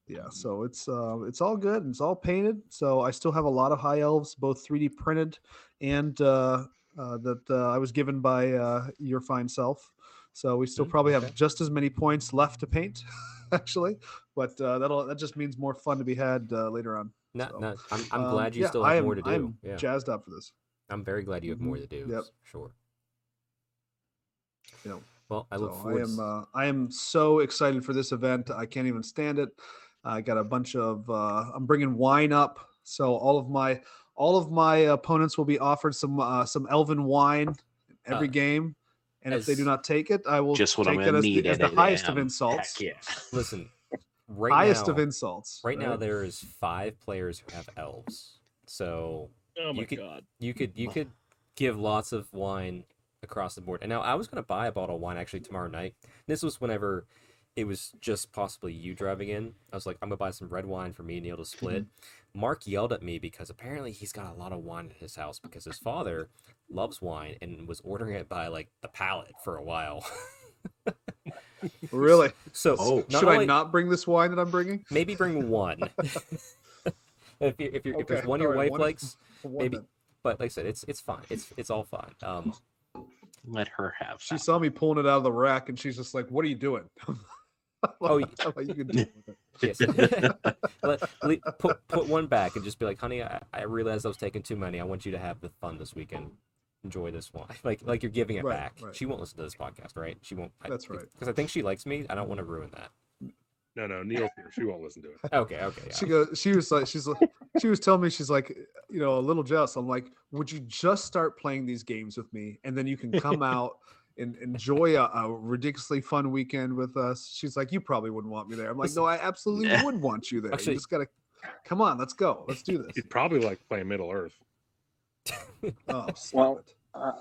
yeah. 0.07 0.27
So 0.29 0.63
it's 0.63 0.87
uh, 0.87 1.21
it's 1.23 1.39
all 1.41 1.55
good. 1.57 1.83
and 1.83 1.91
It's 1.91 2.01
all 2.01 2.15
painted. 2.15 2.61
So 2.69 3.01
I 3.01 3.11
still 3.11 3.31
have 3.31 3.45
a 3.45 3.49
lot 3.49 3.71
of 3.71 3.79
high 3.79 4.01
elves, 4.01 4.35
both 4.35 4.65
3D 4.67 4.89
printed 4.95 5.39
and 5.81 6.19
uh, 6.21 6.65
uh, 6.97 7.17
that 7.19 7.41
uh, 7.49 7.69
I 7.69 7.77
was 7.77 7.91
given 7.91 8.19
by 8.21 8.51
uh, 8.53 8.89
your 8.99 9.21
fine 9.21 9.47
self. 9.47 9.91
So 10.33 10.57
we 10.57 10.65
still 10.67 10.85
Mm, 10.85 10.89
probably 10.89 11.15
okay. 11.15 11.25
have 11.25 11.35
just 11.35 11.61
as 11.61 11.69
many 11.69 11.89
points 11.89 12.33
left 12.33 12.59
to 12.61 12.67
paint, 12.67 13.03
actually. 13.51 13.97
But 14.35 14.59
uh, 14.59 14.79
that'll 14.79 15.05
that 15.05 15.17
just 15.19 15.37
means 15.37 15.57
more 15.57 15.73
fun 15.75 15.99
to 15.99 16.03
be 16.03 16.15
had 16.15 16.49
uh, 16.51 16.69
later 16.69 16.97
on. 16.97 17.11
No, 17.35 17.47
So, 17.49 17.59
no, 17.59 17.75
I'm, 17.91 18.05
I'm 18.11 18.21
Um, 18.25 18.29
glad 18.31 18.55
you 18.55 18.63
yeah, 18.63 18.69
still 18.69 18.83
I 18.83 18.89
have 18.89 18.97
am, 18.99 19.05
more 19.05 19.15
to 19.15 19.21
do. 19.21 19.29
I'm 19.29 19.57
yeah, 19.63 19.75
jazzed 19.75 20.09
up 20.09 20.23
for 20.25 20.31
this. 20.31 20.51
I'm 20.89 21.03
very 21.03 21.23
glad 21.23 21.43
you 21.43 21.51
have 21.51 21.61
more 21.61 21.77
Mhm. 21.77 21.81
to 21.81 21.87
do. 21.87 22.07
Yep. 22.09 22.23
Sure. 22.43 22.71
Yep. 24.85 25.01
Well, 25.29 25.47
I 25.51 25.55
look 25.57 25.71
So 25.73 25.77
I 25.79 25.81
forward. 25.81 26.01
am 26.03 26.19
uh, 26.19 26.43
I 26.53 26.65
am 26.65 26.91
so 26.91 27.39
excited 27.39 27.83
for 27.85 27.93
this 27.93 28.11
event. 28.11 28.51
I 28.51 28.65
can't 28.65 28.87
even 28.87 29.03
stand 29.03 29.39
it. 29.39 29.49
I 30.03 30.21
got 30.21 30.37
a 30.37 30.43
bunch 30.43 30.75
of 30.75 31.09
uh, 31.09 31.51
I'm 31.55 31.65
bringing 31.65 31.95
wine 31.95 32.33
up, 32.33 32.59
so 32.83 33.15
all 33.15 33.37
of 33.37 33.49
my 33.49 33.81
all 34.15 34.37
of 34.37 34.51
my 34.51 34.77
opponents 34.77 35.37
will 35.37 35.45
be 35.45 35.57
offered 35.59 35.95
some 35.95 36.19
uh, 36.19 36.45
some 36.45 36.67
elven 36.69 37.03
wine 37.05 37.55
every 38.05 38.27
Uh, 38.27 38.31
game, 38.31 38.75
and 39.23 39.33
if 39.33 39.45
they 39.45 39.55
do 39.55 39.63
not 39.63 39.83
take 39.83 40.11
it, 40.11 40.21
I 40.27 40.39
will 40.41 40.55
Just 40.55 40.77
what 40.77 40.87
I'm 40.87 40.97
take 40.97 41.05
gonna 41.05 41.17
as 41.19 41.23
need 41.23 41.45
the, 41.45 41.49
as 41.51 41.57
the 41.57 41.69
highest 41.69 42.07
of 42.09 42.17
insults. 42.17 42.77
Heck 42.77 42.81
yeah. 42.81 42.93
Listen, 43.31 43.69
right 44.27 44.51
highest 44.51 44.87
now, 44.87 44.93
of 44.93 44.99
insults. 44.99 45.61
right 45.63 45.79
now 45.79 45.95
there 45.95 46.23
is 46.23 46.39
five 46.59 46.99
players 46.99 47.39
who 47.39 47.55
have 47.55 47.69
elves. 47.77 48.39
So 48.67 49.29
Oh 49.57 49.71
You 49.71 49.85
could- 49.85 49.99
god. 49.99 50.25
you 50.39 50.53
could 50.53 50.71
you 50.75 50.89
could 50.89 51.09
give 51.55 51.79
lots 51.79 52.11
of 52.11 52.31
wine 52.33 52.83
across 53.23 53.55
the 53.55 53.61
board. 53.61 53.79
And 53.81 53.89
now 53.89 54.01
I 54.01 54.13
was 54.15 54.27
gonna 54.27 54.43
buy 54.43 54.67
a 54.67 54.71
bottle 54.71 54.95
of 54.95 55.01
wine 55.01 55.17
actually 55.17 55.39
tomorrow 55.41 55.69
night. 55.69 55.95
This 56.27 56.43
was 56.43 56.59
whenever 56.61 57.05
it 57.55 57.65
was 57.65 57.91
just 58.01 58.31
possibly 58.31 58.73
you 58.73 58.95
driving 58.95 59.29
in. 59.29 59.53
I 59.71 59.75
was 59.75 59.85
like, 59.85 59.97
I'm 60.01 60.09
gonna 60.09 60.17
buy 60.17 60.31
some 60.31 60.49
red 60.49 60.65
wine 60.65 60.93
for 60.93 61.03
me 61.03 61.17
and 61.17 61.25
Neil 61.25 61.37
to 61.37 61.45
split. 61.45 61.85
Mark 62.33 62.65
yelled 62.65 62.91
at 62.91 63.03
me 63.03 63.19
because 63.19 63.49
apparently 63.51 63.91
he's 63.91 64.11
got 64.11 64.31
a 64.35 64.39
lot 64.39 64.51
of 64.51 64.59
wine 64.63 64.87
at 64.89 64.97
his 64.97 65.15
house 65.15 65.37
because 65.39 65.65
his 65.65 65.77
father 65.77 66.29
loves 66.69 66.99
wine 67.01 67.35
and 67.41 67.67
was 67.67 67.79
ordering 67.81 68.15
it 68.15 68.27
by 68.27 68.47
like 68.47 68.69
the 68.81 68.87
pallet 68.87 69.31
for 69.43 69.55
a 69.57 69.63
while. 69.63 70.03
Really? 71.91 72.31
so 72.53 72.75
Oh. 72.79 73.05
Should 73.09 73.27
I 73.29 73.45
not 73.45 73.71
bring 73.71 73.89
this 73.89 74.05
wine 74.07 74.31
that 74.31 74.39
I'm 74.39 74.51
bringing? 74.51 74.83
maybe 74.91 75.15
bring 75.15 75.49
one. 75.49 75.79
if 77.39 77.55
you, 77.59 77.69
if, 77.73 77.85
you 77.85 77.99
if 77.99 78.07
there's 78.07 78.19
Okay, 78.21 78.27
one 78.27 78.39
your 78.41 78.49
all 78.51 78.55
right, 78.57 78.63
wife 78.65 78.71
one- 78.71 78.81
likes, 78.81 79.17
One 79.43 79.63
maybe. 79.63 79.77
then. 79.77 79.85
But 80.23 80.39
like 80.39 80.45
I 80.47 80.49
said, 80.49 80.65
it's 80.65 80.83
it's 80.87 81.01
fine. 81.01 81.23
It's 81.29 81.51
it's 81.57 81.69
all 81.69 81.83
fine. 81.83 82.11
Um, 82.23 82.53
Let 83.45 83.67
her 83.69 83.93
have. 83.99 84.21
She 84.21 84.35
that. 84.35 84.39
saw 84.41 84.57
me 84.59 84.69
pulling 84.69 84.99
it 84.99 85.07
out 85.07 85.17
of 85.17 85.23
the 85.23 85.31
rack, 85.31 85.69
and 85.69 85.77
she's 85.79 85.97
just 85.97 86.13
like, 86.13 86.29
"What 86.29 86.45
are 86.45 86.47
you 86.49 86.55
doing?" 86.55 86.83
Oh, 87.99 88.17
y- 88.19 88.23
I'm 88.45 88.53
like, 88.55 88.67
you 88.69 88.75
can 88.75 88.87
deal 88.87 89.05
with 89.13 89.27
it. 89.27 89.37
Yes. 89.61 89.79
Let, 90.83 91.01
le- 91.21 91.51
put 91.59 91.85
put 91.89 92.07
one 92.07 92.27
back 92.27 92.55
and 92.55 92.63
just 92.63 92.79
be 92.79 92.85
like, 92.85 92.97
honey, 92.97 93.21
I, 93.21 93.41
I 93.53 93.63
realized 93.63 94.05
I 94.05 94.07
was 94.09 94.15
taking 94.17 94.41
too 94.41 94.55
many. 94.55 94.79
I 94.79 94.85
want 94.85 95.05
you 95.05 95.11
to 95.11 95.19
have 95.19 95.41
the 95.41 95.49
fun 95.49 95.77
this 95.77 95.93
weekend. 95.93 96.31
Enjoy 96.85 97.11
this 97.11 97.33
one. 97.33 97.47
Like 97.65 97.81
like 97.83 98.01
you're 98.01 98.09
giving 98.09 98.37
it 98.37 98.45
Right, 98.45 98.55
back. 98.57 98.73
right. 98.81 98.95
She 98.95 99.05
won't 99.05 99.19
listen 99.19 99.35
to 99.37 99.43
this 99.43 99.55
podcast, 99.55 99.97
right? 99.97 100.17
She 100.21 100.33
won't. 100.33 100.53
That's 100.67 100.89
right. 100.89 101.05
Because 101.11 101.27
I 101.27 101.33
think 101.33 101.49
she 101.49 101.61
likes 101.61 101.85
me. 101.85 102.05
I 102.09 102.15
don't 102.15 102.29
want 102.29 102.39
to 102.39 102.45
ruin 102.45 102.69
that. 102.73 102.89
No, 103.75 103.87
no, 103.87 104.03
Neil's 104.03 104.29
here. 104.35 104.51
She 104.51 104.63
won't 104.65 104.81
listen 104.83 105.01
to 105.01 105.09
it. 105.09 105.33
Okay, 105.33 105.59
okay. 105.61 105.81
Yeah. 105.87 105.95
She 105.95 106.05
goes. 106.05 106.39
She 106.39 106.51
was 106.55 106.71
like, 106.71 106.85
she's 106.87 107.07
like, 107.07 107.29
she 107.59 107.67
was 107.67 107.79
telling 107.79 108.01
me, 108.01 108.09
she's 108.11 108.29
like, 108.29 108.55
you 108.89 108.99
know, 108.99 109.17
a 109.17 109.19
little 109.19 109.41
jealous. 109.43 109.75
I'm 109.75 109.87
like, 109.87 110.11
would 110.31 110.51
you 110.51 110.59
just 110.61 111.05
start 111.05 111.39
playing 111.39 111.65
these 111.65 111.81
games 111.83 112.15
with 112.17 112.31
me, 112.33 112.59
and 112.63 112.77
then 112.77 112.85
you 112.85 112.97
can 112.97 113.11
come 113.11 113.41
out 113.43 113.77
and 114.19 114.35
enjoy 114.37 114.95
a, 114.95 115.05
a 115.05 115.31
ridiculously 115.31 116.01
fun 116.01 116.29
weekend 116.29 116.71
with 116.71 116.95
us? 116.97 117.31
She's 117.35 117.57
like, 117.57 117.71
you 117.71 117.81
probably 117.81 118.11
wouldn't 118.11 118.31
want 118.31 118.47
me 118.47 118.55
there. 118.55 118.69
I'm 118.69 118.77
like, 118.77 118.91
no, 118.95 119.05
I 119.05 119.15
absolutely 119.15 119.69
Yeah. 119.69 119.83
would 119.85 119.99
want 119.99 120.31
you 120.31 120.39
there. 120.39 120.53
Actually- 120.53 120.73
you 120.73 120.77
just 120.77 120.89
gotta 120.91 121.07
come 121.65 121.81
on. 121.81 121.97
Let's 121.97 122.13
go. 122.13 122.45
Let's 122.47 122.61
do 122.61 122.77
this. 122.77 122.95
You'd 122.95 123.09
probably 123.09 123.39
like 123.39 123.59
playing 123.67 123.87
Middle 123.87 124.11
Earth. 124.11 124.35
Oh, 125.87 126.07
stop 126.15 126.33
Well, 126.33 126.57
it. 126.59 126.75
Uh, 126.95 127.13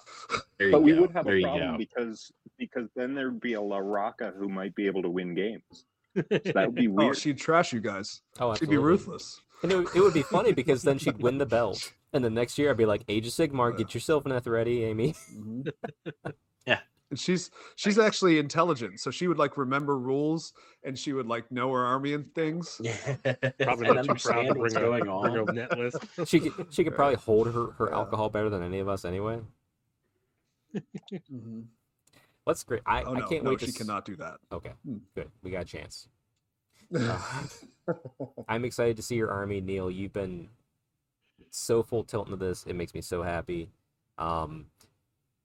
but 0.70 0.82
we 0.82 0.92
go. 0.92 1.00
would 1.00 1.12
have 1.12 1.24
there 1.24 1.36
a 1.36 1.38
you 1.40 1.46
problem 1.46 1.76
because 1.78 2.30
because 2.59 2.90
then 2.94 3.14
there'd 3.14 3.40
be 3.40 3.55
a 3.55 3.61
La 3.61 3.78
Rocca 3.78 4.34
who 4.36 4.50
might 4.50 4.74
be 4.74 4.84
able 4.86 5.00
to 5.00 5.09
win 5.09 5.34
games. 5.34 5.86
So 6.14 6.22
that 6.52 6.66
would 6.66 6.74
be 6.74 6.88
Oh, 6.88 6.92
weird. 6.92 7.16
she'd 7.16 7.38
trash 7.38 7.72
you 7.72 7.80
guys. 7.80 8.20
oh, 8.40 8.54
She'd 8.54 8.68
be 8.70 8.76
ruthless. 8.78 9.40
And 9.62 9.70
it, 9.72 9.76
would- 9.76 9.96
it 9.96 10.00
would 10.00 10.14
be 10.14 10.22
funny 10.22 10.52
because 10.62 10.82
then 10.82 10.98
she'd 10.98 11.22
win 11.22 11.38
the 11.38 11.46
belt, 11.46 11.92
and 12.12 12.24
the 12.24 12.30
next 12.30 12.58
year 12.58 12.70
I'd 12.70 12.76
be 12.76 12.84
like, 12.86 13.02
Age 13.08 13.26
of 13.26 13.32
Sigmar, 13.32 13.70
Yeah. 13.72 13.78
get 13.78 13.94
yourself 13.94 14.26
an 14.26 14.32
ready, 14.46 14.84
Amy. 14.84 15.14
Mhm. 15.34 15.70
Yeah. 16.66 16.78
And 17.10 17.18
she's 17.18 17.50
she's 17.76 17.98
actually 17.98 18.38
intelligent, 18.38 18.98
so 19.00 19.10
she 19.10 19.26
would 19.28 19.36
like 19.38 19.56
remember 19.58 19.98
rules, 19.98 20.52
and 20.84 20.98
she 20.98 21.12
would 21.12 21.26
like 21.26 21.50
know 21.52 21.70
her 21.72 21.84
army 21.84 22.14
and 22.14 22.32
things. 22.34 22.80
Yeah. 22.82 22.96
Probably 23.60 23.88
not 23.88 24.04
too 24.04 24.14
proud 24.14 24.38
understand 24.46 24.48
to 24.48 24.54
what's 24.54 24.74
bring 24.74 24.84
a, 24.84 24.88
going 24.88 25.00
bring 25.04 25.38
on. 25.38 25.48
a 25.48 25.52
net 25.52 25.78
list. 25.78 25.96
She 26.26 26.40
could 26.40 26.66
she 26.72 26.84
could 26.84 26.92
Yeah. 26.92 26.96
probably 26.96 27.16
hold 27.16 27.48
her 27.52 27.72
her 27.72 27.88
Yeah. 27.90 27.96
alcohol 27.96 28.30
better 28.30 28.48
than 28.48 28.62
any 28.62 28.78
of 28.78 28.88
us 28.88 29.04
anyway. 29.04 29.40
Mhm. 30.74 31.64
That's 32.47 32.64
great. 32.64 32.82
I, 32.86 33.03
Oh 33.03 33.14
I 33.14 33.20
can't 33.22 33.45
no, 33.45 33.51
wait 33.51 33.61
to. 33.61 33.66
she 33.66 33.72
s- 33.72 33.78
cannot 33.78 34.05
do 34.05 34.16
that. 34.16 34.38
Okay, 34.53 34.72
Hmm. 34.84 34.99
good. 35.14 35.30
We 35.43 35.51
got 35.51 35.62
a 35.62 35.64
chance. 35.64 36.09
I'm 38.49 38.64
excited 38.64 38.97
to 38.97 39.03
see 39.03 39.16
your 39.16 39.30
army, 39.30 39.61
Neil. 39.61 39.90
You've 39.90 40.12
been 40.12 40.49
so 41.51 41.82
full 41.82 42.05
tilt 42.05 42.26
into 42.26 42.36
this. 42.36 42.64
It 42.66 42.74
makes 42.74 42.95
me 42.95 43.01
so 43.01 43.22
happy. 43.22 43.70
Um, 44.18 44.66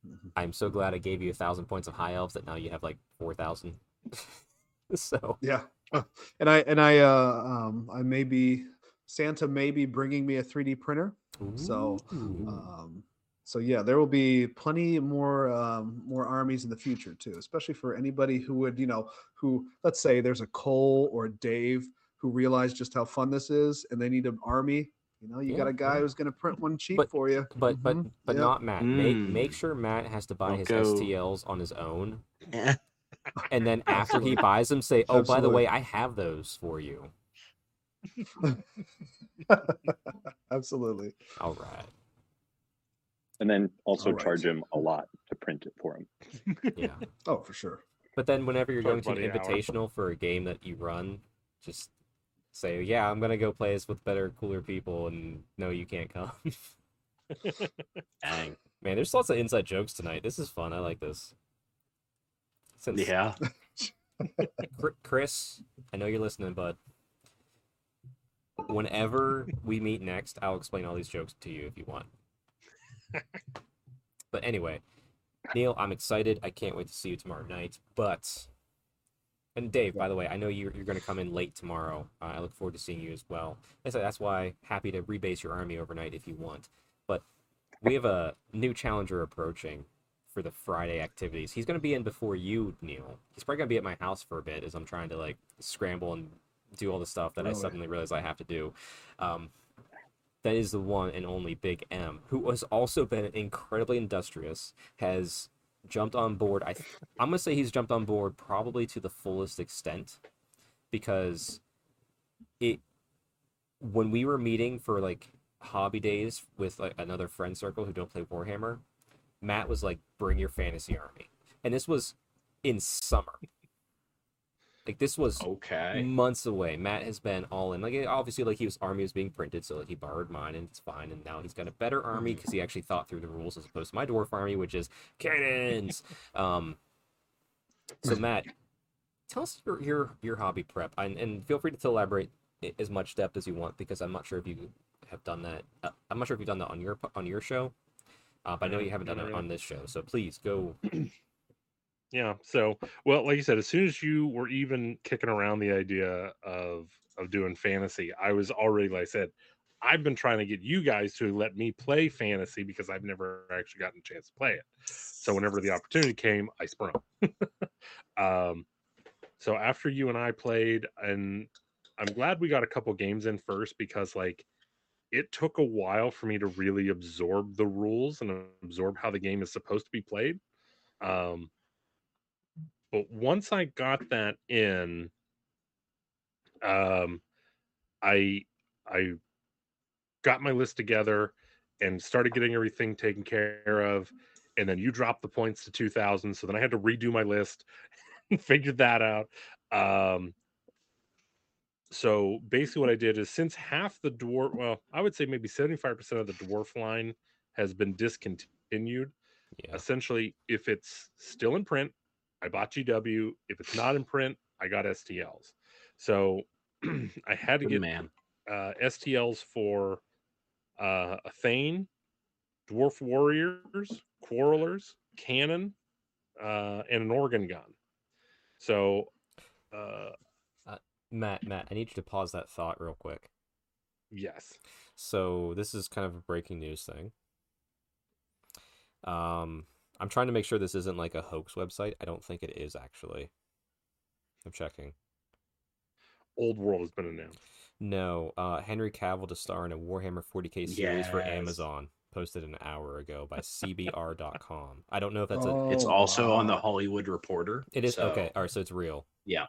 Mhm. 0.07 0.31
I'm 0.35 0.53
so 0.53 0.69
glad 0.69 0.93
I 0.93 0.99
gave 0.99 1.21
you 1.21 1.31
a 1.31 1.33
thousand 1.33 1.65
points 1.65 1.87
of 1.87 1.93
high 1.95 2.13
elves 2.13 2.33
that 2.35 2.45
now 2.45 2.55
you 2.55 2.69
have 2.69 2.83
like 2.83 2.97
four 3.19 3.33
thousand. 3.33 3.75
so 4.95 5.37
yeah, 5.41 5.61
and 6.39 6.49
I 6.49 6.59
and 6.59 6.79
I 6.79 6.99
uh 6.99 7.43
um 7.45 7.89
I 7.93 8.01
may 8.03 8.23
be 8.23 8.65
Santa 9.07 9.47
may 9.47 9.71
be 9.71 9.85
bringing 9.85 10.25
me 10.25 10.35
a 10.37 10.43
3D 10.43 10.75
printer. 10.79 11.15
So, 11.55 11.99
Um, 12.47 13.03
so 13.47 13.59
yeah, 13.59 13.81
there 13.81 13.97
will 13.97 14.05
be 14.05 14.45
plenty 14.45 14.99
more 14.99 15.49
um, 15.53 16.01
more 16.05 16.25
armies 16.27 16.65
in 16.65 16.69
the 16.69 16.75
future 16.75 17.13
too, 17.13 17.35
especially 17.39 17.73
for 17.75 17.95
anybody 17.95 18.39
who 18.39 18.53
would 18.55 18.77
you 18.77 18.87
know 18.87 19.09
who 19.35 19.65
let's 19.85 20.01
say 20.01 20.19
there's 20.19 20.41
a 20.41 20.47
Cole 20.47 21.09
or 21.13 21.25
a 21.27 21.31
Dave 21.31 21.87
who 22.17 22.29
realize 22.29 22.73
just 22.73 22.93
how 22.93 23.05
fun 23.05 23.29
this 23.31 23.49
is 23.49 23.85
and 23.89 24.01
they 24.01 24.09
need 24.09 24.25
an 24.25 24.37
army. 24.43 24.89
You 25.21 25.29
know, 25.29 25.39
you 25.39 25.55
got 25.55 25.67
a 25.67 25.71
guy 25.73 25.93
yeah. 25.95 26.01
who's 26.01 26.13
going 26.13 26.25
to 26.25 26.31
print 26.33 26.59
one 26.59 26.77
cheap 26.77 26.97
But- 26.97 27.09
for 27.09 27.29
you. 27.29 27.47
but 27.55 27.81
but 27.81 27.95
Mhm, 27.95 28.11
but 28.25 28.35
yep. 28.35 28.41
not 28.41 28.63
Matt. 28.63 28.83
Make 28.83 29.15
Mm. 29.15 29.31
make 29.31 29.53
sure 29.53 29.73
Matt 29.73 30.07
has 30.07 30.25
to 30.25 30.35
buy 30.35 30.49
Don't 30.49 30.59
his 30.59 30.67
go- 30.67 30.83
STLs 30.83 31.43
on 31.47 31.57
his 31.57 31.71
own, 31.71 32.19
and 32.51 33.65
then 33.65 33.81
after 33.87 34.19
he 34.19 34.35
buys 34.35 34.67
them, 34.67 34.81
say, 34.81 35.05
"Oh, 35.07 35.23
by 35.23 35.39
the 35.39 35.49
way, 35.49 35.67
I 35.67 35.79
have 35.79 36.17
those 36.17 36.57
for 36.59 36.81
you." 36.81 37.11
Absolutely. 40.51 41.13
All 41.39 41.53
right. 41.53 41.85
And 43.39 43.49
then 43.49 43.69
also 43.85 44.09
All 44.09 44.13
right. 44.15 44.23
charge 44.23 44.45
him 44.45 44.63
a 44.73 44.77
lot 44.77 45.07
to 45.29 45.35
print 45.35 45.65
it 45.65 45.73
for 45.79 45.95
him. 45.97 46.07
Yeah. 46.75 46.95
Oh, 47.27 47.37
for 47.39 47.53
sure. 47.53 47.79
But 48.15 48.25
then 48.25 48.45
whenever 48.45 48.71
you're 48.71 48.81
going 48.83 49.01
to 49.01 49.09
an 49.09 49.15
money 49.15 49.27
an 49.27 49.31
hour. 49.31 49.39
invitational 49.39 49.91
for 49.91 50.09
a 50.09 50.15
game 50.15 50.45
that 50.45 50.65
you 50.65 50.75
run, 50.75 51.19
just 51.63 51.91
say, 52.51 52.81
"Yeah, 52.81 53.09
I'm 53.09 53.19
gonna 53.19 53.37
go 53.37 53.51
play 53.51 53.73
this 53.73 53.87
with 53.87 54.03
better, 54.03 54.31
cooler 54.39 54.61
people," 54.61 55.07
and 55.07 55.43
no, 55.57 55.69
you 55.69 55.85
can't 55.85 56.11
come. 56.11 56.31
Dang. 58.23 58.55
Man, 58.81 58.95
there's 58.95 59.13
lots 59.13 59.29
of 59.29 59.37
inside 59.37 59.65
jokes 59.65 59.93
tonight. 59.93 60.23
This 60.23 60.39
is 60.39 60.49
fun. 60.49 60.73
I 60.73 60.79
like 60.79 60.99
this. 60.99 61.35
Since 62.79 63.07
Yeah. 63.07 63.35
Chris, 65.03 65.61
I 65.93 65.97
know 65.97 66.05
you're 66.07 66.19
listening, 66.19 66.53
bud. 66.53 66.77
Whenever 68.67 69.47
we 69.63 69.79
meet 69.79 70.01
next, 70.01 70.39
I'll 70.41 70.55
explain 70.55 70.85
all 70.85 70.95
these 70.95 71.07
jokes 71.07 71.35
to 71.41 71.51
you 71.51 71.67
if 71.67 71.77
you 71.77 71.85
want. 71.87 72.07
But 74.31 74.43
anyway, 74.43 74.81
Neil, 75.55 75.75
I'm 75.77 75.91
excited. 75.91 76.39
I 76.43 76.49
can't 76.49 76.75
wait 76.75 76.87
to 76.87 76.93
see 76.93 77.09
you 77.09 77.15
tomorrow 77.15 77.45
night. 77.45 77.79
But, 77.95 78.47
and 79.55 79.71
Dave, 79.71 79.95
by 79.95 80.07
the 80.07 80.15
way, 80.15 80.27
I 80.27 80.37
know 80.37 80.47
you're, 80.47 80.71
you're 80.73 80.85
going 80.85 80.99
to 80.99 81.05
come 81.05 81.19
in 81.19 81.33
late 81.33 81.55
tomorrow. 81.55 82.07
Uh, 82.21 82.33
I 82.35 82.39
look 82.39 82.53
forward 82.53 82.73
to 82.73 82.79
seeing 82.79 83.01
you 83.01 83.11
as 83.11 83.25
well. 83.29 83.57
That's, 83.83 83.95
that's 83.95 84.19
why 84.19 84.53
happy 84.63 84.91
to 84.91 85.01
rebase 85.01 85.43
your 85.43 85.53
army 85.53 85.77
overnight 85.77 86.13
if 86.13 86.27
you 86.27 86.35
want. 86.35 86.69
But 87.07 87.23
we 87.81 87.93
have 87.93 88.05
a 88.05 88.35
new 88.53 88.73
challenger 88.73 89.21
approaching 89.21 89.85
for 90.27 90.41
the 90.41 90.51
Friday 90.51 90.99
activities. 90.99 91.53
He's 91.53 91.65
going 91.65 91.79
to 91.79 91.81
be 91.81 91.93
in 91.93 92.03
before 92.03 92.35
you, 92.35 92.75
Neil. 92.81 93.17
He's 93.33 93.43
probably 93.43 93.57
going 93.57 93.69
to 93.69 93.73
be 93.73 93.77
at 93.77 93.83
my 93.83 93.97
house 93.99 94.21
for 94.21 94.37
a 94.37 94.43
bit 94.43 94.63
as 94.63 94.75
I'm 94.75 94.85
trying 94.85 95.09
to 95.09 95.17
like 95.17 95.37
scramble 95.59 96.13
and 96.13 96.29
do 96.77 96.91
all 96.91 96.99
the 96.99 97.05
stuff 97.05 97.33
that 97.35 97.47
I 97.47 97.53
suddenly 97.53 97.87
realize 97.87 98.11
I 98.11 98.21
have 98.21 98.37
to 98.37 98.43
do. 98.43 98.73
Um, 99.19 99.49
that 100.43 100.55
is 100.55 100.71
the 100.71 100.79
one 100.79 101.11
and 101.11 101.25
only 101.25 101.55
Big 101.55 101.85
M, 101.91 102.19
who 102.27 102.49
has 102.49 102.63
also 102.63 103.05
been 103.05 103.25
incredibly 103.33 103.97
industrious, 103.97 104.73
has 104.97 105.49
jumped 105.89 106.15
on 106.15 106.35
board. 106.35 106.63
I, 106.65 106.75
I'm 107.19 107.29
gonna 107.29 107.39
say 107.39 107.55
he's 107.55 107.71
jumped 107.71 107.91
on 107.91 108.05
board 108.05 108.37
probably 108.37 108.85
to 108.87 108.99
the 108.99 109.09
fullest 109.09 109.59
extent, 109.59 110.19
because 110.91 111.59
it 112.59 112.79
when 113.79 114.11
we 114.11 114.25
were 114.25 114.37
meeting 114.37 114.79
for 114.79 114.99
like 114.99 115.29
hobby 115.59 115.99
days 115.99 116.43
with 116.57 116.79
like 116.79 116.93
another 116.97 117.27
friend 117.27 117.57
circle 117.57 117.85
who 117.85 117.93
don't 117.93 118.09
play 118.09 118.23
Warhammer, 118.23 118.79
Matt 119.41 119.69
was 119.69 119.83
like, 119.83 119.99
"Bring 120.17 120.37
your 120.39 120.49
fantasy 120.49 120.97
army," 120.97 121.29
and 121.63 121.73
this 121.73 121.87
was 121.87 122.15
in 122.63 122.79
summer. 122.79 123.39
Like 124.87 124.99
this 124.99 125.17
was 125.17 125.41
Okay. 125.43 126.01
months 126.03 126.45
away. 126.45 126.77
Matt 126.77 127.03
has 127.03 127.19
been 127.19 127.43
all 127.45 127.73
in. 127.73 127.81
Like 127.81 128.05
obviously, 128.07 128.45
like 128.45 128.57
he 128.57 128.65
was 128.65 128.77
army 128.81 129.03
was 129.03 129.11
being 129.11 129.29
printed, 129.29 129.65
so 129.65 129.77
like 129.77 129.89
he 129.89 129.95
borrowed 129.95 130.29
mine, 130.29 130.55
and 130.55 130.67
it's 130.69 130.79
fine. 130.79 131.11
And 131.11 131.23
now 131.25 131.41
he's 131.41 131.53
got 131.53 131.67
a 131.67 131.71
better 131.71 132.01
army 132.01 132.33
because 132.33 132.51
he 132.51 132.61
actually 132.61 132.81
thought 132.83 133.09
through 133.09 133.19
the 133.19 133.27
rules 133.27 133.57
as 133.57 133.65
opposed 133.65 133.89
to 133.89 133.95
my 133.95 134.05
dwarf 134.05 134.29
army, 134.31 134.55
which 134.55 134.73
is 134.73 134.89
cannons. 135.19 136.03
um. 136.35 136.77
So 138.03 138.15
Matt, 138.15 138.45
tell 139.27 139.43
us 139.43 139.61
your 139.65 139.81
your 139.81 140.11
your 140.21 140.35
hobby 140.37 140.63
prep, 140.63 140.93
and, 140.97 141.17
and 141.17 141.45
feel 141.45 141.59
free 141.59 141.71
to 141.71 141.87
elaborate 141.87 142.31
as 142.79 142.89
much 142.89 143.15
depth 143.15 143.35
as 143.35 143.45
you 143.45 143.53
want 143.53 143.77
because 143.77 144.01
I'm 144.01 144.11
not 144.11 144.25
sure 144.25 144.39
if 144.39 144.47
you 144.47 144.71
have 145.09 145.23
done 145.25 145.41
that. 145.43 145.63
Uh, 145.83 145.89
I'm 146.09 146.19
not 146.19 146.27
sure 146.27 146.35
if 146.35 146.39
you've 146.39 146.47
done 146.47 146.59
that 146.59 146.69
on 146.69 146.79
your 146.79 146.97
on 147.13 147.25
your 147.25 147.41
show, 147.41 147.73
uh, 148.45 148.55
but 148.55 148.67
I 148.67 148.67
know 148.69 148.79
you 148.79 148.89
haven't 148.89 149.07
done 149.07 149.19
it 149.19 149.33
on 149.33 149.49
this 149.49 149.61
show. 149.61 149.81
So 149.85 150.01
please 150.01 150.39
go. 150.41 150.75
Yeah. 152.11 152.35
So, 152.41 152.79
well, 153.05 153.25
like 153.25 153.37
you 153.37 153.43
said, 153.43 153.57
as 153.57 153.67
soon 153.67 153.85
as 153.85 154.01
you 154.01 154.27
were 154.27 154.47
even 154.47 154.97
kicking 155.03 155.29
around 155.29 155.59
the 155.59 155.71
idea 155.71 156.31
of 156.43 156.89
of 157.17 157.31
doing 157.31 157.55
fantasy, 157.55 158.11
I 158.13 158.31
was 158.31 158.51
already, 158.51 158.89
like 158.89 159.01
I 159.01 159.05
said, 159.05 159.29
I've 159.81 160.03
been 160.03 160.15
trying 160.15 160.37
to 160.39 160.45
get 160.45 160.61
you 160.61 160.83
guys 160.83 161.15
to 161.15 161.35
let 161.35 161.55
me 161.55 161.71
play 161.71 162.09
fantasy 162.09 162.63
because 162.63 162.89
I've 162.89 163.03
never 163.03 163.45
actually 163.51 163.79
gotten 163.79 163.99
a 163.99 164.01
chance 164.01 164.27
to 164.27 164.33
play 164.33 164.53
it. 164.53 164.65
So 164.85 165.33
whenever 165.33 165.59
the 165.59 165.71
opportunity 165.71 166.13
came, 166.13 166.49
I 166.59 166.65
sprung. 166.65 166.93
um, 168.17 168.65
so 169.39 169.55
after 169.55 169.89
you 169.89 170.09
and 170.09 170.17
I 170.17 170.31
played, 170.31 170.87
and 171.01 171.47
I'm 171.97 172.13
glad 172.13 172.39
we 172.39 172.47
got 172.47 172.63
a 172.63 172.67
couple 172.67 172.93
games 172.93 173.25
in 173.25 173.37
first 173.39 173.77
because 173.77 174.15
like 174.15 174.43
it 175.11 175.31
took 175.31 175.57
a 175.57 175.63
while 175.63 176.11
for 176.11 176.25
me 176.27 176.37
to 176.37 176.47
really 176.47 176.89
absorb 176.89 177.55
the 177.55 177.67
rules 177.67 178.21
and 178.21 178.45
absorb 178.63 178.97
how 178.97 179.11
the 179.11 179.19
game 179.19 179.41
is 179.41 179.51
supposed 179.51 179.85
to 179.85 179.91
be 179.91 180.01
played. 180.01 180.39
Um, 181.01 181.49
but 182.91 183.09
once 183.09 183.51
I 183.51 183.65
got 183.65 184.09
that 184.09 184.35
in, 184.49 185.09
um, 186.63 187.21
I 188.01 188.45
I 188.87 189.13
got 190.23 190.41
my 190.41 190.51
list 190.51 190.77
together 190.77 191.33
and 191.81 192.01
started 192.01 192.33
getting 192.33 192.53
everything 192.53 192.95
taken 192.95 193.23
care 193.23 193.81
of. 193.81 194.11
And 194.57 194.67
then 194.67 194.79
you 194.79 194.91
dropped 194.91 195.21
the 195.21 195.27
points 195.27 195.63
to 195.65 195.71
2000. 195.71 196.33
So 196.33 196.47
then 196.47 196.55
I 196.55 196.59
had 196.59 196.71
to 196.71 196.79
redo 196.79 197.11
my 197.11 197.23
list 197.23 197.65
and 198.31 198.41
figured 198.41 198.77
that 198.77 199.01
out. 199.01 199.29
Um, 199.71 200.33
so 201.91 202.39
basically, 202.49 202.81
what 202.81 202.89
I 202.89 202.95
did 202.95 203.17
is 203.17 203.29
since 203.29 203.55
half 203.55 203.99
the 204.01 204.11
dwarf, 204.11 204.55
well, 204.55 204.81
I 204.91 205.01
would 205.01 205.15
say 205.15 205.25
maybe 205.25 205.47
75% 205.47 206.19
of 206.19 206.27
the 206.27 206.33
dwarf 206.33 206.75
line 206.75 207.13
has 207.53 207.73
been 207.73 207.95
discontinued. 207.95 209.11
Yeah. 209.63 209.75
Essentially, 209.75 210.35
if 210.47 210.67
it's 210.67 211.09
still 211.17 211.55
in 211.55 211.63
print, 211.63 211.91
I 212.43 212.49
bought 212.49 212.71
GW. 212.71 213.31
If 213.49 213.59
it's 213.59 213.75
not 213.75 213.95
in 213.95 214.03
print, 214.03 214.37
I 214.61 214.67
got 214.67 214.85
STLs. 214.85 215.51
So 215.97 216.41
I 216.83 217.35
had 217.35 217.59
to 217.61 217.65
Good 217.65 217.69
get 217.69 217.81
man. 217.81 218.09
uh, 218.49 218.71
STLs 218.83 219.43
for 219.43 219.99
uh, 220.79 221.17
a 221.25 221.31
Thane, 221.41 221.87
Dwarf 222.69 223.01
Warriors, 223.01 224.03
Quarrelers, 224.23 224.93
Cannon, 225.17 225.73
uh, 226.41 226.83
and 226.91 227.03
an 227.03 227.11
organ 227.11 227.47
gun. 227.47 227.73
So, 228.59 229.11
uh, 229.73 230.11
Matt, 231.11 231.45
Matt, 231.47 231.67
I 231.71 231.73
need 231.75 231.89
you 231.89 231.95
to 231.95 232.01
pause 232.03 232.31
that 232.33 232.49
thought 232.49 232.81
real 232.81 232.95
quick. 232.99 233.31
yes. 234.11 234.53
So 234.95 235.53
this 235.55 235.73
is 235.73 235.87
kind 235.87 236.05
of 236.05 236.15
a 236.15 236.21
breaking 236.21 236.59
news 236.59 236.83
thing. 236.83 237.11
Um, 239.03 239.65
I'm 239.99 240.09
trying 240.09 240.27
to 240.27 240.33
make 240.33 240.45
sure 240.45 240.59
this 240.59 240.75
isn't 240.75 240.97
like 240.97 241.15
a 241.15 241.21
hoax 241.21 241.53
website. 241.55 241.93
I 242.01 242.05
don't 242.05 242.23
think 242.23 242.43
it 242.43 242.57
is 242.57 242.75
actually. 242.75 243.29
I'm 244.45 244.51
checking. 244.51 244.93
Old 246.37 246.57
World 246.57 246.81
has 246.81 246.91
been 246.91 247.07
announced. 247.07 247.39
No, 247.79 248.31
uh, 248.37 248.61
Henry 248.61 248.91
Cavill 248.91 249.27
to 249.27 249.35
star 249.35 249.65
in 249.65 249.71
a 249.71 249.77
Warhammer 249.77 250.23
40k 250.33 250.69
series 250.69 251.07
for 251.07 251.21
Amazon. 251.21 251.89
Posted 252.13 252.43
an 252.43 252.55
hour 252.61 252.99
ago 252.99 253.27
by 253.29 253.39
CBR.com. 253.39 254.83
I 254.89 254.99
don't 254.99 255.13
know 255.13 255.23
if 255.23 255.29
that's 255.29 255.45
a. 255.45 255.49
Oh, 255.49 255.69
It's 255.69 255.83
also 255.83 256.33
on 256.33 256.47
the. 256.47 256.55
Hollywood 256.55 257.07
Reporter. 257.07 257.65
It 257.73 257.85
is 257.85 257.95
so, 257.95 258.09
okay. 258.09 258.31
All 258.35 258.43
right, 258.43 258.51
so 258.51 258.61
it's 258.61 258.71
real. 258.71 259.05
Yeah. 259.25 259.47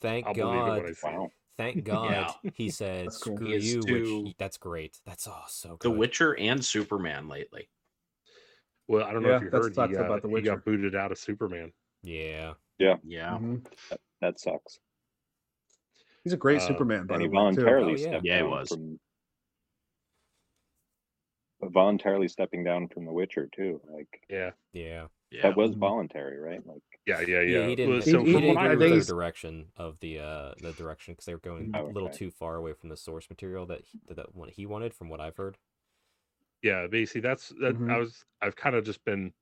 Thank 0.00 0.26
I'll 0.26 0.34
God. 0.34 0.82
when 0.82 0.86
it. 0.92 1.30
Thank 1.56 1.84
God 1.84 2.34
he 2.54 2.70
said 2.70 3.06
That's 3.06 3.18
cool. 3.18 3.36
screw 3.36 3.46
He 3.48 3.54
is 3.54 3.74
you. 3.74 3.80
Which 4.24 4.36
that's 4.38 4.58
great. 4.58 4.98
That's 5.06 5.26
oh 5.26 5.44
so 5.48 5.78
The. 5.80 5.90
Witcher 5.90 6.38
and 6.38 6.64
Superman 6.64 7.28
lately. 7.28 7.68
Well, 8.88 9.04
I 9.04 9.12
don't 9.12 9.22
know 9.22 9.30
Yeah, 9.30 9.36
if 9.36 9.42
you 9.42 9.50
heard 9.50 9.74
sucks 9.74 9.90
he, 9.90 9.96
got, 9.96 10.06
about 10.06 10.22
The 10.22 10.28
he 10.28 10.34
Witcher. 10.34 10.54
got 10.56 10.64
booted 10.64 10.94
out 10.94 11.10
of 11.12 11.18
Superman. 11.18 11.72
Yeah. 12.02 12.54
Yeah. 12.78 12.96
Mhm. 13.04 13.66
That 14.20 14.38
sucks. 14.38 14.78
He's 16.22 16.32
a 16.32 16.36
great 16.36 16.58
Uh, 16.58 16.66
Superman, 16.68 17.06
by 17.06 17.14
and 17.14 17.22
the 17.22 17.24
he 17.26 17.28
way. 17.28 17.34
voluntarily 17.34 18.06
Oh, 18.06 18.10
yeah. 18.10 18.20
Yeah, 18.22 18.36
he 18.38 18.42
was. 18.44 18.68
from 18.68 19.00
voluntarily 21.62 22.28
stepping 22.28 22.62
down 22.62 22.86
from 22.88 23.04
The 23.06 23.12
Witcher 23.12 23.48
too. 23.52 23.80
Like 23.88 24.24
Yeah, 24.28 24.52
Yeah. 24.72 25.08
Yeah. 25.30 25.42
that 25.42 25.56
was 25.56 25.72
Mhm. 25.72 25.78
voluntary, 25.78 26.38
right? 26.38 26.64
Like 26.66 26.82
yeah, 27.06 27.20
yeah, 27.22 27.40
yeah. 27.40 27.58
Yeah, 27.60 27.66
he 27.68 27.74
didn't. 27.76 27.90
Well, 27.94 28.02
He- 28.02 28.10
so 28.12 28.22
he, 28.24 28.32
from 28.32 28.42
he- 28.42 28.46
didn't 28.48 28.58
I 28.58 28.62
I 28.68 28.72
agree 28.72 28.84
with 28.86 28.92
he's- 28.94 29.06
the 29.06 29.12
direction 29.14 29.72
of 29.76 29.98
the 30.00 30.18
uh 30.20 30.54
the 30.60 30.72
direction 30.74 31.14
because 31.14 31.24
they 31.24 31.34
were 31.34 31.40
going 31.40 31.72
Oh, 31.74 31.86
a 31.86 31.90
little 31.90 32.08
okay. 32.10 32.18
too 32.18 32.30
far 32.30 32.56
away 32.56 32.72
from 32.74 32.88
the 32.90 32.96
source 32.96 33.28
material 33.30 33.66
that 33.66 33.82
he, 33.82 34.00
that 34.08 34.34
what 34.34 34.50
he 34.50 34.66
wanted, 34.66 34.94
from 34.94 35.08
what 35.08 35.20
I've 35.20 35.36
heard. 35.36 35.58
Yeah 36.66 36.86
basically 36.86 37.20
that's 37.20 37.48
that 37.60 37.76
Mhm. 37.76 37.88
i 37.88 37.98
was 37.98 38.24
i've 38.42 38.56
kind 38.56 38.76
of 38.76 38.84
just 38.84 39.04
been 39.04 39.32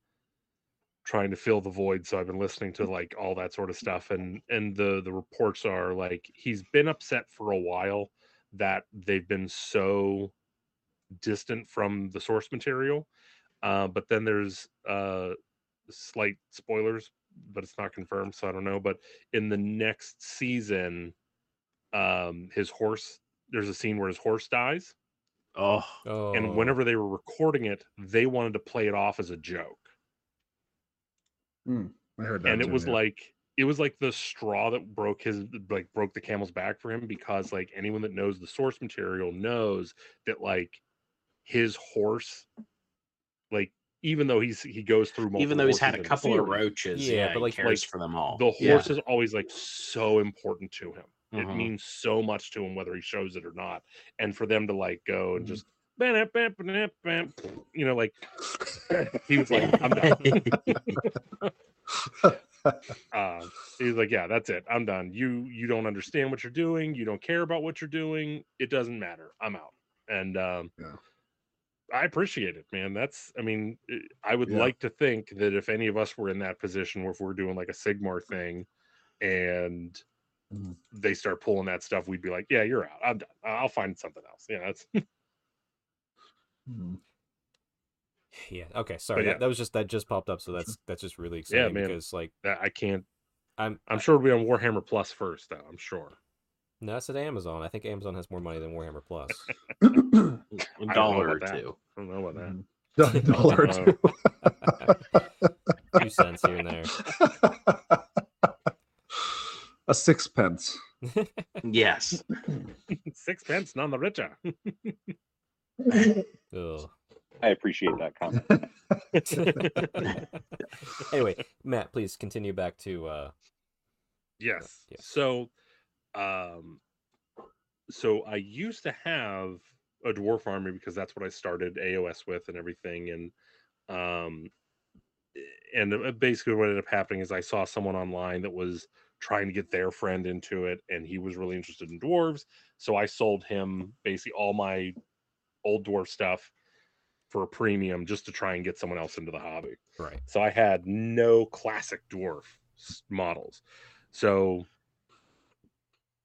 trying 1.03 1.29
to 1.29 1.35
fill 1.35 1.61
the 1.61 1.69
void 1.69 2.05
so 2.05 2.19
i've 2.19 2.25
been 2.25 2.39
listening 2.39 2.73
to 2.73 2.85
like 2.85 3.13
all 3.19 3.35
that 3.35 3.53
sort 3.53 3.69
of 3.69 3.77
stuff 3.77 4.09
and 4.11 4.41
and 4.49 4.75
the 4.75 5.01
the 5.03 5.13
reports 5.13 5.65
are 5.65 5.93
like 5.93 6.29
he's 6.33 6.63
been 6.73 6.87
upset 6.87 7.29
for 7.29 7.51
a 7.51 7.57
while 7.59 8.11
that 8.53 8.85
they've 8.91 9.27
been 9.27 9.47
so 9.47 10.33
distant 11.21 11.69
from 11.69 12.11
the 12.11 12.21
source 12.21 12.51
material 12.51 13.07
uh, 13.63 13.87
but 13.87 14.09
then 14.09 14.25
there's 14.25 14.69
uh 14.87 15.31
slight 15.89 16.37
spoilers 16.51 17.11
but 17.51 17.63
it's 17.63 17.77
not 17.77 17.93
confirmed 17.93 18.35
so 18.35 18.49
i 18.49 18.51
don't 18.53 18.63
know 18.65 18.79
but 18.79 18.97
in 19.33 19.49
the 19.49 19.57
next 19.57 20.21
season 20.23 21.13
um 21.93 22.49
his 22.53 22.69
horse 22.69 23.21
there's 23.49 23.69
a 23.69 23.73
scene 23.73 23.97
where 23.97 24.07
his 24.09 24.17
horse 24.17 24.47
dies 24.47 24.95
Oh, 25.57 25.83
Oh, 26.05 26.33
and 26.33 26.55
whenever 26.55 26.83
they 26.83 26.95
were 26.95 27.07
recording 27.07 27.65
it 27.65 27.83
they 27.97 28.25
wanted 28.25 28.53
to 28.53 28.59
play 28.59 28.87
it 28.87 28.93
off 28.93 29.19
as 29.19 29.29
a 29.29 29.37
joke 29.37 29.77
Mm, 31.67 31.91
I 32.19 32.23
heard 32.23 32.43
that. 32.43 32.51
and 32.53 32.61
it 32.61 32.69
was 32.69 32.85
yeah. 32.85 32.93
like 32.93 33.33
it 33.57 33.63
was 33.63 33.79
like 33.79 33.95
the 33.99 34.11
straw 34.11 34.69
that 34.71 34.93
broke 34.93 35.21
his 35.23 35.45
like 35.69 35.87
broke 35.95 36.13
the 36.13 36.21
camel's 36.21 36.51
back 36.51 36.79
for 36.79 36.91
him 36.91 37.07
because 37.07 37.51
like 37.53 37.71
anyone 37.75 38.01
that 38.01 38.13
knows 38.13 38.39
the 38.39 38.45
source 38.47 38.79
material 38.81 39.31
knows 39.31 39.93
that 40.27 40.41
like 40.41 40.71
his 41.43 41.75
horse 41.77 42.45
like 43.51 43.71
even 44.03 44.27
though 44.27 44.39
he's 44.41 44.61
he 44.61 44.83
goes 44.83 45.09
through 45.09 45.25
multiple 45.25 45.41
even 45.41 45.57
though 45.57 45.65
he's 45.67 45.79
had 45.79 45.95
a 45.95 46.03
couple 46.03 46.39
of 46.39 46.47
roaches, 46.47 47.07
Yeah, 47.09 47.15
yeah, 47.15 47.27
but 47.29 47.35
but 47.35 47.41
like- 47.43 47.53
he 47.55 47.61
cares 47.63 47.81
like, 47.81 47.89
for 47.89 47.97
them 47.99 48.15
all. 48.15 48.37
the 48.37 48.51
Yeah. 48.59 48.73
horse 48.73 48.89
is 48.91 48.99
always 49.07 49.33
like 49.33 49.49
so 49.49 50.19
important 50.19 50.71
to 50.73 50.91
him 50.93 51.05
it 51.39 51.47
Mhm. 51.47 51.53
means 51.53 51.83
so 51.85 52.21
much 52.21 52.51
to 52.51 52.63
him 52.63 52.75
whether 52.75 52.93
he 52.95 53.01
shows 53.01 53.35
it 53.35 53.45
or 53.45 53.53
not 53.53 53.83
and 54.19 54.35
for 54.35 54.45
them 54.45 54.67
to 54.67 54.73
like 54.75 55.01
go 55.07 55.35
and 55.35 55.45
Mhm. 55.45 55.47
just 55.47 55.65
bam, 55.97 56.29
bam, 56.33 56.55
bam, 56.57 56.89
bam, 57.03 57.33
you 57.73 57.85
know 57.85 57.95
like 57.95 58.13
he 59.27 59.37
was 59.37 59.51
like 59.51 59.63
i'm 59.81 59.93
done 59.93 60.17
um, 63.13 63.51
he's 63.79 63.95
like, 63.95 64.11
yeah, 64.11 64.27
that's 64.27 64.49
it. 64.49 64.63
I'm 64.69 64.85
done. 64.85 65.11
You 65.13 65.45
you 65.45 65.67
don't 65.67 65.87
understand 65.87 66.31
what 66.31 66.43
you're 66.43 66.51
doing. 66.51 66.95
You 66.95 67.05
don't 67.05 67.21
care 67.21 67.41
about 67.41 67.63
what 67.63 67.81
you're 67.81 67.89
doing. 67.89 68.43
It 68.59 68.69
doesn't 68.69 68.99
matter. 68.99 69.31
I'm 69.41 69.55
out. 69.55 69.73
And 70.07 70.37
um, 70.37 70.71
Yeah. 70.79 70.95
I 71.93 72.05
appreciate 72.05 72.57
it, 72.57 72.65
man. 72.71 72.93
That's 72.93 73.31
I 73.37 73.41
mean, 73.41 73.77
eh, 73.91 73.99
I 74.23 74.35
would 74.35 74.49
Yeah. 74.49 74.53
like 74.53 74.79
to 74.79 74.89
think 74.89 75.29
that 75.37 75.53
if 75.53 75.69
any 75.69 75.87
of 75.87 75.97
us 75.97 76.17
were 76.17 76.29
in 76.29 76.39
that 76.39 76.59
position, 76.59 77.03
where 77.03 77.11
if 77.11 77.19
we're 77.19 77.33
doing 77.33 77.55
like 77.55 77.69
a 77.69 77.73
Sigmar 77.73 78.23
thing, 78.23 78.65
and. 79.21 80.01
They 80.93 81.13
start 81.13 81.41
pulling 81.41 81.65
that 81.65 81.83
stuff, 81.83 82.07
we'd 82.07 82.21
be 82.21 82.29
like, 82.29 82.45
yeah, 82.49 82.63
you're 82.63 82.85
out. 82.85 82.99
I'm 83.05 83.17
done. 83.19 83.29
I'll 83.43 83.67
find 83.67 83.97
something 83.97 84.23
else. 84.29 84.45
Yeah, 84.49 84.59
that's 84.65 84.85
Mhm. 86.69 86.97
yeah. 88.49 88.65
Okay, 88.75 88.97
sorry. 88.97 89.25
yeah. 89.25 89.31
That, 89.33 89.39
that 89.41 89.47
was 89.47 89.57
just 89.57 89.73
that 89.73 89.87
just 89.87 90.07
popped 90.07 90.29
up, 90.29 90.41
so 90.41 90.51
that's 90.51 90.77
that's 90.87 91.01
just 91.01 91.17
really 91.17 91.39
exciting 91.39 91.63
Yeah, 91.65 91.69
man. 91.71 91.87
because 91.87 92.11
like 92.13 92.31
I 92.43 92.69
can't. 92.69 93.03
I'm 93.57 93.79
I'm 93.87 93.99
sure 93.99 94.15
it'll 94.15 94.25
be 94.25 94.31
on 94.31 94.45
Warhammer 94.45 94.85
Plus 94.85 95.11
first, 95.11 95.49
though. 95.49 95.61
I'm 95.69 95.77
sure. 95.77 96.17
no, 96.81 96.93
that's 96.93 97.09
at 97.09 97.15
Amazon. 97.15 97.61
I 97.63 97.67
think 97.69 97.85
Amazon 97.85 98.15
has 98.15 98.29
more 98.29 98.41
money 98.41 98.59
than 98.59 98.71
Warhammer 98.73 99.01
Plus. 99.05 99.29
a 99.81 100.93
dollar 100.93 101.29
or 101.29 101.39
that. 101.39 101.51
two. 101.57 101.75
I 101.97 102.01
don't 102.01 102.09
know 102.09 102.27
about 102.27 102.35
that. 102.35 102.51
Mhm. 102.51 102.63
A 102.97 103.19
dollar 103.21 103.61
or 103.61 103.67
two. 103.67 103.97
Two 106.01 106.09
cents 106.09 106.41
here 106.45 106.55
and 106.57 106.67
there. 106.67 106.83
A 109.87 109.93
sixpence. 109.93 110.77
Yes. 111.63 112.23
Sixpence, 113.13 113.75
none 113.75 113.91
the 113.91 113.99
richer. 113.99 114.37
Ugh. 115.93 116.89
I 117.43 117.49
appreciate 117.49 117.91
that 117.99 118.17
comment. 118.17 118.45
anyway, 121.13 121.35
Matt, 121.63 121.91
please 121.91 122.15
continue 122.15 122.53
back 122.53 122.77
to 122.79 123.07
uh 123.07 123.31
Yes. 124.39 124.85
Yeah. 124.89 124.97
So, 124.99 125.49
um, 126.13 126.79
so 127.89 128.23
I 128.23 128.35
used 128.35 128.83
to 128.83 128.95
have 129.03 129.57
a 130.05 130.13
dwarf 130.13 130.47
army 130.47 130.71
because 130.71 130.95
that's 130.95 131.15
what 131.15 131.25
I 131.25 131.29
started 131.29 131.77
AOS 131.77 132.27
with 132.27 132.47
and 132.47 132.57
everything, 132.57 133.09
and 133.09 133.31
um, 133.89 134.49
and 135.75 135.93
uh, 135.93 136.11
basically 136.11 136.55
what 136.55 136.69
ended 136.69 136.79
up 136.79 136.89
happening 136.89 137.21
is 137.21 137.31
I 137.31 137.39
saw 137.39 137.65
someone 137.65 137.95
online 137.95 138.41
that 138.41 138.53
was 138.53 138.87
trying 139.19 139.47
to 139.47 139.53
get 139.53 139.71
their 139.71 139.91
friend 139.91 140.25
into 140.25 140.65
it, 140.65 140.79
and 140.89 141.05
he 141.05 141.17
was 141.17 141.35
really 141.35 141.55
interested 141.55 141.89
in 141.89 141.99
dwarves, 141.99 142.45
so 142.77 142.95
I 142.95 143.05
sold 143.05 143.43
him 143.43 143.93
basically 144.03 144.33
all 144.33 144.53
my 144.53 144.93
old 145.63 145.85
dwarf 145.85 146.07
stuff 146.07 146.51
for 147.29 147.43
a 147.43 147.47
premium 147.47 148.05
just 148.05 148.25
to 148.25 148.31
try 148.31 148.55
and 148.55 148.63
get 148.63 148.77
someone 148.77 148.99
else 148.99 149.17
into 149.17 149.31
the 149.31 149.39
hobby. 149.39 149.75
Right. 149.99 150.19
So 150.25 150.41
I 150.41 150.49
had 150.49 150.85
no 150.85 151.45
classic 151.45 152.01
dwarf 152.09 152.43
models. 153.09 153.61
So 154.11 154.65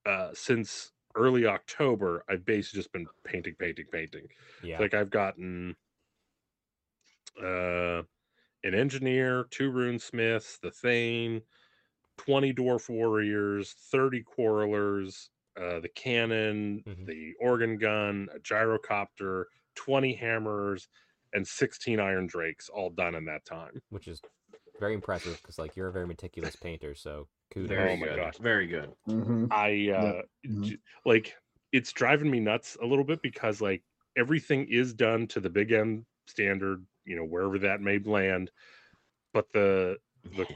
uh, 0.06 0.30
since 0.34 0.92
early 1.14 1.46
October, 1.46 2.24
I've 2.28 2.44
basically 2.44 2.78
just 2.78 2.92
been 2.92 3.06
painting, 3.24 3.54
painting, 3.58 3.86
painting. 3.90 4.28
Yeah. 4.62 4.78
Like 4.78 4.94
I've 4.94 5.10
gotten 5.10 5.74
uh, 7.42 8.02
an 8.62 8.74
engineer, 8.74 9.46
two 9.50 9.70
rune 9.70 9.98
smiths 9.98 10.58
the 10.58 10.70
Thane, 10.70 11.42
20 12.24 12.52
dwarf 12.52 12.88
warriors, 12.88 13.72
30 13.72 14.22
quarrelers, 14.22 15.30
uh, 15.56 15.80
the 15.80 15.88
cannon, 15.88 16.84
Mhm. 16.86 17.06
the 17.06 17.34
organ 17.40 17.78
gun, 17.78 18.28
a 18.34 18.38
gyrocopter, 18.38 19.44
20 19.74 20.12
hammers, 20.14 20.88
and 21.32 21.46
16 21.46 21.98
iron 21.98 22.26
drakes 22.26 22.68
all 22.68 22.90
done 22.90 23.14
in 23.14 23.24
that 23.24 23.44
time. 23.44 23.80
Which 23.88 24.06
is 24.06 24.20
very 24.78 24.94
impressive 24.94 25.36
because 25.40 25.58
like 25.58 25.76
you're 25.76 25.88
a 25.88 25.92
very 25.92 26.06
meticulous 26.06 26.56
painter, 26.56 26.94
so 26.94 27.28
kudos. 27.50 27.70
Very 27.70 27.92
Oh 27.92 27.96
my 27.96 28.06
good. 28.06 28.16
gosh. 28.16 28.36
Very 28.38 28.66
good. 28.66 28.94
Mm-hmm. 29.08 29.46
I 29.50 29.90
uh 29.90 30.22
Mhm. 30.46 30.62
j- 30.64 30.78
like 31.06 31.36
it's 31.72 31.92
driving 31.92 32.30
me 32.30 32.40
nuts 32.40 32.76
a 32.82 32.86
little 32.86 33.04
bit 33.04 33.22
because 33.22 33.60
like 33.60 33.82
everything 34.16 34.66
is 34.68 34.92
done 34.92 35.26
to 35.28 35.40
the 35.40 35.50
big 35.50 35.72
M 35.72 36.06
standard, 36.26 36.84
you 37.04 37.16
know, 37.16 37.24
wherever 37.24 37.58
that 37.60 37.80
may 37.80 37.98
land. 37.98 38.50
But 39.32 39.52
the 39.52 39.98
the 40.24 40.46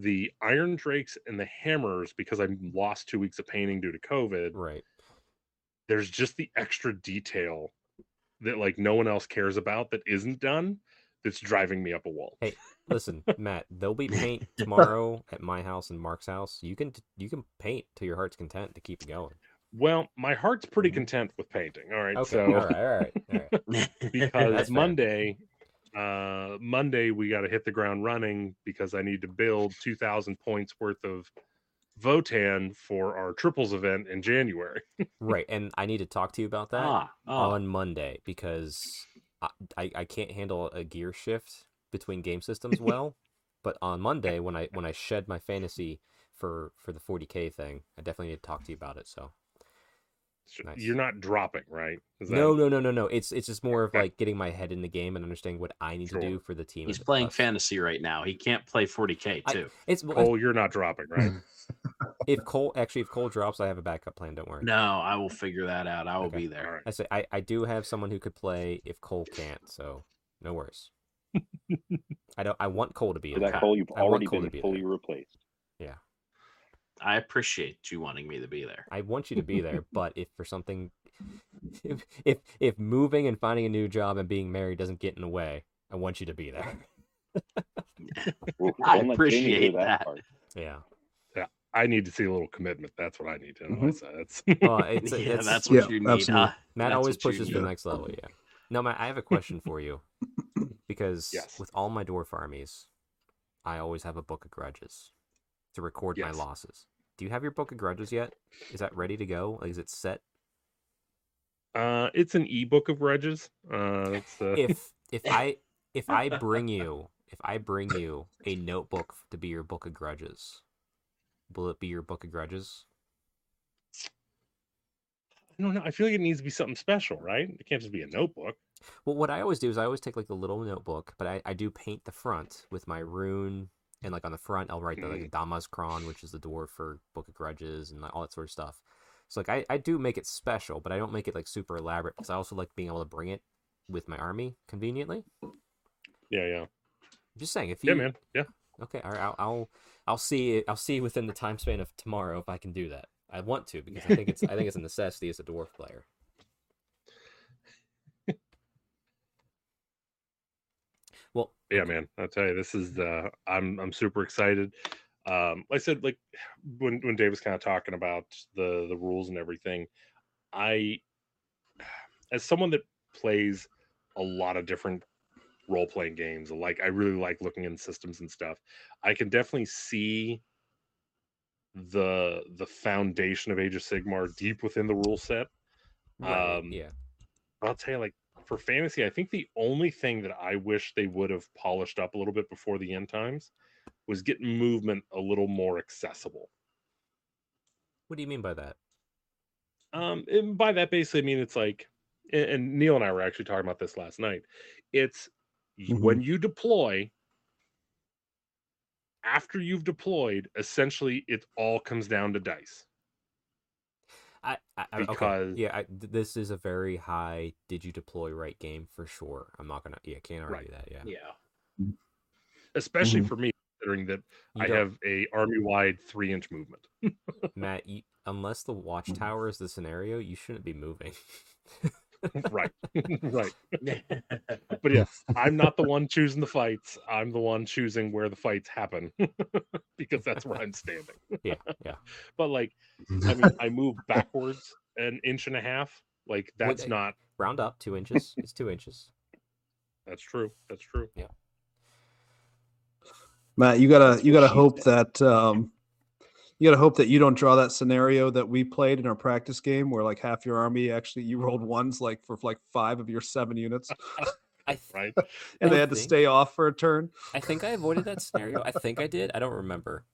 the 0.00 0.32
iron 0.42 0.76
drakes 0.76 1.16
and 1.26 1.38
the 1.38 1.46
hammers, 1.46 2.12
because 2.16 2.40
I 2.40 2.48
lost 2.74 3.08
two 3.08 3.18
weeks 3.18 3.38
of 3.38 3.46
painting 3.46 3.80
due 3.80 3.92
to 3.92 3.98
COVID, 3.98 4.50
Right. 4.54 4.84
there's 5.88 6.10
just 6.10 6.36
the 6.36 6.50
extra 6.56 6.92
detail 7.00 7.72
that 8.40 8.58
like 8.58 8.78
no 8.78 8.94
one 8.94 9.08
else 9.08 9.26
cares 9.26 9.56
about 9.56 9.90
that 9.90 10.02
isn't 10.06 10.40
done 10.40 10.78
that's 11.22 11.40
driving 11.40 11.82
me 11.82 11.92
up 11.92 12.06
a 12.06 12.10
wall. 12.10 12.38
Hey, 12.40 12.54
Listen, 12.90 13.22
Matt, 13.38 13.66
there'll 13.70 13.94
be 13.94 14.08
paint 14.08 14.46
tomorrow 14.56 15.24
at 15.32 15.40
my 15.40 15.62
house 15.62 15.90
and 15.90 16.00
Mark's 16.00 16.26
house. 16.26 16.58
You 16.60 16.76
can 16.76 16.92
you 17.16 17.30
can 17.30 17.44
paint 17.58 17.86
to 17.96 18.04
your 18.04 18.16
heart's 18.16 18.36
content 18.36 18.74
to 18.74 18.80
keep 18.80 19.02
it 19.02 19.08
going. 19.08 19.34
Well, 19.72 20.08
my 20.16 20.34
heart's 20.34 20.66
pretty 20.66 20.90
mm-hmm. 20.90 20.98
content 20.98 21.32
with 21.38 21.48
painting. 21.48 21.92
All 21.94 22.02
right. 22.02 22.16
Okay. 22.16 22.30
So 22.30 22.44
All 22.46 22.66
right. 22.66 22.74
All 22.74 22.98
right. 22.98 23.12
All 23.32 23.40
right. 23.68 23.90
because 24.12 24.68
Monday, 24.70 25.38
uh, 25.96 26.56
Monday 26.60 27.10
we 27.10 27.28
got 27.28 27.40
to 27.42 27.48
hit 27.48 27.64
the 27.64 27.72
ground 27.72 28.04
running 28.04 28.54
because 28.64 28.94
I 28.94 29.02
need 29.02 29.22
to 29.22 29.28
build 29.28 29.74
two 29.82 29.94
thousand 29.94 30.38
points 30.38 30.74
worth 30.80 31.02
of 31.04 31.30
Votann 32.00 32.74
for 32.76 33.16
our 33.16 33.32
triples 33.32 33.72
event 33.72 34.08
in 34.08 34.22
January. 34.22 34.82
Right. 35.22 35.44
And 35.50 35.70
I 35.76 35.84
need 35.84 35.98
to 35.98 36.06
talk 36.06 36.32
to 36.32 36.40
you 36.40 36.46
about 36.46 36.70
that 36.70 36.86
ah, 36.86 37.10
oh, 37.26 37.50
on 37.50 37.66
Monday 37.66 38.20
because 38.24 39.06
I, 39.42 39.48
I 39.76 39.90
I 39.96 40.04
can't 40.04 40.32
handle 40.32 40.68
a 40.70 40.82
gear 40.82 41.12
shift 41.12 41.66
between 41.92 42.22
game 42.22 42.40
systems 42.40 42.80
well. 42.90 43.16
but 43.62 43.76
on 43.82 44.00
Monday 44.00 44.40
when 44.40 44.56
I 44.56 44.68
when 44.72 44.86
I 44.86 44.92
shed 44.92 45.28
my 45.28 45.38
fantasy 45.38 46.00
for 46.34 46.72
for 46.76 46.92
the 46.92 47.00
40k 47.00 47.52
thing, 47.52 47.82
I 47.98 48.02
definitely 48.02 48.28
need 48.28 48.42
to 48.42 48.42
talk 48.42 48.64
to 48.64 48.72
you 48.72 48.76
about 48.76 48.96
it. 48.96 49.06
So 49.06 49.32
Nice. 50.64 50.78
You're 50.78 50.96
not 50.96 51.20
dropping, 51.20 51.62
right? 51.68 51.98
Is 52.20 52.28
that- 52.28 52.34
no, 52.34 52.54
no, 52.54 52.68
no, 52.68 52.80
no, 52.80 52.90
no. 52.90 53.06
It's 53.06 53.32
it's 53.32 53.46
just 53.46 53.62
more 53.64 53.84
of 53.84 53.94
like 53.94 54.16
getting 54.16 54.36
my 54.36 54.50
head 54.50 54.72
in 54.72 54.82
the 54.82 54.88
game 54.88 55.16
and 55.16 55.24
understanding 55.24 55.60
what 55.60 55.72
I 55.80 55.96
need 55.96 56.08
Sure. 56.10 56.20
to 56.20 56.28
do 56.28 56.38
for 56.40 56.54
the 56.54 56.64
team. 56.64 56.86
he's 56.88 56.98
playing 56.98 57.28
us. 57.28 57.34
fantasy 57.36 57.78
right 57.78 58.00
now. 58.02 58.24
He 58.24 58.34
can't 58.34 58.66
play 58.66 58.86
40k 58.86 59.44
too. 59.52 59.70
It's 59.86 60.02
well, 60.04 60.16
Cole, 60.16 60.38
you're 60.38 60.52
not 60.52 60.70
dropping, 60.70 61.06
right? 61.08 61.32
if 62.26 62.44
Cole 62.44 62.72
actually 62.76 63.02
if 63.02 63.08
Cole 63.08 63.28
drops, 63.28 63.60
I 63.60 63.66
have 63.68 63.78
a 63.78 63.82
backup 63.82 64.16
plan. 64.16 64.34
Don't 64.34 64.48
worry. 64.48 64.64
no, 64.64 65.00
I 65.00 65.14
will 65.16 65.28
figure 65.30 65.66
that 65.66 65.86
out. 65.86 66.08
I 66.08 66.18
will 66.18 66.26
Okay. 66.26 66.38
be 66.38 66.46
there. 66.48 66.72
right. 66.74 66.82
I 66.86 66.90
say 66.90 67.06
I, 67.10 67.24
I 67.30 67.40
do 67.40 67.64
have 67.64 67.86
someone 67.86 68.10
who 68.10 68.18
could 68.18 68.34
play 68.34 68.82
if 68.84 69.00
Cole 69.00 69.24
can't, 69.32 69.70
so 69.70 70.04
no 70.42 70.52
worries. 70.54 70.90
I 72.36 72.42
don't. 72.42 72.56
I 72.58 72.66
want 72.68 72.94
Cole 72.94 73.14
to 73.14 73.20
be 73.20 73.32
For 73.34 73.36
in 73.38 73.42
that. 73.52 73.60
Cole, 73.60 73.76
you've 73.76 73.88
I 73.96 74.00
want 74.02 74.10
already 74.10 74.26
Cole 74.26 74.40
to 74.40 74.50
been 74.50 74.50
be 74.50 74.60
fully 74.62 74.82
replaced. 74.82 75.36
I 77.02 77.16
appreciate 77.16 77.90
you 77.90 78.00
wanting 78.00 78.28
me 78.28 78.40
to 78.40 78.48
be 78.48 78.64
there. 78.64 78.86
I 78.90 79.00
want 79.02 79.30
you 79.30 79.36
to 79.36 79.42
be 79.42 79.60
there, 79.60 79.84
but 79.92 80.12
if 80.16 80.28
for 80.36 80.44
something, 80.44 80.90
if, 81.84 82.04
if 82.24 82.38
if 82.58 82.78
moving 82.78 83.26
and 83.26 83.38
finding 83.38 83.66
a 83.66 83.70
new 83.70 83.88
job 83.88 84.16
and 84.16 84.28
being 84.28 84.52
married 84.52 84.78
doesn't 84.78 84.98
get 85.00 85.14
in 85.16 85.22
the 85.22 85.28
way, 85.28 85.64
I 85.90 85.96
want 85.96 86.20
you 86.20 86.26
to 86.26 86.34
be 86.34 86.50
there. 86.50 86.78
I 88.84 88.96
don't 88.96 89.08
let 89.08 89.18
Jamie 89.30 89.48
hear 89.50 89.70
appreciate 89.70 89.72
that. 89.74 90.04
part. 90.04 90.20
Yeah. 90.54 90.76
I 91.72 91.86
need 91.86 92.04
to 92.06 92.10
see 92.10 92.24
a 92.24 92.32
little 92.32 92.48
commitment. 92.48 92.92
That's 92.98 93.18
what 93.20 93.28
I 93.28 93.36
need 93.36 93.56
to 93.56 93.70
know. 93.70 93.76
Mhm. 93.76 93.94
So 93.98 94.08
that's 94.16 94.42
Well, 94.60 94.82
it's, 94.90 95.12
yeah, 95.12 95.18
it's 95.18 95.46
that's 95.46 95.68
what 95.68 95.76
Yeah, 95.76 95.88
you 95.88 96.00
need. 96.00 96.28
Huh? 96.28 96.50
Matt 96.74 96.90
That's 96.90 96.96
always 96.96 97.16
pushes 97.16 97.48
for 97.48 97.60
the 97.60 97.66
next 97.66 97.86
level. 97.86 98.08
Yeah. 98.10 98.28
No, 98.70 98.82
Matt, 98.82 98.96
I 98.98 99.06
have 99.06 99.16
a 99.16 99.22
question 99.22 99.60
for 99.60 99.80
you 99.80 100.00
because 100.88 101.30
Yes. 101.32 101.58
with 101.60 101.70
all 101.72 101.90
my 101.90 102.04
dwarf 102.04 102.32
armies, 102.32 102.86
I 103.64 103.78
always 103.78 104.02
have 104.02 104.16
a 104.16 104.22
book 104.22 104.44
of 104.44 104.50
grudges 104.50 105.12
to 105.80 105.84
record 105.84 106.18
my 106.18 106.30
losses. 106.30 106.86
Do 107.16 107.24
you 107.24 107.30
have 107.30 107.42
your 107.42 107.52
book 107.52 107.72
of 107.72 107.78
grudges 107.78 108.12
yet? 108.12 108.34
Is 108.72 108.80
that 108.80 108.96
ready 108.96 109.16
to 109.16 109.26
go? 109.26 109.58
Like, 109.60 109.70
is 109.70 109.78
it 109.78 109.90
set? 109.90 110.20
uh, 111.74 112.08
it's 112.14 112.34
an 112.34 112.46
ebook 112.48 112.88
of 112.88 112.98
grudges. 112.98 113.50
Uh, 113.72 114.20
uh, 114.40 114.54
if 114.56 114.92
if 115.12 115.22
I 115.28 115.56
if 115.94 116.08
I 116.10 116.28
bring 116.28 116.68
you 116.68 117.08
if 117.28 117.38
I 117.42 117.58
bring 117.58 117.90
you 117.96 118.26
a 118.46 118.56
notebook 118.56 119.14
to 119.30 119.38
be 119.38 119.48
your 119.48 119.62
book 119.62 119.86
of 119.86 119.94
grudges, 119.94 120.62
will 121.54 121.68
it 121.68 121.80
be 121.80 121.86
your 121.86 122.02
book 122.02 122.24
of 122.24 122.30
grudges? 122.30 122.84
I 125.58 125.62
don't 125.62 125.74
know. 125.74 125.82
I 125.84 125.90
feel 125.90 126.06
like 126.06 126.14
it 126.14 126.20
needs 126.20 126.38
to 126.38 126.44
be 126.44 126.50
something 126.50 126.76
special, 126.76 127.18
right? 127.18 127.48
It 127.48 127.66
can't 127.68 127.82
just 127.82 127.92
be 127.92 128.02
a 128.02 128.06
notebook. 128.06 128.56
Well, 129.04 129.16
what 129.16 129.28
I 129.28 129.42
always 129.42 129.58
do 129.58 129.68
is 129.68 129.76
I 129.76 129.84
always 129.84 130.00
take 130.00 130.16
like 130.16 130.26
the 130.26 130.34
little 130.34 130.60
notebook, 130.60 131.12
but 131.18 131.26
I, 131.26 131.42
I 131.44 131.52
do 131.52 131.70
paint 131.70 132.04
the 132.04 132.12
front 132.12 132.64
with 132.70 132.88
my 132.88 132.98
rune, 132.98 133.68
and 134.02 134.12
like 134.12 134.24
on 134.24 134.32
the 134.32 134.38
front 134.38 134.70
I'll 134.70 134.80
write 134.80 135.00
the 135.00 135.08
like 135.08 135.30
Dammaz 135.30 135.68
Kron, 135.68 136.06
which 136.06 136.22
is 136.22 136.32
the 136.32 136.38
dwarf 136.38 136.68
for 136.70 137.00
Book 137.14 137.28
of 137.28 137.34
Grudges 137.34 137.90
and 137.90 138.00
like, 138.00 138.14
all 138.14 138.22
that 138.22 138.32
sort 138.32 138.46
of 138.46 138.50
stuff. 138.50 138.80
So 139.28 139.40
like 139.40 139.48
I, 139.48 139.64
I 139.68 139.76
do 139.78 139.98
make 139.98 140.18
it 140.18 140.26
special, 140.26 140.80
but 140.80 140.92
I 140.92 140.98
don't 140.98 141.12
make 141.12 141.28
it 141.28 141.34
like 141.34 141.46
super 141.46 141.76
elaborate 141.76 142.16
because 142.16 142.30
I 142.30 142.34
also 142.34 142.56
like 142.56 142.74
being 142.74 142.88
able 142.88 143.00
to 143.00 143.04
bring 143.04 143.28
it 143.28 143.42
with 143.88 144.08
my 144.08 144.16
army 144.16 144.56
conveniently. 144.68 145.24
Yeah, 146.30 146.46
yeah, 146.46 146.60
I'm 146.62 147.38
just 147.38 147.52
saying 147.52 147.70
if 147.70 147.84
you 147.84 147.90
yeah, 147.90 147.94
man. 147.94 148.14
Yeah, 148.34 148.44
Okay, 148.82 149.00
all 149.04 149.10
right. 149.10 149.20
I'll, 149.20 149.34
I'll 149.38 149.70
I'll 150.06 150.18
see. 150.18 150.64
I'll 150.66 150.76
see 150.76 151.00
within 151.00 151.26
the 151.26 151.32
time 151.32 151.58
span 151.58 151.80
of 151.80 151.94
tomorrow 151.96 152.38
if 152.38 152.48
I 152.48 152.58
can 152.58 152.72
do 152.72 152.88
that. 152.88 153.06
I 153.30 153.40
want 153.40 153.66
to 153.68 153.82
because 153.82 154.04
I 154.06 154.16
think 154.16 154.28
it's 154.28 154.42
I 154.42 154.56
think 154.56 154.66
it's 154.66 154.76
a 154.76 154.80
necessity 154.80 155.28
as 155.28 155.38
a 155.38 155.44
dwarf 155.44 155.72
player. 155.72 156.04
Well, 161.34 161.54
yeah, 161.70 161.84
man. 161.84 162.08
I'll 162.18 162.28
tell 162.28 162.48
you, 162.48 162.54
this 162.54 162.74
is 162.74 162.98
uh, 162.98 163.28
I'm 163.46 163.78
I'm 163.78 163.92
super 163.92 164.22
excited. 164.22 164.74
Um, 165.26 165.64
like 165.70 165.76
I 165.76 165.78
said, 165.78 166.02
like 166.02 166.18
when 166.78 167.00
when 167.02 167.16
Dave 167.16 167.30
was 167.30 167.40
kind 167.40 167.54
of 167.54 167.60
talking 167.60 167.94
about 167.94 168.24
the 168.54 168.86
the 168.88 168.96
rules 168.96 169.28
and 169.28 169.38
everything, 169.38 169.86
I, 170.52 171.00
as 172.32 172.44
someone 172.44 172.70
that 172.70 172.82
plays 173.14 173.68
a 174.16 174.22
lot 174.22 174.56
of 174.56 174.66
different 174.66 175.04
role 175.68 175.86
playing 175.86 176.16
games, 176.16 176.50
like 176.52 176.80
I 176.82 176.88
really 176.88 177.16
like 177.18 177.38
looking 177.40 177.64
in 177.64 177.76
systems 177.78 178.20
and 178.20 178.30
stuff. 178.30 178.58
I 179.04 179.14
can 179.14 179.28
definitely 179.28 179.66
see 179.66 180.42
the 181.74 182.42
the 182.56 182.66
foundation 182.66 183.52
of 183.52 183.58
Age 183.58 183.76
of 183.76 183.82
Sigmar 183.82 184.34
deep 184.36 184.62
within 184.62 184.86
the 184.86 184.94
rule 184.94 185.16
set. 185.16 185.46
right, 186.18 186.60
Um, 186.60 186.64
yeah, 186.68 186.90
I'll 187.62 187.74
tell 187.76 187.94
you, 187.94 188.00
like 188.00 188.14
for 188.46 188.58
fantasy, 188.58 189.04
I 189.04 189.10
think 189.10 189.30
the 189.30 189.48
only 189.56 189.90
thing 189.90 190.22
that 190.22 190.32
I 190.32 190.56
wish 190.56 190.94
they 190.94 191.06
would 191.06 191.30
have 191.30 191.52
polished 191.54 191.98
up 191.98 192.14
a 192.14 192.18
little 192.18 192.34
bit 192.34 192.48
before 192.50 192.78
the 192.78 192.92
end 192.94 193.08
times 193.08 193.52
was 194.08 194.22
get 194.22 194.40
movement 194.40 195.04
a 195.12 195.20
little 195.20 195.48
more 195.48 195.78
accessible. 195.78 196.50
what 198.08 198.16
do 198.16 198.22
you 198.22 198.26
mean 198.26 198.42
by 198.42 198.54
that? 198.54 198.76
Um, 199.92 200.24
and 200.28 200.56
by 200.56 200.72
that, 200.72 200.90
basically, 200.90 201.20
I 201.20 201.24
mean 201.24 201.38
it's 201.38 201.56
like, 201.56 201.88
and, 202.32 202.50
and 202.50 202.78
Neil 202.78 202.94
and 202.96 203.04
I 203.04 203.12
were 203.12 203.22
actually 203.22 203.44
talking 203.46 203.64
about 203.66 203.78
this 203.78 203.96
last 203.96 204.18
night. 204.20 204.42
It's 204.92 205.28
y- 205.78 205.92
Mhm. 205.92 205.98
when 205.98 206.20
you 206.20 206.38
deploy, 206.38 207.10
after 209.24 209.58
you've 209.60 209.84
deployed, 209.84 210.50
essentially, 210.56 211.24
it 211.26 211.46
all 211.56 211.80
comes 211.80 212.06
down 212.08 212.32
to 212.34 212.40
dice. 212.40 212.86
I, 214.42 214.56
I 214.76 214.86
I- 214.92 214.96
okay, 215.00 215.06
Because- 215.08 215.58
yeah, 215.58 215.76
I, 215.76 215.86
this 215.90 216.36
is 216.36 216.50
a 216.50 216.56
very 216.56 216.96
high. 216.96 217.52
Did 217.68 217.84
you 217.84 217.92
deploy 217.92 218.30
right 218.32 218.58
game 218.58 218.86
for 218.94 219.06
sure? 219.06 219.52
I'm 219.58 219.66
not 219.66 219.84
gonna. 219.84 219.98
Yeah, 220.04 220.18
can't 220.22 220.42
argue 220.42 220.56
Right. 220.56 220.70
that. 220.70 220.88
Yeah, 220.90 221.02
Yeah. 221.78 221.86
especially 222.74 223.20
Mhm. 223.20 223.28
for 223.28 223.36
me 223.36 223.50
considering 223.80 224.06
that 224.06 224.22
You 224.54 224.62
I 224.62 224.66
don't- 224.66 224.76
have 224.76 224.98
a 225.06 225.26
army 225.32 225.58
wide 225.58 225.98
three 226.06 226.32
inch 226.32 226.50
movement. 226.50 226.86
Matt. 227.56 227.86
You, 227.86 228.02
unless 228.26 228.62
the 228.62 228.72
watchtower 228.72 229.48
is 229.48 229.58
the 229.58 229.68
scenario, 229.68 230.18
you 230.18 230.36
shouldn't 230.36 230.64
be 230.64 230.74
moving. 230.74 231.12
right, 232.50 232.70
right. 233.22 233.52
But 234.82 234.92
yes, 234.92 235.24
I'm 235.36 235.56
not 235.56 235.76
the 235.76 235.82
one 235.82 236.08
choosing 236.08 236.40
the 236.40 236.46
fights. 236.46 236.96
I'm 237.08 237.30
the 237.30 237.38
one 237.38 237.66
choosing 237.66 238.12
where 238.12 238.28
the 238.28 238.36
fights 238.36 238.68
happen 238.68 239.12
because 239.98 240.22
that's 240.24 240.46
where 240.46 240.60
I'm 240.60 240.72
standing. 240.72 241.16
yeah, 241.42 241.54
yeah. 241.84 241.96
But 242.38 242.48
like, 242.48 242.72
I 243.26 243.34
mean, 243.34 243.50
I 243.60 243.68
move 243.68 243.96
backwards 244.08 244.74
an 244.96 245.20
inch 245.24 245.46
and 245.46 245.56
a 245.56 245.60
half. 245.60 246.02
Like 246.26 246.52
What- 246.56 246.68
that's 246.68 246.88
not. 246.88 247.14
Round 247.38 247.58
up 247.58 247.78
two 247.78 247.96
inches. 247.96 248.34
It's 248.36 248.52
two 248.52 248.68
inches. 248.68 249.08
That's 250.06 250.22
true. 250.22 250.50
That's 250.68 250.82
true. 250.82 251.08
Yeah. 251.14 251.28
Matt, 253.56 253.80
you 253.80 253.88
gotta 253.88 254.22
you 254.22 254.32
gotta 254.32 254.48
hope 254.48 254.82
that 254.82 255.20
um, 255.22 255.70
you 256.60 256.68
gotta 256.70 256.78
hope 256.78 256.96
that 256.98 257.08
you 257.08 257.18
don't 257.18 257.36
draw 257.36 257.56
that 257.56 257.72
scenario 257.72 258.30
that 258.30 258.48
we 258.48 258.62
played 258.62 259.00
in 259.00 259.06
our 259.06 259.14
practice 259.16 259.58
game 259.60 259.90
where 259.90 260.04
like 260.04 260.20
half 260.20 260.46
your 260.46 260.58
army 260.58 260.92
actually 260.92 261.22
you 261.24 261.38
rolled 261.38 261.62
ones 261.62 262.00
like 262.00 262.22
for 262.22 262.38
like 262.42 262.58
five 262.72 263.00
of 263.00 263.08
your 263.08 263.20
seven 263.20 263.56
units 263.56 263.90
I 264.68 264.74
th- 264.74 264.80
Right. 264.94 265.12
and 265.60 265.70
I 265.70 265.74
they 265.74 265.80
had 265.80 265.88
to 265.90 265.96
think- 265.96 266.04
stay 266.08 266.26
off 266.26 266.54
for 266.54 266.68
a 266.68 266.72
turn. 266.72 267.10
I 267.34 267.40
think 267.40 267.64
I 267.64 267.70
avoided 267.70 268.04
that 268.04 268.22
scenario. 268.22 268.62
I 268.62 268.70
think 268.70 269.00
I 269.00 269.08
did. 269.08 269.32
I 269.34 269.40
don't 269.40 269.54
remember. 269.54 270.04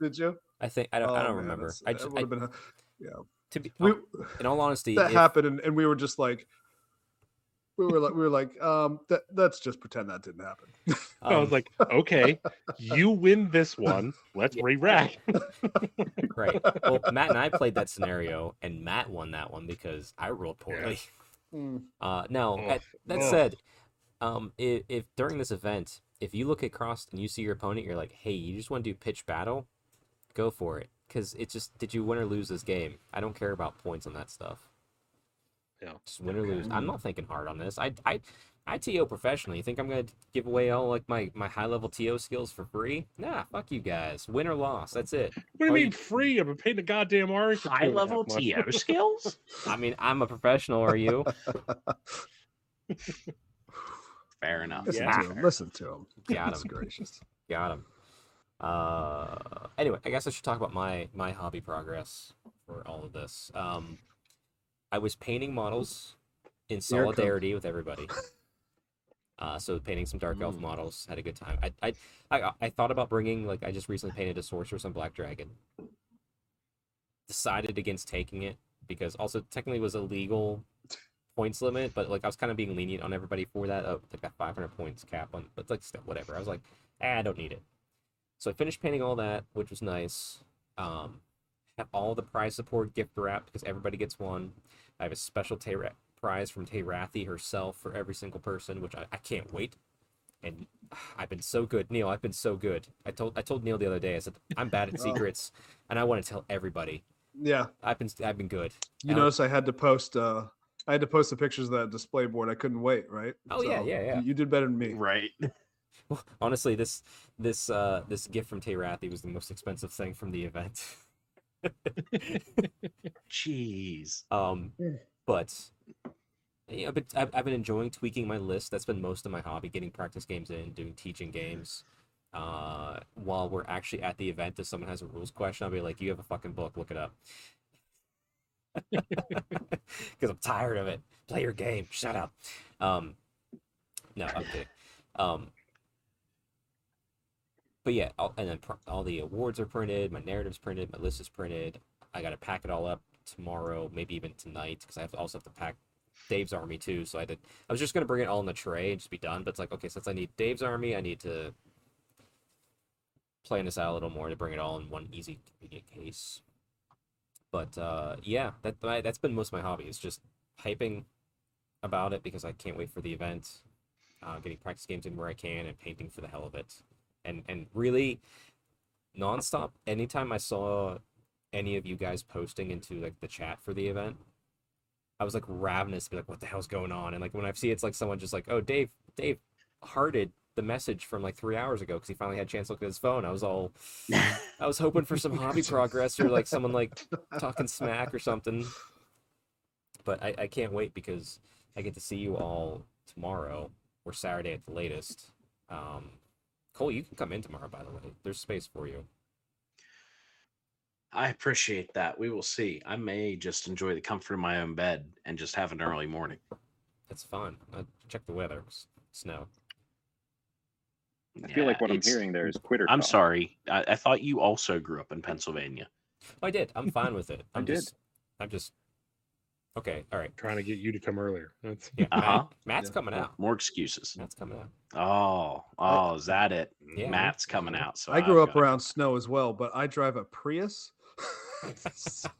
Did 0.00 0.16
you? 0.16 0.38
I 0.60 0.68
think 0.68 0.88
I 0.92 1.00
don't. 1.00 1.08
I 1.10 1.12
Oh, 1.12 1.16
don't 1.24 1.36
man, 1.36 1.42
remember. 1.44 1.74
I 1.86 1.92
just 1.94 2.04
I, 2.06 2.08
would've 2.08 2.30
been 2.30 2.42
a- 2.44 2.50
yeah. 3.00 3.08
to 3.52 3.58
be 3.60 3.72
We, 3.80 3.94
in 4.38 4.46
all 4.46 4.60
honesty. 4.60 4.94
that 4.94 5.06
if- 5.06 5.12
happened 5.12 5.46
and, 5.46 5.60
and 5.60 5.74
we 5.74 5.86
were 5.86 5.96
just 5.96 6.18
like 6.20 6.46
we 7.76 7.86
were 7.86 7.98
like 8.00 8.12
we 8.14 8.20
were 8.20 8.28
like 8.30 8.60
um 8.62 9.00
that, 9.08 9.22
let's 9.34 9.60
just 9.60 9.80
pretend 9.80 10.08
that 10.10 10.22
didn't 10.22 10.44
happen. 10.44 10.68
I 11.22 11.36
was 11.36 11.50
like, 11.52 11.68
okay, 11.90 12.40
you 12.78 13.10
win 13.10 13.50
this 13.50 13.76
one. 13.76 14.12
Let's 14.34 14.56
Yeah. 14.56 14.62
re-rack. 14.64 15.18
right. 16.36 16.60
Well, 16.84 17.00
Matt 17.12 17.28
and 17.28 17.38
I 17.38 17.50
played 17.50 17.74
that 17.74 17.90
scenario, 17.90 18.54
and 18.62 18.82
Matt 18.84 19.10
won 19.10 19.32
that 19.32 19.50
one 19.52 19.66
because 19.66 20.14
I 20.18 20.30
rolled 20.30 20.58
poorly. 20.58 20.98
Mm. 21.52 21.82
Uh, 22.00 22.22
now 22.30 22.54
Ugh. 22.54 22.68
that, 22.68 22.82
that 23.06 23.18
Ugh. 23.18 23.30
said, 23.30 23.56
um, 24.20 24.52
if, 24.56 24.84
if 24.88 25.04
during 25.16 25.38
this 25.38 25.50
event, 25.50 26.00
if 26.20 26.32
you 26.32 26.46
look 26.46 26.62
across 26.62 27.08
and 27.10 27.20
you 27.20 27.26
see 27.26 27.42
your 27.42 27.54
opponent, 27.54 27.84
you're 27.84 27.96
like, 27.96 28.12
hey, 28.12 28.30
you 28.30 28.56
just 28.56 28.70
want 28.70 28.84
to 28.84 28.90
do 28.90 28.94
pitch 28.94 29.26
battle, 29.26 29.66
go 30.34 30.52
for 30.52 30.78
it. 30.78 30.90
Because 31.08 31.34
it's 31.34 31.52
just, 31.52 31.76
did 31.78 31.92
you 31.92 32.04
win 32.04 32.20
or 32.20 32.24
lose 32.24 32.48
this 32.48 32.62
game? 32.62 32.98
I 33.12 33.20
don't 33.20 33.34
care 33.34 33.50
about 33.50 33.78
points 33.78 34.06
on 34.06 34.12
that 34.12 34.30
stuff. 34.30 34.69
Yeah. 35.82 35.92
Just 36.06 36.20
win 36.20 36.36
or 36.36 36.42
lose. 36.46 36.66
I'm 36.70 36.86
not 36.86 37.00
thinking 37.00 37.26
hard 37.26 37.48
on 37.48 37.56
this. 37.58 37.78
I, 37.78 37.92
I, 38.04 38.20
I 38.66 38.76
TO 38.78 39.06
professionally. 39.06 39.56
You 39.56 39.62
think 39.62 39.78
I'm 39.78 39.88
gonna 39.88 40.04
give 40.34 40.46
away 40.46 40.70
all 40.70 40.88
like 40.88 41.08
my 41.08 41.30
my 41.34 41.48
high 41.48 41.64
level 41.66 41.88
TO 41.88 42.18
skills 42.18 42.52
for 42.52 42.66
free? 42.66 43.06
Nah, 43.16 43.44
fuck 43.50 43.70
you 43.70 43.80
guys. 43.80 44.28
Win 44.28 44.46
or 44.46 44.54
loss. 44.54 44.92
That's 44.92 45.12
it. 45.14 45.32
What 45.34 45.44
do 45.60 45.64
you 45.66 45.70
Oh, 45.70 45.74
mean 45.74 45.86
you- 45.86 45.92
free? 45.92 46.38
I've 46.38 46.46
been 46.46 46.56
paying 46.56 46.76
the 46.76 46.82
goddamn 46.82 47.30
army 47.30 47.56
for 47.56 47.62
two 47.64 47.68
High 47.70 47.84
and 47.86 47.96
a 47.96 48.00
half 48.00 48.08
level. 48.10 48.24
TO 48.24 48.72
skills? 48.72 49.38
I 49.66 49.76
mean, 49.76 49.94
I'm 49.98 50.20
a 50.22 50.26
professional. 50.26 50.82
Are 50.82 50.96
you? 50.96 51.24
Fair 54.40 54.62
enough. 54.64 54.86
Listen 54.86 55.04
Yeah. 55.04 55.22
to 55.22 55.28
him. 55.32 55.42
Listen 55.42 55.70
to 55.70 55.88
him. 55.92 56.06
Got 56.28 56.54
him. 56.56 56.62
gracious. 56.66 57.20
Got 57.48 57.72
him. 57.72 57.84
Uh, 58.60 59.36
anyway, 59.78 59.98
I 60.04 60.10
guess 60.10 60.26
I 60.26 60.30
should 60.30 60.44
talk 60.44 60.56
about 60.58 60.74
my 60.74 61.08
my 61.14 61.32
hobby 61.32 61.60
progress 61.60 62.32
for 62.66 62.86
all 62.86 63.02
of 63.04 63.12
this. 63.12 63.50
Um, 63.54 63.98
I 64.92 64.98
was 64.98 65.14
painting 65.14 65.54
models 65.54 66.16
in 66.68 66.74
Here 66.74 66.78
it 66.78 66.80
comes. 66.80 66.86
solidarity 66.88 67.54
with 67.54 67.64
everybody. 67.64 68.08
Uh, 69.38 69.58
so 69.58 69.78
painting 69.78 70.04
some 70.06 70.18
dark 70.18 70.36
elf 70.42 70.56
Mm. 70.56 70.60
models 70.60 71.06
had 71.08 71.18
a 71.18 71.22
good 71.22 71.36
time. 71.36 71.58
I, 71.62 71.72
I 71.82 71.94
I 72.30 72.50
I 72.60 72.68
thought 72.70 72.90
about 72.90 73.08
bringing 73.08 73.46
like 73.46 73.62
I 73.64 73.70
just 73.72 73.88
recently 73.88 74.14
painted 74.14 74.36
a 74.36 74.42
sorceress 74.42 74.84
on 74.84 74.92
black 74.92 75.14
dragon. 75.14 75.48
Decided 77.26 77.78
against 77.78 78.08
taking 78.08 78.42
it 78.42 78.56
because 78.88 79.14
also 79.14 79.40
technically 79.50 79.80
was 79.80 79.94
a 79.94 80.00
legal 80.00 80.62
points 81.36 81.62
limit, 81.62 81.94
but 81.94 82.10
like 82.10 82.22
I 82.24 82.26
was 82.28 82.36
kind 82.36 82.50
of 82.50 82.56
being 82.56 82.74
lenient 82.76 83.02
on 83.04 83.12
everybody 83.14 83.44
for 83.44 83.66
that. 83.68 83.84
Oh, 83.86 84.00
like 84.12 84.20
that 84.20 84.34
500 84.34 84.68
points 84.76 85.04
cap 85.04 85.28
on, 85.32 85.46
but 85.54 85.70
like 85.70 85.82
still 85.82 86.02
whatever. 86.04 86.34
I 86.34 86.38
was 86.38 86.48
like, 86.48 86.60
eh, 87.00 87.18
I 87.20 87.22
don't 87.22 87.38
need 87.38 87.52
it. 87.52 87.62
So 88.38 88.50
I 88.50 88.54
finished 88.54 88.82
painting 88.82 89.00
all 89.00 89.16
that, 89.16 89.44
which 89.54 89.70
was 89.70 89.80
nice. 89.80 90.38
Um, 90.76 91.20
have 91.78 91.88
all 91.92 92.14
the 92.14 92.22
prize 92.22 92.54
support 92.56 92.94
gift 92.94 93.10
wrapped 93.16 93.46
because 93.46 93.64
everybody 93.64 93.96
gets 93.96 94.18
one. 94.18 94.52
I 94.98 95.04
have 95.04 95.12
a 95.12 95.16
special 95.16 95.56
Tayra- 95.56 95.92
prize 96.20 96.50
from 96.50 96.66
Tay 96.66 96.82
Terathi 96.82 97.26
herself 97.26 97.76
for 97.78 97.94
every 97.94 98.14
single 98.14 98.40
person, 98.40 98.82
which 98.82 98.94
I, 98.94 99.06
I 99.12 99.16
can't 99.16 99.52
wait. 99.52 99.76
And 100.42 100.66
I've 101.18 101.28
been 101.28 101.42
so 101.42 101.64
good, 101.66 101.90
Neil. 101.90 102.08
I've 102.08 102.22
been 102.22 102.32
so 102.32 102.56
good. 102.56 102.88
I 103.06 103.10
told 103.10 103.36
I 103.38 103.42
told 103.42 103.62
Neil 103.64 103.78
the 103.78 103.86
other 103.86 103.98
day. 103.98 104.16
I 104.16 104.18
said 104.20 104.34
I'm 104.56 104.68
bad 104.68 104.88
at 104.88 104.94
Oh. 105.00 105.02
secrets, 105.02 105.52
and 105.88 105.98
I 105.98 106.04
want 106.04 106.22
to 106.24 106.28
tell 106.30 106.44
everybody. 106.48 107.04
Yeah. 107.38 107.66
I've 107.82 107.98
been 107.98 108.08
I've 108.24 108.36
been 108.38 108.48
good. 108.48 108.72
You 109.04 109.14
Uh, 109.14 109.18
notice 109.18 109.40
I 109.40 109.48
had 109.48 109.66
to 109.66 109.72
post 109.72 110.16
uh 110.16 110.44
I 110.88 110.92
had 110.92 111.00
to 111.02 111.06
post 111.06 111.28
the 111.30 111.36
pictures 111.36 111.66
of 111.66 111.72
that 111.72 111.90
display 111.90 112.24
board. 112.26 112.48
I 112.48 112.54
couldn't 112.54 112.80
wait, 112.80 113.08
right? 113.10 113.34
Oh, 113.50 113.62
yeah, 113.62 113.82
yeah, 113.82 114.00
yeah. 114.00 114.20
You, 114.20 114.28
you 114.28 114.34
did 114.34 114.48
better 114.50 114.64
than 114.66 114.78
me. 114.78 114.94
Right. 114.94 115.28
Well, 116.08 116.24
Honestly, 116.40 116.74
this 116.74 117.02
this 117.38 117.68
uh 117.70 118.02
this 118.08 118.26
gift 118.26 118.48
from 118.48 118.60
Tay 118.60 118.74
Terathi 118.74 119.10
was 119.10 119.20
the 119.22 119.28
most 119.28 119.50
expensive 119.50 119.92
thing 119.92 120.14
from 120.14 120.30
the 120.30 120.44
event. 120.44 120.82
Jeez. 123.30 124.24
Um, 124.30 124.72
but 125.26 125.52
yeah, 126.68 126.90
but 126.90 127.04
I've, 127.16 127.30
I've 127.34 127.44
been 127.44 127.54
enjoying 127.54 127.90
tweaking 127.90 128.28
my 128.28 128.38
list. 128.38 128.70
That's 128.70 128.84
been 128.84 129.00
most 129.00 129.26
of 129.26 129.32
my 129.32 129.40
hobby: 129.40 129.68
getting 129.68 129.90
practice 129.90 130.24
games 130.24 130.50
in, 130.50 130.72
doing 130.72 130.94
teaching 130.94 131.30
games. 131.30 131.84
Uh, 132.32 133.00
while 133.14 133.48
we're 133.48 133.64
actually 133.66 134.02
at 134.02 134.16
the 134.18 134.28
event, 134.28 134.58
if 134.58 134.66
someone 134.66 134.88
has 134.88 135.02
a 135.02 135.06
rules 135.06 135.32
question, 135.32 135.64
I'll 135.64 135.70
be 135.72 135.80
like, 135.80 136.00
"You 136.00 136.10
have 136.10 136.20
a 136.20 136.24
fucking 136.24 136.52
book, 136.52 136.76
look 136.76 136.90
it 136.90 136.96
up." 136.96 137.14
Because 140.12 140.30
I'm 140.30 140.38
tired 140.42 140.76
of 140.76 140.86
it. 140.88 141.00
Play 141.28 141.42
your 141.42 141.52
game. 141.52 141.86
Shut 141.90 142.16
up. 142.16 142.32
Um, 142.80 143.14
no, 144.16 144.26
I'm 144.26 144.44
kidding. 144.44 144.66
Um, 145.16 145.48
but 147.84 147.94
yeah, 147.94 148.10
all, 148.18 148.34
and 148.36 148.48
then 148.48 148.58
pr- 148.58 148.72
all 148.86 149.04
the 149.04 149.20
awards 149.20 149.58
are 149.60 149.66
printed. 149.66 150.12
My 150.12 150.20
narrative's 150.20 150.58
printed. 150.58 150.92
My 150.92 150.98
list 150.98 151.20
is 151.20 151.28
printed. 151.28 151.80
I 152.12 152.22
got 152.22 152.30
to 152.30 152.36
pack 152.36 152.62
it 152.64 152.70
all 152.70 152.86
up 152.86 153.00
tomorrow, 153.24 153.90
maybe 153.94 154.14
even 154.14 154.32
tonight, 154.36 154.78
because 154.80 154.96
I 154.98 155.02
have 155.02 155.12
to 155.12 155.18
also 155.18 155.38
have 155.38 155.44
to 155.44 155.50
pack 155.50 155.76
Dave's 156.28 156.52
army 156.52 156.78
too. 156.78 157.04
So 157.04 157.18
I 157.18 157.24
did. 157.24 157.38
I 157.68 157.72
was 157.72 157.80
just 157.80 157.94
gonna 157.94 158.06
bring 158.06 158.22
it 158.22 158.28
all 158.28 158.40
in 158.40 158.46
the 158.46 158.52
tray 158.52 158.90
and 158.92 159.00
just 159.00 159.10
be 159.10 159.18
done. 159.18 159.42
But 159.42 159.50
it's 159.50 159.58
like, 159.58 159.72
okay, 159.72 159.88
since 159.88 160.08
I 160.08 160.12
need 160.12 160.30
Dave's 160.36 160.62
army, 160.62 160.96
I 160.96 161.00
need 161.00 161.20
to 161.20 161.54
plan 163.44 163.64
this 163.64 163.78
out 163.78 163.92
a 163.92 163.94
little 163.94 164.10
more 164.10 164.28
to 164.28 164.36
bring 164.36 164.52
it 164.52 164.58
all 164.58 164.78
in 164.78 164.90
one 164.90 165.08
easy, 165.12 165.38
convenient 165.46 165.90
case. 165.90 166.42
But 167.52 167.76
uh, 167.78 168.16
yeah, 168.22 168.52
that 168.62 168.80
that's 168.80 169.18
been 169.18 169.34
most 169.34 169.48
of 169.48 169.54
my 169.54 169.62
hobby. 169.62 169.84
Is 169.84 169.98
just 169.98 170.20
hyping 170.62 171.04
about 171.82 172.12
it 172.12 172.22
because 172.22 172.44
I 172.44 172.52
can't 172.52 172.76
wait 172.76 172.90
for 172.90 173.00
the 173.00 173.12
event. 173.12 173.60
Uh, 174.22 174.38
getting 174.38 174.58
practice 174.58 174.84
games 174.84 175.06
in 175.06 175.16
where 175.16 175.28
I 175.28 175.32
can 175.32 175.64
and 175.64 175.78
painting 175.78 176.10
for 176.10 176.20
the 176.20 176.28
hell 176.28 176.44
of 176.44 176.54
it, 176.54 176.74
and 177.24 177.42
and 177.48 177.66
really 177.74 178.20
nonstop. 179.18 179.70
Anytime 179.86 180.32
I 180.32 180.38
saw 180.38 180.98
any 181.52 181.76
of 181.76 181.84
you 181.84 181.96
guys 181.96 182.22
posting 182.22 182.70
into 182.70 182.94
like 182.94 183.18
the 183.20 183.28
chat 183.28 183.58
for 183.62 183.74
the 183.74 183.88
event, 183.88 184.16
I 185.18 185.24
was 185.24 185.34
like 185.34 185.44
ravenous 185.46 186.04
to 186.04 186.10
be 186.10 186.16
like, 186.16 186.28
what 186.28 186.40
the 186.40 186.46
hell's 186.46 186.66
going 186.66 186.92
on? 186.92 187.14
And 187.14 187.20
like 187.20 187.34
when 187.34 187.44
I 187.44 187.52
see 187.52 187.70
it's 187.70 187.82
like 187.82 187.94
someone 187.94 188.18
just 188.18 188.32
like, 188.32 188.46
oh 188.48 188.60
Dave, 188.60 188.90
Dave 189.16 189.38
hearted 189.82 190.32
the 190.56 190.62
message 190.62 191.06
from 191.06 191.22
like 191.22 191.36
three 191.36 191.56
hours 191.56 191.80
ago 191.80 191.94
because 191.94 192.08
he 192.08 192.14
finally 192.14 192.36
had 192.36 192.46
a 192.46 192.50
chance 192.50 192.66
to 192.66 192.74
look 192.74 192.82
at 192.82 192.86
his 192.86 192.98
phone. 192.98 193.24
I 193.24 193.30
was 193.30 193.42
all 193.42 193.72
I 194.60 194.66
was 194.66 194.78
hoping 194.78 195.04
for 195.04 195.16
some 195.16 195.36
hobby 195.36 195.62
progress 195.62 196.18
or 196.18 196.28
like 196.28 196.46
someone 196.46 196.72
like 196.72 197.06
talking 197.38 197.66
smack 197.66 198.12
or 198.14 198.18
something. 198.18 198.66
But 200.04 200.22
I, 200.22 200.34
I 200.38 200.46
can't 200.46 200.72
wait 200.72 200.94
because 200.94 201.40
I 201.76 201.82
get 201.82 201.94
to 201.94 202.00
see 202.00 202.16
you 202.16 202.36
all 202.36 202.82
tomorrow 203.12 203.70
or 204.04 204.12
Saturday 204.12 204.52
at 204.52 204.64
the 204.66 204.72
latest. 204.72 205.30
Um, 205.68 206.10
Cole, 206.80 206.90
you 206.90 207.02
can 207.02 207.14
come 207.14 207.30
in 207.34 207.42
tomorrow, 207.42 207.68
by 207.68 207.84
the 207.84 207.90
way. 207.90 208.00
There's 208.24 208.40
space 208.40 208.66
for 208.66 208.86
you. 208.86 209.04
I 211.12 211.28
appreciate 211.28 211.92
that. 211.92 212.18
We 212.18 212.30
will 212.30 212.40
see. 212.40 212.80
I 212.86 212.96
may 212.96 213.36
just 213.36 213.68
enjoy 213.68 213.94
the 213.94 214.00
comfort 214.00 214.32
of 214.32 214.40
my 214.40 214.62
own 214.62 214.74
bed 214.74 215.04
and 215.26 215.36
just 215.36 215.54
have 215.56 215.72
an 215.72 215.82
early 215.82 216.06
morning. 216.06 216.38
That's 217.10 217.22
fun. 217.22 217.58
Uh, 217.74 217.82
check 218.08 218.24
the 218.24 218.32
weather. 218.32 218.64
S- 218.66 218.86
Snow. 219.12 219.46
I 221.44 221.48
feel 221.48 221.66
like 221.66 221.82
what 221.82 221.90
I'm 221.90 222.00
hearing 222.00 222.32
there 222.32 222.48
is 222.48 222.56
quitter. 222.56 222.86
I'm 222.88 223.00
talk. 223.00 223.10
sorry. 223.10 223.58
I, 223.68 223.84
I 223.88 223.96
thought 223.96 224.22
you 224.22 224.40
also 224.40 224.80
grew 224.80 225.02
up 225.02 225.12
in 225.12 225.20
Pennsylvania. 225.20 225.86
Oh, 226.42 226.46
I 226.46 226.50
did. 226.50 226.72
I'm 226.74 226.90
fine 226.90 227.12
with 227.12 227.28
it. 227.28 227.42
I 227.54 227.58
I'm 227.58 227.66
did. 227.66 227.74
just. 227.74 227.94
I'm 228.40 228.48
just. 228.48 228.72
Okay. 229.76 230.04
All 230.12 230.18
right. 230.18 230.36
Trying 230.36 230.56
to 230.56 230.62
get 230.62 230.78
you 230.78 230.90
to 230.92 230.98
come 230.98 231.18
earlier. 231.18 231.52
That's 231.62 231.90
Yeah. 231.96 232.06
Uh-huh. 232.12 232.44
Matt's 232.64 232.88
Yeah. 232.90 232.94
coming 232.94 233.14
out. 233.14 233.38
More 233.38 233.54
excuses. 233.54 234.16
Matt's 234.18 234.34
coming 234.34 234.58
out. 234.58 234.68
Oh, 235.00 235.64
oh, 235.78 236.14
is 236.16 236.26
that 236.26 236.50
it? 236.52 236.72
Yeah. 236.96 237.08
Matt's 237.08 237.46
coming 237.46 237.76
out. 237.76 237.96
So 237.96 238.12
I 238.12 238.20
grew 238.20 238.42
I've 238.42 238.48
up 238.48 238.54
got- 238.54 238.60
around 238.62 238.80
snow 238.80 239.16
as 239.16 239.28
well, 239.28 239.52
but 239.52 239.70
I 239.74 239.86
drive 239.86 240.16
a 240.16 240.24
Prius. 240.24 240.92
So 241.94 242.30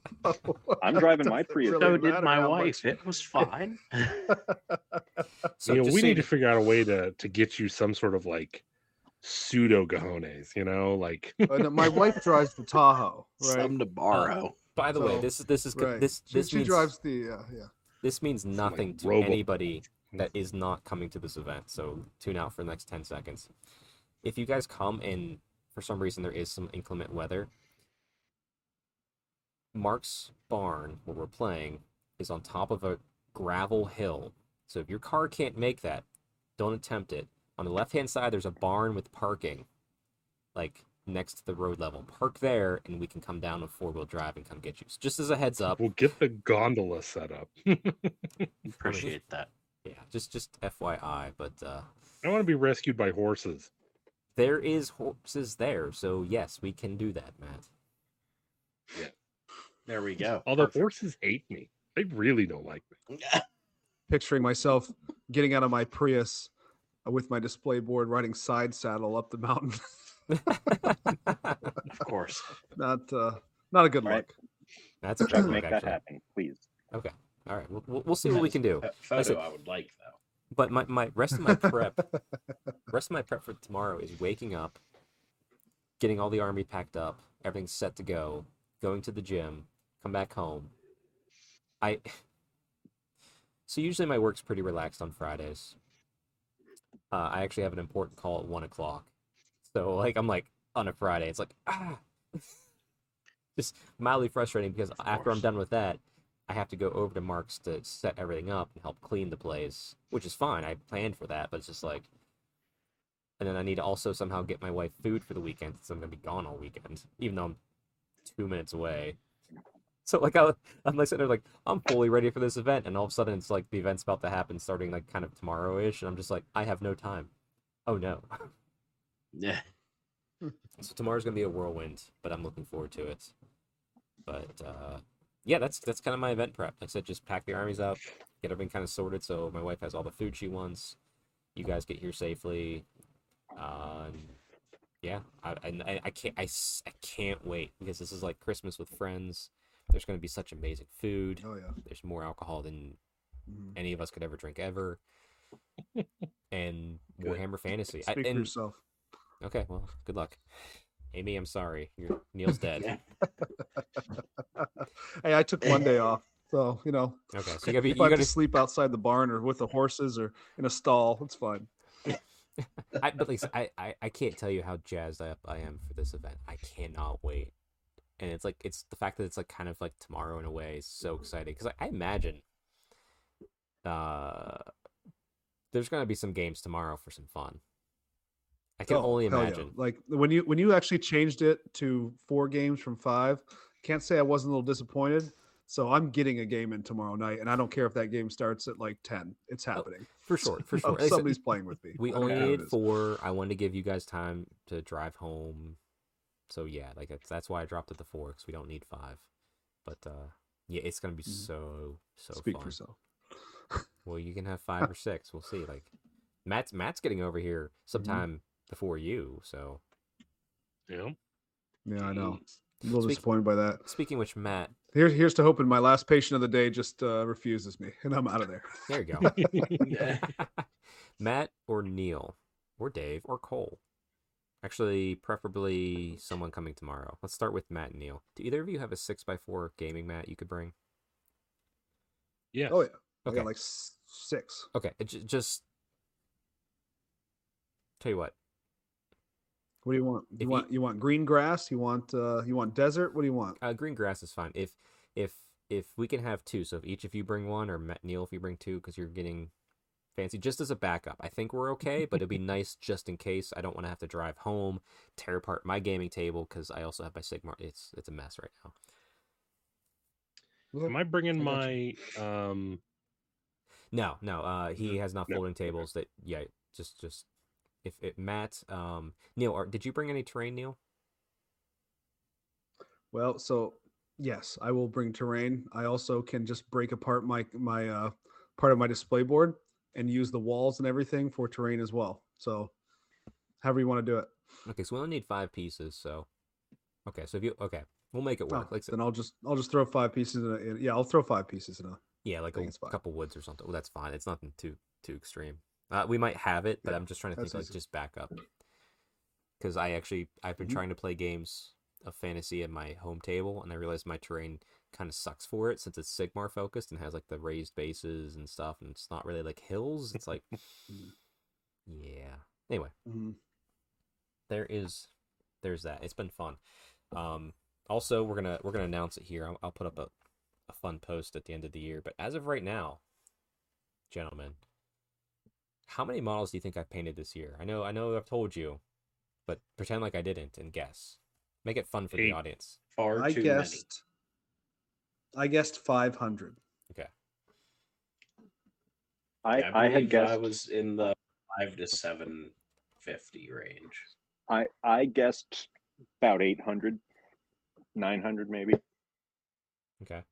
I'm 0.83 0.95
driving 0.95 1.29
my 1.29 1.43
Prius. 1.43 1.73
really 1.73 1.85
So 1.85 1.97
did 1.99 2.25
my 2.25 2.47
wife. 2.47 2.83
much- 2.83 2.85
It 2.87 3.05
was 3.05 3.21
fine. 3.21 3.79
So 5.59 5.75
you 5.75 5.83
know, 5.83 5.93
we 5.93 6.01
need 6.01 6.17
to 6.17 6.23
figure 6.23 6.49
out 6.49 6.57
a 6.57 6.61
way 6.63 6.85
to 6.85 7.11
to 7.13 7.29
get 7.29 7.59
you 7.59 7.69
some 7.69 7.93
sort 7.95 8.15
of 8.15 8.25
like 8.25 8.65
pseudo 9.21 9.85
gajones, 9.85 10.57
you 10.57 10.65
know, 10.65 10.95
like 10.95 11.35
Uh, 11.51 11.69
my 11.69 11.89
wife 11.89 12.23
drives 12.25 12.55
the 12.55 12.65
Tahoe, 12.65 13.27
right? 13.43 13.51
Some 13.53 13.79
to 13.81 13.85
borrow. 13.85 14.55
By 14.81 14.93
the 14.93 15.01
way, 15.01 15.21
this 15.21 15.41
is 15.41 15.47
this 15.47 15.67
is 15.67 15.75
co- 15.75 15.93
right. 15.93 16.01
this 16.01 16.21
this 16.21 16.49
she 16.49 16.57
means 16.57 16.69
drives 16.69 16.99
the 16.99 17.33
uh, 17.33 17.43
yeah. 17.55 17.65
this 18.03 18.23
means 18.23 18.47
like 18.47 18.55
nothing 18.55 18.97
to 18.97 19.09
Robo- 19.09 19.27
anybody 19.27 19.83
that 20.15 20.31
is 20.33 20.55
not 20.55 20.85
coming 20.85 21.11
to 21.11 21.19
this 21.19 21.37
event. 21.37 21.65
So 21.71 22.07
tune 22.19 22.37
out 22.37 22.55
for 22.55 22.65
the 22.65 22.71
next 22.71 22.89
ten 22.89 23.05
seconds. 23.05 23.49
If 24.23 24.39
you 24.39 24.47
guys 24.47 24.67
come 24.67 25.01
and 25.03 25.39
for 25.75 25.83
some 25.83 26.01
reason 26.01 26.23
there 26.23 26.33
is 26.33 26.51
some 26.51 26.71
inclement 26.73 27.13
weather, 27.15 27.49
Mark's 29.75 30.31
barn 30.49 31.01
where 31.05 31.17
we're 31.17 31.27
playing 31.27 31.81
is 32.19 32.31
on 32.31 32.41
top 32.41 32.71
of 32.71 32.83
a 32.83 32.99
gravel 33.35 33.87
hill. 33.87 34.33
So 34.67 34.81
if 34.81 34.89
your 34.89 34.99
car 34.99 35.29
can't 35.29 35.59
make 35.59 35.83
that, 35.83 36.05
don't 36.57 36.73
attempt 36.73 37.13
it. 37.13 37.29
On 37.59 37.65
the 37.67 37.71
left 37.71 37.93
hand 37.93 38.09
side, 38.09 38.33
there's 38.33 38.47
a 38.47 38.51
barn 38.51 38.95
with 38.95 39.13
parking, 39.13 39.67
like 40.55 40.85
next 41.13 41.35
to 41.35 41.47
the 41.47 41.55
road 41.55 41.79
level. 41.81 42.05
Park 42.19 42.39
there, 42.41 42.81
and 42.87 43.01
we 43.01 43.07
can 43.07 43.21
come 43.21 43.41
down 43.41 43.61
with 43.63 43.71
four 43.71 43.91
wheel 43.91 44.05
drive 44.05 44.37
and 44.37 44.49
come 44.49 44.59
get 44.61 44.81
you. 44.81 44.87
So 44.89 44.99
just 45.01 45.19
as 45.21 45.31
a 45.31 45.37
heads 45.37 45.61
up, 45.61 45.81
we'll 45.81 45.91
get 45.91 46.19
the 46.19 46.29
gondola 46.29 47.03
set 47.03 47.31
up. 47.33 47.49
Appreciate 48.67 49.29
that. 49.31 49.51
yeah, 49.85 49.93
just 50.11 50.33
just 50.33 50.61
FYI. 50.61 51.33
But 51.37 51.53
uh, 51.65 51.81
I 52.25 52.29
want 52.29 52.41
to 52.41 52.45
be 52.45 52.55
rescued 52.55 52.97
by 52.97 53.11
horses. 53.11 53.71
there 54.37 54.59
is 54.59 54.91
horses 54.91 55.57
there, 55.57 55.93
so 55.93 56.23
yes, 56.23 56.61
we 56.63 56.73
can 56.73 56.97
do 56.97 57.13
that, 57.13 57.33
Matt. 57.41 57.67
Yeah, 58.99 59.09
there 59.87 60.03
we 60.03 60.15
go. 60.15 60.43
Although 60.47 60.67
Perfect. 60.67 60.81
horses 60.83 61.17
hate 61.21 61.45
me. 61.51 61.71
They 61.97 62.05
really 62.05 62.47
don't 62.47 62.65
like 62.67 62.83
me. 63.09 63.19
Picturing 64.11 64.43
myself 64.43 64.91
getting 65.31 65.55
out 65.55 65.63
of 65.63 65.71
my 65.71 65.85
Prius 65.85 66.51
uh, 67.07 67.11
with 67.11 67.31
my 67.31 67.39
display 67.39 67.79
board, 67.81 68.09
riding 68.09 68.35
side 68.35 68.75
saddle 68.75 69.17
up 69.17 69.31
the 69.31 69.39
mountain. 69.39 69.73
of 70.33 71.99
course. 72.07 72.43
not 72.77 73.13
uh, 73.13 73.33
not 73.73 73.85
a 73.85 73.89
good 73.89 74.05
Right. 74.05 74.17
look. 74.17 74.33
That's 75.03 75.21
a 75.21 75.27
Try 75.27 75.41
good 75.41 75.47
to 75.47 75.53
look, 75.53 75.63
make 75.63 75.71
that 75.71 75.85
happen, 75.85 76.21
please. 76.35 76.59
Okay. 76.95 77.11
All 77.49 77.57
right, 77.57 77.71
we'll, 77.71 77.83
we'll, 77.87 78.03
we'll 78.07 78.15
see 78.17 78.31
what 78.31 78.43
we 78.43 78.51
can 78.51 78.63
do. 78.63 78.81
That 78.83 78.95
I 79.11 79.23
said- 79.23 79.35
photo 79.37 79.41
I 79.41 79.49
would 79.49 79.67
like 79.67 79.87
though. 79.99 80.17
But 80.57 80.71
my, 80.73 80.85
my 80.89 81.11
rest 81.15 81.35
of 81.35 81.41
my 81.41 81.55
prep, 81.55 81.95
rest 82.93 83.07
of 83.09 83.13
my 83.15 83.23
prep 83.23 83.45
for 83.45 83.53
tomorrow 83.55 83.99
is 83.99 84.19
waking 84.19 84.53
up, 84.55 84.81
getting 86.01 86.19
all 86.19 86.29
the 86.29 86.41
army 86.41 86.65
packed 86.65 86.97
up, 86.97 87.21
everything's 87.45 87.71
set 87.73 87.95
to 87.97 88.03
go, 88.03 88.45
going 88.83 89.01
to 89.03 89.13
the 89.13 89.23
gym, 89.23 89.67
come 90.03 90.11
back 90.11 90.33
home. 90.35 90.71
I 91.81 92.01
so 93.67 93.81
usually 93.81 94.07
my 94.07 94.19
work's 94.19 94.43
pretty 94.43 94.61
relaxed 94.63 95.01
on 95.01 95.13
Fridays. 95.13 95.77
Uh, 97.13 97.31
I 97.33 97.43
actually 97.45 97.63
have 97.63 97.73
an 97.73 97.79
important 97.79 98.17
call 98.17 98.41
at 98.41 98.47
one 98.47 98.65
o'clock, 98.65 99.05
so 99.75 99.95
like 99.95 100.17
I'm 100.17 100.27
like 100.27 100.47
on 100.75 100.89
a 100.89 100.93
Friday, 100.93 101.29
it's 101.29 101.39
like 101.39 101.55
ah, 101.67 101.99
just 103.57 103.77
mildly 103.99 104.29
frustrating 104.29 104.73
because 104.73 104.93
after 105.05 105.31
I'm 105.31 105.41
done 105.41 105.57
with 105.59 105.71
that, 105.71 105.99
I 106.49 106.55
have 106.55 106.69
to 106.69 106.77
go 106.77 106.91
over 106.91 107.15
to 107.15 107.21
Mark's 107.21 107.59
to 107.61 107.85
set 107.85 108.19
everything 108.19 108.51
up 108.51 108.71
and 108.75 108.83
help 108.83 109.01
clean 109.01 109.31
the 109.31 109.37
place, 109.37 109.95
which 110.11 110.27
is 110.27 110.35
fine. 110.35 110.65
I 110.65 110.75
planned 110.89 111.17
for 111.17 111.27
that, 111.29 111.51
but 111.51 111.59
it's 111.59 111.67
just 111.67 111.85
like, 111.85 112.03
and 113.39 113.49
then 113.49 113.57
I 113.57 113.63
need 113.63 113.77
to 113.77 113.85
also 113.85 114.13
somehow 114.13 114.43
get 114.43 114.61
my 114.61 114.71
wife 114.71 114.93
food 115.03 115.25
for 115.25 115.35
the 115.35 115.41
weekend 115.41 115.75
since 115.75 115.91
I'm 115.91 115.99
gonna 116.01 116.09
be 116.09 116.17
gone 116.17 116.47
all 116.47 116.57
weekend, 116.57 117.03
even 117.19 117.37
though 117.37 117.45
I'm 117.45 117.57
two 118.37 118.49
minutes 118.49 118.73
away. 118.73 119.17
So 120.05 120.19
like 120.19 120.35
I, 120.37 120.53
I'm 120.85 120.97
like 120.97 121.07
sitting 121.09 121.21
there 121.21 121.29
like 121.29 121.45
I'm 121.67 121.81
fully 121.83 122.09
ready 122.09 122.31
for 122.31 122.41
this 122.41 122.57
event, 122.57 122.87
and 122.87 122.97
all 122.97 123.05
of 123.05 123.11
a 123.11 123.15
sudden 123.15 123.35
it's 123.39 123.51
like 123.51 123.71
the 123.71 123.79
event's 123.79 124.03
about 124.03 124.23
to 124.23 124.31
happen 124.31 124.59
starting 124.59 124.91
like 124.91 125.07
kind 125.13 125.25
of 125.25 125.35
tomorrow-ish, 125.39 126.03
and 126.03 126.09
I'm 126.09 126.17
just 126.17 126.31
like 126.31 126.45
I 126.55 126.65
have 126.65 126.83
no 126.83 126.95
time. 126.95 127.29
Oh 127.87 127.97
no. 127.97 128.23
Yeah. 129.33 129.61
So 130.81 130.95
tomorrow's 130.95 131.25
gonna 131.25 131.35
be 131.37 131.43
a 131.43 131.49
whirlwind, 131.49 132.03
but 132.23 132.33
I'm 132.33 132.43
looking 132.43 132.65
forward 132.65 132.91
to 132.93 133.07
it. 133.07 133.33
But 134.25 134.61
uh, 134.65 134.99
yeah, 135.45 135.59
that's 135.59 135.79
that's 135.81 136.01
kind 136.01 136.15
of 136.15 136.21
my 136.21 136.31
event 136.31 136.55
prep. 136.55 136.75
Like 136.81 136.89
I 136.89 136.91
said, 136.91 137.05
just 137.05 137.25
pack 137.27 137.45
the 137.45 137.53
armies 137.53 137.81
up, 137.81 137.99
get 138.43 138.51
everything 138.51 138.71
kind 138.71 138.83
of 138.83 138.89
sorted, 138.91 139.23
so 139.23 139.51
my 139.53 139.61
wife 139.63 139.81
has 139.83 139.95
all 139.95 140.03
the 140.03 140.11
food 140.11 140.35
she 140.37 140.49
wants. 140.49 140.97
You 141.55 141.65
guys 141.65 141.85
get 141.85 141.99
here 141.99 142.13
safely. 142.13 142.85
Um, 143.59 144.31
yeah, 145.03 145.21
I, 145.43 145.55
I, 145.63 146.01
I 146.05 146.11
can't 146.11 146.35
I, 146.39 146.49
I 146.87 146.93
can't 147.03 147.47
wait 147.47 147.73
because 147.79 147.99
this 147.99 148.13
is 148.13 148.23
like 148.23 148.41
Christmas 148.41 148.79
with 148.79 148.89
friends. 148.89 149.51
There's 149.91 150.05
gonna 150.07 150.19
be 150.19 150.29
such 150.29 150.53
amazing 150.53 150.87
food. 151.01 151.43
Oh 151.45 151.55
yeah. 151.57 151.73
There's 151.85 152.03
more 152.05 152.25
alcohol 152.25 152.63
than 152.63 152.97
Mhm. 153.51 153.73
any 153.75 153.93
of 153.93 154.01
us 154.01 154.11
could 154.11 154.23
ever 154.23 154.37
drink 154.37 154.59
ever. 154.59 155.01
and 156.53 156.99
Good. 157.21 157.27
Warhammer 157.33 157.59
Fantasy. 157.59 157.99
I, 158.07 158.13
Speak 158.13 158.25
for 158.25 158.31
and 158.31 158.39
yourself. 158.41 158.75
Okay, 159.45 159.65
well, 159.69 159.89
good 160.05 160.17
luck. 160.17 160.37
Amy, 161.15 161.37
I'm 161.37 161.47
sorry. 161.47 161.91
You're, 161.97 162.21
Neil's 162.35 162.59
dead. 162.67 163.01
Hey, 165.25 165.35
I 165.35 165.43
took 165.43 165.65
one 165.65 165.83
day 165.83 165.99
off, 165.99 166.23
so 166.51 166.81
you 166.85 166.93
know 166.93 167.15
Okay, 167.35 167.51
so 167.59 167.67
you 167.67 167.73
gotta 167.73 167.83
be, 167.83 167.91
if 167.91 167.97
you 167.97 168.05
I 168.05 168.11
gotta, 168.11 168.23
to 168.23 168.29
sleep 168.29 168.55
outside 168.55 168.93
the 168.93 168.99
barn 168.99 169.31
or 169.31 169.41
with 169.41 169.59
the 169.59 169.67
horses 169.67 170.19
or 170.19 170.33
in 170.59 170.67
a 170.67 170.71
stall, 170.71 171.19
it's 171.23 171.35
fine. 171.35 171.67
I, 173.03 173.11
but 173.11 173.29
like, 173.29 173.41
I, 173.55 173.71
I, 173.79 173.95
I 174.03 174.09
can't 174.11 174.37
tell 174.37 174.51
you 174.51 174.63
how 174.63 174.77
jazzed 174.85 175.23
up 175.23 175.39
I 175.47 175.59
am 175.59 175.81
for 175.87 175.95
this 175.95 176.13
event. 176.15 176.37
I 176.47 176.57
cannot 176.57 177.21
wait. 177.23 177.53
And 178.19 178.31
it's 178.31 178.45
like, 178.45 178.57
it's 178.63 178.85
the 178.91 178.97
fact 178.97 179.17
that 179.17 179.25
it's 179.25 179.39
like 179.39 179.49
kind 179.49 179.69
of 179.69 179.81
like 179.81 179.95
tomorrow 179.99 180.39
in 180.39 180.45
a 180.45 180.51
way 180.51 180.77
is 180.77 180.87
so 180.87 181.15
exciting. 181.15 181.55
Cause 181.55 181.69
I, 181.69 181.87
I 181.87 181.89
imagine, 181.89 182.43
uh, 183.87 184.59
there's 185.73 185.89
gonna 185.89 186.05
be 186.05 186.15
some 186.15 186.33
games 186.33 186.61
tomorrow 186.61 186.99
for 186.99 187.11
some 187.11 187.27
fun. 187.33 187.61
I 188.81 188.85
can 188.85 188.97
Oh, 188.97 189.03
only 189.05 189.27
hell 189.27 189.43
yeah. 189.43 189.49
imagine. 189.49 189.71
Like 189.77 189.97
when 190.09 190.31
you 190.31 190.41
when 190.43 190.59
you 190.59 190.73
actually 190.73 190.99
changed 190.99 191.43
it 191.43 191.59
to 191.75 192.13
four 192.27 192.49
games 192.49 192.81
from 192.81 192.97
five, 192.97 193.43
can't 193.83 194.03
say 194.03 194.19
I 194.19 194.23
wasn't 194.23 194.49
a 194.53 194.57
little 194.57 194.63
disappointed. 194.67 195.31
So 195.67 195.93
I'm 195.93 196.11
getting 196.11 196.41
a 196.41 196.47
game 196.47 196.73
in 196.73 196.83
tomorrow 196.83 197.15
night, 197.15 197.39
and 197.39 197.49
I 197.49 197.55
don't 197.55 197.71
care 197.71 197.87
if 197.87 197.95
that 197.95 198.09
game 198.09 198.29
starts 198.31 198.67
at 198.67 198.79
like 198.81 198.97
ten. 199.05 199.37
It's 199.49 199.65
happening 199.65 200.05
For 200.23 200.37
sure, 200.37 200.59
for 200.67 200.79
sure. 200.79 200.99
Said, 200.99 201.11
Somebody's 201.11 201.39
playing 201.39 201.65
with 201.67 201.83
me. 201.85 201.93
We 201.99 202.13
only 202.15 202.33
care 202.33 202.39
who 202.39 202.45
it 202.45 202.51
needed 202.51 202.65
is. 202.65 202.71
four. 202.71 203.19
I 203.23 203.31
wanted 203.31 203.51
to 203.51 203.55
give 203.55 203.75
you 203.75 203.83
guys 203.83 204.05
time 204.07 204.47
to 204.69 204.81
drive 204.83 205.15
home. 205.17 205.77
So 206.49 206.65
yeah, 206.65 206.89
like 206.97 207.09
that's 207.11 207.29
that's 207.29 207.49
why 207.51 207.63
I 207.63 207.67
dropped 207.67 207.91
it 207.93 207.99
to 207.99 208.05
four 208.05 208.31
because 208.31 208.47
we 208.47 208.53
don't 208.53 208.67
need 208.67 208.85
five. 208.87 209.19
But 209.85 209.99
uh 210.07 210.29
yeah, 210.67 210.81
it's 210.83 210.99
gonna 211.01 211.15
be 211.15 211.23
Mhm. 211.23 211.47
so 211.47 211.99
so 212.17 212.33
Speak 212.35 212.55
fun. 212.55 212.63
for 212.63 212.69
yourself. 212.69 212.97
Well, 214.05 214.19
you 214.19 214.35
can 214.35 214.47
have 214.47 214.61
five 214.67 214.91
or 214.91 214.95
six. 214.95 215.33
We'll 215.33 215.43
see. 215.43 215.65
Like 215.67 215.85
Matt's 216.45 216.73
Matt's 216.73 217.01
getting 217.01 217.23
over 217.23 217.39
here 217.39 217.71
Mm-hmm. 217.71 217.87
sometime 217.87 218.41
before 218.71 218.97
you. 218.97 219.41
So 219.45 219.81
yeah. 220.89 221.11
Yeah, 221.85 222.05
I 222.05 222.13
know. 222.13 222.33
I'm 222.33 222.41
a 222.83 222.87
little 222.87 223.03
Speak- 223.03 223.17
disappointed 223.17 223.45
by 223.45 223.55
that. 223.57 223.89
speaking 223.89 224.17
of 224.17 224.21
which, 224.21 224.37
Matt, 224.37 224.71
Here's 224.95 225.13
here's 225.13 225.35
to 225.35 225.43
hoping 225.43 225.69
my 225.69 225.79
last 225.79 226.07
patient 226.07 226.37
of 226.37 226.41
the 226.41 226.49
day 226.49 226.71
just 226.71 227.03
uh, 227.03 227.27
refuses 227.27 227.79
me, 227.79 227.91
and 228.03 228.15
I'm 228.15 228.27
out 228.27 228.41
of 228.41 228.49
there. 228.49 228.63
there 228.89 229.03
you 229.03 229.15
go. 229.15 230.17
Matt 231.21 231.51
or 231.69 231.83
Neil 231.83 232.37
or 232.79 232.89
Dave 232.91 233.21
or 233.25 233.39
Cole. 233.39 233.79
Actually, 234.65 235.15
preferably 235.15 236.17
someone 236.19 236.51
coming 236.51 236.75
tomorrow. 236.75 237.17
Let's 237.23 237.35
start 237.35 237.53
with 237.55 237.71
Matt 237.71 237.91
and 237.91 237.99
Neil. 238.01 238.23
Do 238.37 238.43
either 238.43 238.61
of 238.63 238.69
you 238.69 238.79
have 238.79 238.93
a 238.93 238.97
six 238.97 239.23
by 239.25 239.37
four 239.39 239.73
gaming 239.79 240.07
mat 240.07 240.29
you 240.29 240.37
could 240.37 240.49
bring? 240.49 240.73
Yeah. 242.53 242.69
Oh 242.73 242.81
yeah, 242.83 242.89
I 243.25 243.29
Okay. 243.29 243.37
got 243.37 243.47
like 243.47 243.59
six. 244.07 244.69
Okay, 244.75 244.91
it 244.99 245.07
j- 245.07 245.23
just 245.25 245.63
tell 248.01 248.11
you 248.11 248.19
what. 248.19 248.35
What 249.85 249.93
do 249.95 249.99
you 249.99 250.05
want? 250.05 250.27
You 250.31 250.39
you- 250.41 250.49
want 250.49 250.73
you 250.73 250.81
want 250.81 251.01
green 251.01 251.25
grass? 251.25 251.71
You 251.71 251.79
want 251.79 252.13
uh, 252.15 252.43
you 252.45 252.55
want 252.57 252.75
desert? 252.75 253.15
What 253.15 253.23
do 253.23 253.27
you 253.27 253.33
want? 253.33 253.59
Uh, 253.63 253.73
green 253.73 253.95
grass 253.95 254.23
is 254.23 254.33
fine. 254.33 254.53
If 254.55 254.73
if 255.17 255.33
if 255.69 255.87
we 255.97 256.07
can 256.09 256.23
have 256.23 256.45
two, 256.45 256.65
so 256.65 256.77
if 256.77 256.85
each 256.85 257.05
of 257.05 257.15
you 257.15 257.25
bring 257.25 257.49
one, 257.49 257.71
or 257.71 257.79
Matt, 257.79 258.05
Neil, 258.05 258.25
if 258.25 258.33
you 258.33 258.41
bring 258.41 258.57
two, 258.57 258.77
because 258.77 258.99
you're 258.99 259.07
getting 259.07 259.51
fancy, 260.17 260.37
just 260.37 260.61
as 260.61 260.71
a 260.71 260.77
backup, 260.77 261.17
I 261.21 261.29
think 261.29 261.53
we're 261.53 261.71
okay. 261.73 262.05
but 262.05 262.17
it'd 262.17 262.29
be 262.29 262.39
nice 262.57 262.75
just 262.75 263.09
in 263.09 263.17
case. 263.17 263.53
I 263.57 263.61
don't 263.61 263.75
want 263.75 263.85
to 263.87 263.89
have 263.91 264.01
to 264.01 264.07
drive 264.07 264.37
home, 264.39 264.81
tear 265.17 265.37
apart 265.37 265.65
my 265.65 265.79
gaming 265.79 266.11
table 266.11 266.47
because 266.49 266.71
I 266.71 266.83
also 266.83 267.05
have 267.05 267.15
my 267.15 267.21
Sigmar. 267.23 267.55
It's 267.59 267.93
it's 267.97 268.09
a 268.09 268.13
mess 268.13 268.37
right 268.41 268.51
now. 268.65 268.73
Am 270.85 270.97
I 270.97 271.03
bringing 271.05 271.41
I 271.41 271.45
my 271.45 271.95
um 272.23 272.81
No, 273.93 274.17
no. 274.21 274.41
Uh, 274.43 274.69
he 274.75 274.97
No, 274.97 275.01
has 275.03 275.15
not 275.15 275.29
folding 275.29 275.53
okay. 275.53 275.65
tables. 275.67 275.93
That 275.95 276.09
yeah, 276.25 276.43
just 276.77 277.01
just 277.01 277.25
if 277.85 277.95
it 278.01 278.19
Matt, 278.19 278.63
um, 278.69 279.13
Neil, 279.37 279.53
or 279.53 279.67
did 279.67 279.85
you 279.85 279.93
bring 279.93 280.11
any 280.11 280.23
terrain, 280.23 280.55
Neil? 280.55 280.79
Well, 283.13 283.39
so 283.39 283.75
yes, 284.19 284.59
I 284.63 284.71
will 284.71 284.89
bring 284.89 285.13
terrain. 285.13 285.65
I 285.73 285.85
also 285.85 286.23
can 286.23 286.47
just 286.47 286.71
break 286.71 286.93
apart 286.93 287.25
my 287.25 287.45
my 287.53 287.89
uh, 287.89 288.11
part 288.59 288.73
of 288.73 288.79
my 288.79 288.87
display 288.87 289.23
board 289.23 289.55
and 289.97 290.09
use 290.09 290.31
the 290.31 290.39
walls 290.39 290.79
and 290.79 290.87
everything 290.87 291.31
for 291.31 291.49
terrain 291.49 291.81
as 291.81 291.93
well. 291.93 292.23
So, 292.39 292.71
however 293.61 293.81
you 293.81 293.89
want 293.89 294.05
to 294.05 294.13
do 294.13 294.19
it. 294.19 294.27
Okay, 294.69 294.83
so 294.85 294.95
we 294.97 295.03
only 295.03 295.17
need 295.17 295.27
five 295.27 295.53
pieces. 295.53 295.97
So, 296.01 296.27
okay, 297.09 297.27
so 297.27 297.39
if 297.39 297.45
you 297.45 297.55
okay, 297.61 297.83
we'll 298.13 298.23
make 298.23 298.41
it 298.41 298.47
Oh, 298.53 298.57
work. 298.57 298.71
like 298.71 298.85
so- 298.85 298.93
then 298.93 299.01
I'll 299.01 299.11
just 299.11 299.35
I'll 299.47 299.57
just 299.57 299.71
throw 299.71 299.85
five 299.85 300.13
pieces 300.13 300.37
in. 300.45 300.51
A, 300.53 300.55
in 300.57 300.79
yeah, 300.81 300.93
I'll 300.93 301.05
throw 301.05 301.23
five 301.23 301.49
pieces 301.49 301.81
in 301.81 301.87
a. 301.87 301.99
Yeah, 302.23 302.41
like 302.41 302.57
a 302.59 302.69
couple 302.91 303.13
woods 303.13 303.35
or 303.35 303.41
something. 303.41 303.67
Well, 303.67 303.73
that's 303.73 303.89
fine. 303.89 304.13
It's 304.13 304.27
nothing 304.27 304.53
too 304.59 304.77
too 305.03 305.15
extreme. 305.17 305.59
Uh, 305.91 306.07
we 306.09 306.19
might 306.19 306.37
have 306.37 306.67
it, 306.67 306.81
but 306.85 306.93
Yeah, 306.93 306.97
I'm 306.97 307.07
just 307.07 307.21
trying 307.21 307.35
to 307.35 307.41
think 307.41 307.53
like 307.55 307.65
easy. 307.65 307.73
just 307.73 307.91
back 307.93 308.17
up. 308.17 308.33
because 309.59 309.77
I 309.77 309.91
actually 309.91 310.29
I've 310.43 310.57
been 310.57 310.69
Mhm. 310.69 310.73
trying 310.73 310.89
to 310.89 310.95
play 310.95 311.15
games 311.15 311.75
of 312.07 312.15
fantasy 312.17 312.63
at 312.63 312.71
my 312.71 312.95
home 312.95 313.21
table, 313.21 313.63
and 313.63 313.71
I 313.73 313.77
realized 313.77 314.07
my 314.07 314.17
terrain 314.17 314.61
kind 314.93 315.11
of 315.11 315.15
sucks 315.15 315.45
for 315.45 315.71
it 315.71 315.81
since 315.81 315.99
it's 315.99 316.15
Sigmar 316.17 316.51
focused 316.51 316.91
and 316.91 316.99
has 317.01 317.13
like 317.13 317.29
the 317.29 317.39
raised 317.39 317.75
bases 317.75 318.37
and 318.37 318.49
stuff, 318.49 318.81
and 318.81 318.91
it's 318.91 319.11
not 319.11 319.27
really 319.27 319.43
like 319.43 319.61
hills. 319.61 320.15
It's 320.15 320.27
like, 320.27 320.43
yeah. 321.87 322.37
Anyway, 322.71 322.89
Mhm. 323.07 323.35
there 324.49 324.67
is 324.67 325.09
there's 325.63 325.83
that. 325.83 326.03
It's 326.03 326.15
been 326.15 326.31
fun. 326.31 326.57
Um, 327.13 327.53
also, 327.91 328.23
we're 328.23 328.37
gonna 328.37 328.61
we're 328.63 328.73
gonna 328.73 328.85
announce 328.85 329.19
it 329.19 329.25
here. 329.25 329.47
I'll, 329.47 329.59
I'll 329.63 329.73
put 329.73 329.87
up 329.89 329.99
a, 329.99 330.09
a 330.71 330.73
fun 330.73 331.01
post 331.01 331.37
at 331.37 331.45
the 331.45 331.53
end 331.53 331.65
of 331.65 331.73
the 331.73 331.81
year. 331.81 332.01
But 332.01 332.15
as 332.19 332.35
of 332.35 332.47
right 332.47 332.63
now, 332.63 333.01
gentlemen, 334.11 334.55
how 335.91 336.05
many 336.05 336.21
models 336.21 336.53
do 336.53 336.57
you 336.57 336.61
think 336.61 336.77
I've 336.77 336.89
painted 336.89 337.17
this 337.17 337.35
year? 337.35 337.57
I 337.61 337.65
know 337.65 337.83
I 337.83 337.91
know 337.91 338.17
I've 338.17 338.25
told 338.25 338.55
you, 338.55 338.81
but 339.47 339.59
pretend 339.77 340.03
like 340.03 340.15
I 340.15 340.23
didn't 340.23 340.57
and 340.57 340.73
guess. 340.73 341.17
Make 341.65 341.77
it 341.77 341.87
fun 341.87 342.07
for 342.09 342.17
the 342.17 342.33
audience. 342.33 342.79
Far 342.97 343.23
I 343.23 343.33
too 343.33 343.43
guessed. 343.43 344.03
I 345.37 345.49
guessed 345.49 345.85
five 345.85 346.15
hundred. 346.15 346.57
Okay. 346.93 347.09
I. 349.45 349.59
Yeah, 349.59 349.71
I, 349.75 349.87
I, 349.87 349.89
had 349.89 350.09
guessed 350.09 350.33
I 350.33 350.37
was 350.37 350.69
in 350.69 350.97
the 350.97 351.13
five 351.59 351.77
to 351.77 351.87
seven 351.89 352.51
fifty 353.01 353.51
range. 353.53 353.93
I 354.49 354.67
I 354.85 355.07
guessed 355.07 355.69
about 356.23 356.41
800, 356.41 356.99
900 357.95 358.49
maybe. 358.49 358.75
Okay. 360.03 360.23